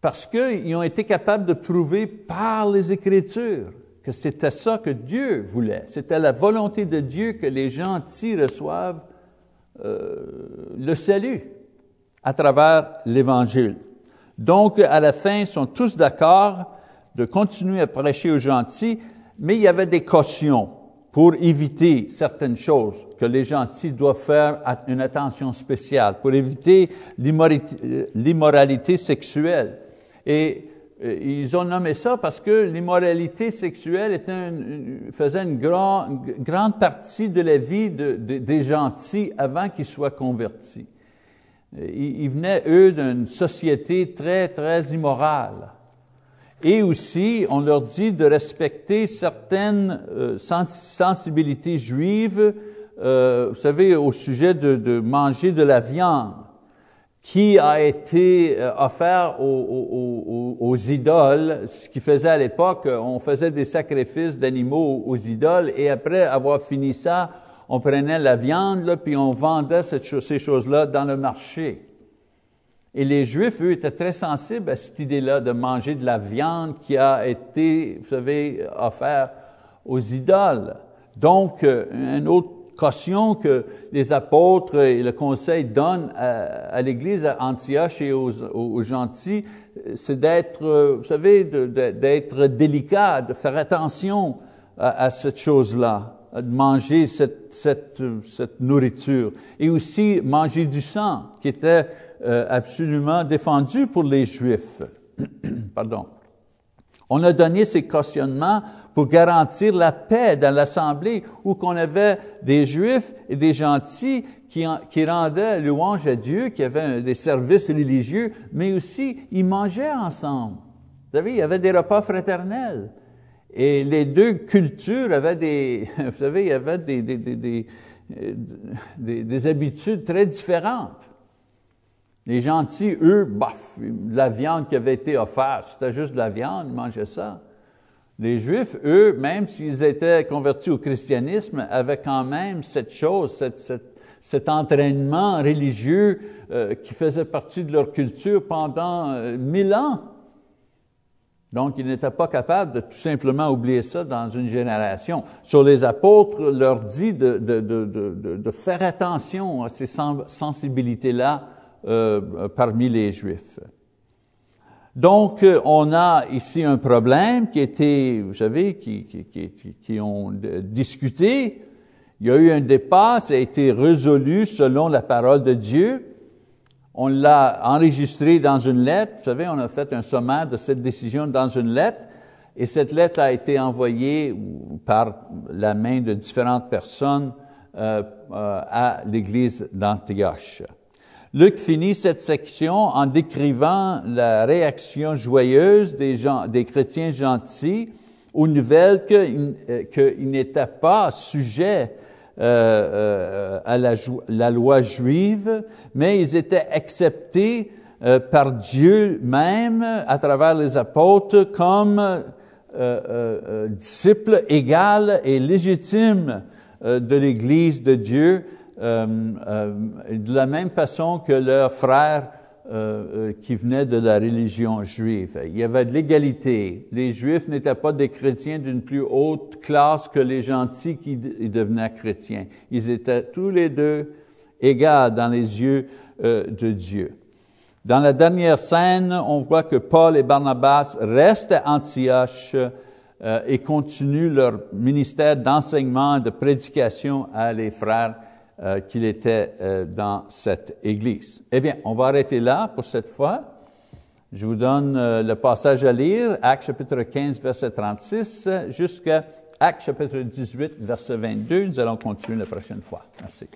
parce 0.00 0.26
qu'ils 0.26 0.74
ont 0.74 0.82
été 0.82 1.04
capables 1.04 1.46
de 1.46 1.52
prouver 1.52 2.06
par 2.06 2.70
les 2.70 2.92
Écritures 2.92 3.72
que 4.02 4.12
c'était 4.12 4.50
ça 4.50 4.78
que 4.78 4.90
Dieu 4.90 5.42
voulait. 5.42 5.84
C'était 5.86 6.18
la 6.18 6.32
volonté 6.32 6.86
de 6.86 7.00
Dieu 7.00 7.34
que 7.34 7.46
les 7.46 7.70
gentils 7.70 8.36
reçoivent 8.36 9.00
euh, 9.84 10.74
le 10.76 10.94
salut 10.94 11.44
à 12.22 12.32
travers 12.32 12.94
l'Évangile. 13.06 13.76
Donc, 14.38 14.78
à 14.80 14.98
la 14.98 15.12
fin, 15.12 15.40
ils 15.40 15.46
sont 15.46 15.66
tous 15.66 15.96
d'accord 15.96 16.72
de 17.14 17.24
continuer 17.24 17.80
à 17.80 17.86
prêcher 17.86 18.30
aux 18.30 18.38
gentils, 18.38 18.98
mais 19.42 19.56
il 19.56 19.62
y 19.62 19.68
avait 19.68 19.86
des 19.86 20.04
cautions 20.04 20.70
pour 21.10 21.34
éviter 21.34 22.06
certaines 22.08 22.56
choses 22.56 23.06
que 23.18 23.26
les 23.26 23.44
gentils 23.44 23.92
doivent 23.92 24.16
faire 24.16 24.62
une 24.88 25.02
attention 25.02 25.52
spéciale, 25.52 26.20
pour 26.22 26.32
éviter 26.32 26.88
l'immoralité 27.18 28.96
sexuelle. 28.96 29.78
Et 30.24 30.68
euh, 31.04 31.18
ils 31.20 31.54
ont 31.56 31.64
nommé 31.64 31.92
ça 31.94 32.16
parce 32.16 32.40
que 32.40 32.62
l'immoralité 32.62 33.50
sexuelle 33.50 34.22
faisait 35.12 35.42
une, 35.42 35.58
grand, 35.58 36.22
grande 36.38 36.78
partie 36.78 37.28
de 37.28 37.42
la 37.42 37.58
vie 37.58 37.90
de, 37.90 38.12
de, 38.12 38.38
des 38.38 38.62
gentils 38.62 39.32
avant 39.36 39.68
qu'ils 39.68 39.84
soient 39.84 40.12
convertis. 40.12 40.86
Ils 41.76 42.30
venaient, 42.30 42.62
eux, 42.66 42.92
d'une 42.92 43.26
société 43.26 44.14
très, 44.14 44.48
très 44.48 44.82
immorale. 44.92 45.72
Et 46.64 46.82
aussi, 46.82 47.44
on 47.50 47.60
leur 47.60 47.82
dit 47.82 48.12
de 48.12 48.24
respecter 48.24 49.08
certaines 49.08 50.04
euh, 50.10 50.38
sensibilités 50.38 51.78
juives, 51.78 52.54
euh, 53.02 53.48
vous 53.48 53.56
savez, 53.56 53.96
au 53.96 54.12
sujet 54.12 54.54
de, 54.54 55.00
manger 55.00 55.50
de 55.50 55.62
la 55.62 55.80
viande 55.80 56.34
qui 57.20 57.58
a 57.58 57.80
été 57.80 58.56
euh, 58.58 58.70
offert 58.78 59.40
aux, 59.40 60.76
idoles, 60.76 61.62
ce 61.66 61.88
qui 61.88 61.98
faisait 61.98 62.28
à 62.28 62.38
l'époque, 62.38 62.86
on 62.86 63.18
faisait 63.18 63.50
des 63.50 63.64
sacrifices 63.64 64.38
d'animaux 64.38 65.02
aux 65.04 65.16
idoles, 65.16 65.72
et 65.76 65.90
après 65.90 66.22
avoir 66.22 66.60
fini 66.60 66.94
ça, 66.94 67.30
on 67.68 67.80
prenait 67.80 68.20
la 68.20 68.36
viande, 68.36 68.84
là, 68.84 68.96
puis 68.96 69.16
on 69.16 69.32
vendait 69.32 69.82
ces 69.82 70.38
choses-là 70.38 70.86
dans 70.86 71.04
le 71.04 71.16
marché. 71.16 71.91
Et 72.94 73.06
les 73.06 73.24
Juifs, 73.24 73.62
eux, 73.62 73.72
étaient 73.72 73.90
très 73.90 74.12
sensibles 74.12 74.70
à 74.70 74.76
cette 74.76 74.98
idée-là 74.98 75.40
de 75.40 75.52
manger 75.52 75.94
de 75.94 76.04
la 76.04 76.18
viande 76.18 76.78
qui 76.78 76.98
a 76.98 77.26
été, 77.26 77.98
vous 78.02 78.08
savez, 78.08 78.66
offerte 78.76 79.32
aux 79.86 79.98
idoles. 79.98 80.74
Donc, 81.16 81.64
euh, 81.64 81.86
une 82.18 82.28
autre 82.28 82.50
caution 82.76 83.34
que 83.34 83.64
les 83.92 84.12
apôtres 84.12 84.76
et 84.76 85.02
le 85.02 85.12
conseil 85.12 85.64
donnent 85.64 86.12
à, 86.16 86.82
l'Église 86.82 87.24
à 87.24 87.38
Antioche 87.40 88.02
et 88.02 88.12
aux, 88.12 88.82
gentils, 88.82 89.44
c'est 89.94 90.20
d'être, 90.20 90.62
euh, 90.62 90.96
vous 90.98 91.04
savez, 91.04 91.44
d'être 91.44 92.46
délicat, 92.46 93.22
de 93.22 93.32
faire 93.32 93.56
attention 93.56 94.36
à, 94.76 95.08
cette 95.10 95.38
chose-là, 95.38 96.18
de 96.34 96.50
manger 96.50 97.06
cette 97.06 98.02
nourriture. 98.60 99.32
Et 99.58 99.70
aussi 99.70 100.20
manger 100.22 100.66
du 100.66 100.80
sang, 100.80 101.30
qui 101.40 101.48
était 101.48 101.86
euh, 102.24 102.46
absolument 102.48 103.24
défendu 103.24 103.86
pour 103.86 104.04
les 104.04 104.26
Juifs. 104.26 104.82
Pardon. 105.74 106.06
On 107.10 107.22
a 107.24 107.32
donné 107.32 107.64
ces 107.64 107.82
cautionnements 107.82 108.62
pour 108.94 109.06
garantir 109.06 109.74
la 109.74 109.92
paix 109.92 110.36
dans 110.36 110.54
l'assemblée 110.54 111.24
où 111.44 111.54
qu'on 111.54 111.76
avait 111.76 112.18
des 112.42 112.64
Juifs 112.64 113.12
et 113.28 113.36
des 113.36 113.52
gentils 113.52 114.24
qui, 114.48 115.04
rendaient 115.04 115.60
louange 115.60 116.06
à 116.06 116.14
Dieu, 116.14 116.50
qui 116.50 116.62
avaient 116.62 117.02
des 117.02 117.14
services 117.14 117.68
religieux, 117.68 118.32
mais 118.52 118.72
aussi 118.72 119.18
ils 119.30 119.44
mangeaient 119.44 119.92
ensemble. 119.92 120.58
Vous 121.10 121.18
savez, 121.18 121.32
il 121.32 121.36
y 121.38 121.42
avait 121.42 121.58
des 121.58 121.72
repas 121.72 122.02
fraternels. 122.02 122.92
Et 123.52 123.82
les 123.84 124.04
deux 124.04 124.34
cultures 124.34 125.12
avaient 125.12 125.36
des, 125.36 125.88
vous 125.98 126.12
savez, 126.12 126.42
il 126.42 126.48
y 126.48 126.52
avait 126.52 126.78
des, 126.78 127.02
des, 127.02 127.16
des, 127.18 127.66
des, 128.96 129.24
des 129.24 129.46
habitudes 129.46 130.04
très 130.04 130.24
différentes. 130.24 131.11
Les 132.26 132.40
gentils, 132.40 132.96
eux, 133.02 133.24
bof, 133.24 133.78
la 134.10 134.28
viande 134.28 134.68
qui 134.68 134.76
avait 134.76 134.94
été 134.94 135.16
offerte, 135.16 135.64
c'était 135.72 135.92
juste 135.92 136.12
de 136.12 136.18
la 136.18 136.30
viande, 136.30 136.66
ils 136.68 136.74
mangeaient 136.74 137.04
ça. 137.04 137.40
Les 138.18 138.38
Juifs, 138.38 138.76
eux, 138.84 139.16
même 139.18 139.48
s'ils 139.48 139.82
étaient 139.82 140.24
convertis 140.24 140.70
au 140.70 140.78
christianisme, 140.78 141.66
avaient 141.70 141.96
quand 141.96 142.22
même 142.22 142.62
cette 142.62 142.92
chose, 142.92 143.42
cet 144.20 144.48
entraînement 144.48 145.38
religieux 145.38 146.20
euh, 146.52 146.74
qui 146.74 146.94
faisait 146.94 147.24
partie 147.24 147.64
de 147.64 147.72
leur 147.72 147.90
culture 147.90 148.46
pendant 148.46 149.10
euh, 149.10 149.36
mille 149.36 149.74
ans. 149.74 150.02
Donc, 151.52 151.74
ils 151.76 151.86
n'étaient 151.86 152.10
pas 152.10 152.28
capables 152.28 152.72
de 152.72 152.80
tout 152.80 152.92
simplement 152.92 153.48
oublier 153.50 153.82
ça 153.82 154.04
dans 154.04 154.28
une 154.28 154.46
génération. 154.46 155.24
Sur 155.42 155.64
les 155.64 155.82
apôtres 155.84 156.40
leur 156.50 156.80
dit 156.80 157.12
de, 157.12 158.50
faire 158.52 158.82
attention 158.82 159.64
à 159.64 159.68
ces 159.68 159.86
sensibilités-là 159.86 161.48
euh, 161.86 162.48
parmi 162.48 162.88
les 162.88 163.12
Juifs. 163.12 163.58
Donc, 164.94 165.44
on 165.64 165.92
a 165.92 166.26
ici 166.30 166.62
un 166.62 166.76
problème 166.76 167.48
qui 167.48 167.60
était, 167.60 168.22
vous 168.24 168.34
savez, 168.34 168.76
qui, 168.76 169.06
qui, 169.06 169.24
qui, 169.24 169.74
qui, 169.80 170.00
ont 170.00 170.30
discuté. 170.62 171.62
Il 172.20 172.26
y 172.26 172.30
a 172.30 172.36
eu 172.36 172.50
un 172.50 172.60
débat, 172.60 173.18
ça 173.18 173.32
a 173.32 173.38
été 173.38 173.72
résolu 173.72 174.44
selon 174.44 174.88
la 174.88 175.00
parole 175.00 175.42
de 175.42 175.54
Dieu. 175.54 176.12
On 176.94 177.08
l'a 177.08 177.62
enregistré 177.64 178.38
dans 178.38 178.58
une 178.58 178.80
lettre. 178.80 179.14
Vous 179.16 179.24
savez, 179.24 179.48
on 179.48 179.58
a 179.58 179.68
fait 179.68 179.94
un 179.94 180.02
sommaire 180.02 180.46
de 180.46 180.58
cette 180.58 180.82
décision 180.82 181.26
dans 181.26 181.48
une 181.48 181.68
lettre. 181.68 182.00
Et 182.54 182.66
cette 182.66 182.92
lettre 182.92 183.18
a 183.18 183.32
été 183.32 183.58
envoyée 183.58 184.36
par 184.84 185.26
la 185.48 185.72
main 185.72 186.02
de 186.02 186.12
différentes 186.12 186.68
personnes 186.68 187.32
euh, 187.74 188.02
euh, 188.30 188.60
à 188.66 189.02
l'Église 189.06 189.66
d'Antioche. 189.72 190.62
Luc 191.34 191.58
finit 191.58 191.94
cette 191.94 192.20
section 192.20 192.74
en 192.74 193.06
décrivant 193.06 194.02
la 194.06 194.44
réaction 194.44 195.16
joyeuse 195.16 195.96
des, 195.96 196.14
gens, 196.18 196.46
des 196.46 196.66
chrétiens 196.66 197.10
gentils 197.10 197.88
aux 198.34 198.46
nouvelles 198.46 199.06
qu'ils 199.06 199.54
euh, 199.70 200.10
n'étaient 200.18 200.66
pas 200.66 201.10
sujets 201.10 201.96
euh, 202.38 203.56
euh, 203.56 203.60
à 203.64 203.78
la, 203.78 204.50
loi 204.50 204.82
juive, 204.82 205.64
mais 205.94 206.20
ils 206.20 206.36
étaient 206.36 206.68
acceptés 206.70 207.72
par 208.30 208.52
Dieu 208.52 209.18
même 209.22 209.82
à 209.82 210.18
travers 210.18 210.54
les 210.54 210.76
apôtres 210.76 211.44
comme 211.44 212.24
disciples 213.70 214.44
égaux 214.48 215.12
et 215.24 215.38
légitimes 215.38 216.42
de 216.84 217.16
l'Église 217.16 217.82
de 217.82 217.94
Dieu, 217.94 218.44
de 218.78 220.34
la 220.34 220.46
même 220.46 220.70
façon 220.70 221.18
que 221.18 221.32
leurs 221.32 221.72
frères 221.72 222.28
euh, 222.70 223.04
euh, 223.14 223.32
qui 223.32 223.56
venaient 223.56 223.86
de 223.86 223.96
la 223.96 224.20
religion 224.20 224.84
juive. 224.84 225.36
Il 225.44 225.58
y 225.58 225.64
avait 225.64 225.84
de 225.84 225.92
l'égalité. 225.92 226.86
Les 226.92 227.12
Juifs 227.12 227.48
n'étaient 227.48 227.74
pas 227.74 227.90
des 227.90 228.08
chrétiens 228.08 228.60
d'une 228.60 228.82
plus 228.82 229.00
haute 229.00 229.60
classe 229.60 230.06
que 230.06 230.20
les 230.20 230.42
gentils 230.42 230.96
qui 230.96 231.16
devenaient 231.16 231.92
chrétiens. 231.92 232.46
Ils 232.70 232.88
étaient 232.88 233.24
tous 233.24 233.50
les 233.50 233.68
deux 233.68 234.12
égaux 234.60 235.10
dans 235.10 235.28
les 235.28 235.60
yeux 235.60 235.88
euh, 236.22 236.46
de 236.46 236.70
Dieu. 236.70 237.16
Dans 237.84 237.98
la 237.98 238.12
dernière 238.12 238.60
scène, 238.60 239.12
on 239.12 239.40
voit 239.40 239.64
que 239.64 239.74
Paul 239.74 240.16
et 240.16 240.22
Barnabas 240.22 240.96
restent 241.00 241.50
à 241.50 241.64
Antioche 241.66 242.54
et 243.46 243.58
continuent 243.58 244.32
leur 244.32 244.60
ministère 244.72 245.36
d'enseignement 245.36 246.18
et 246.18 246.20
de 246.20 246.30
prédication 246.30 247.28
à 247.34 247.52
les 247.52 247.72
frères 247.72 248.14
euh, 248.60 248.80
qu'il 248.80 249.04
était 249.04 249.54
euh, 249.60 249.86
dans 249.86 250.24
cette 250.28 250.76
Église. 250.82 251.42
Eh 251.50 251.60
bien, 251.60 251.76
on 251.84 251.94
va 251.94 252.08
arrêter 252.08 252.38
là 252.38 252.68
pour 252.68 252.84
cette 252.84 253.08
fois. 253.08 253.44
Je 254.30 254.44
vous 254.44 254.56
donne 254.56 254.94
euh, 254.96 255.22
le 255.22 255.34
passage 255.34 255.84
à 255.84 255.92
lire, 255.92 256.36
Actes 256.42 256.66
chapitre 256.66 257.02
15, 257.02 257.40
verset 257.40 257.70
36, 257.70 258.48
jusqu'à 258.68 259.24
Actes 259.58 259.82
chapitre 259.82 260.18
18, 260.18 260.74
verset 260.80 261.16
22. 261.16 261.64
Nous 261.64 261.80
allons 261.80 261.96
continuer 261.96 262.38
la 262.38 262.46
prochaine 262.46 262.82
fois. 262.82 263.04
Merci. 263.20 263.48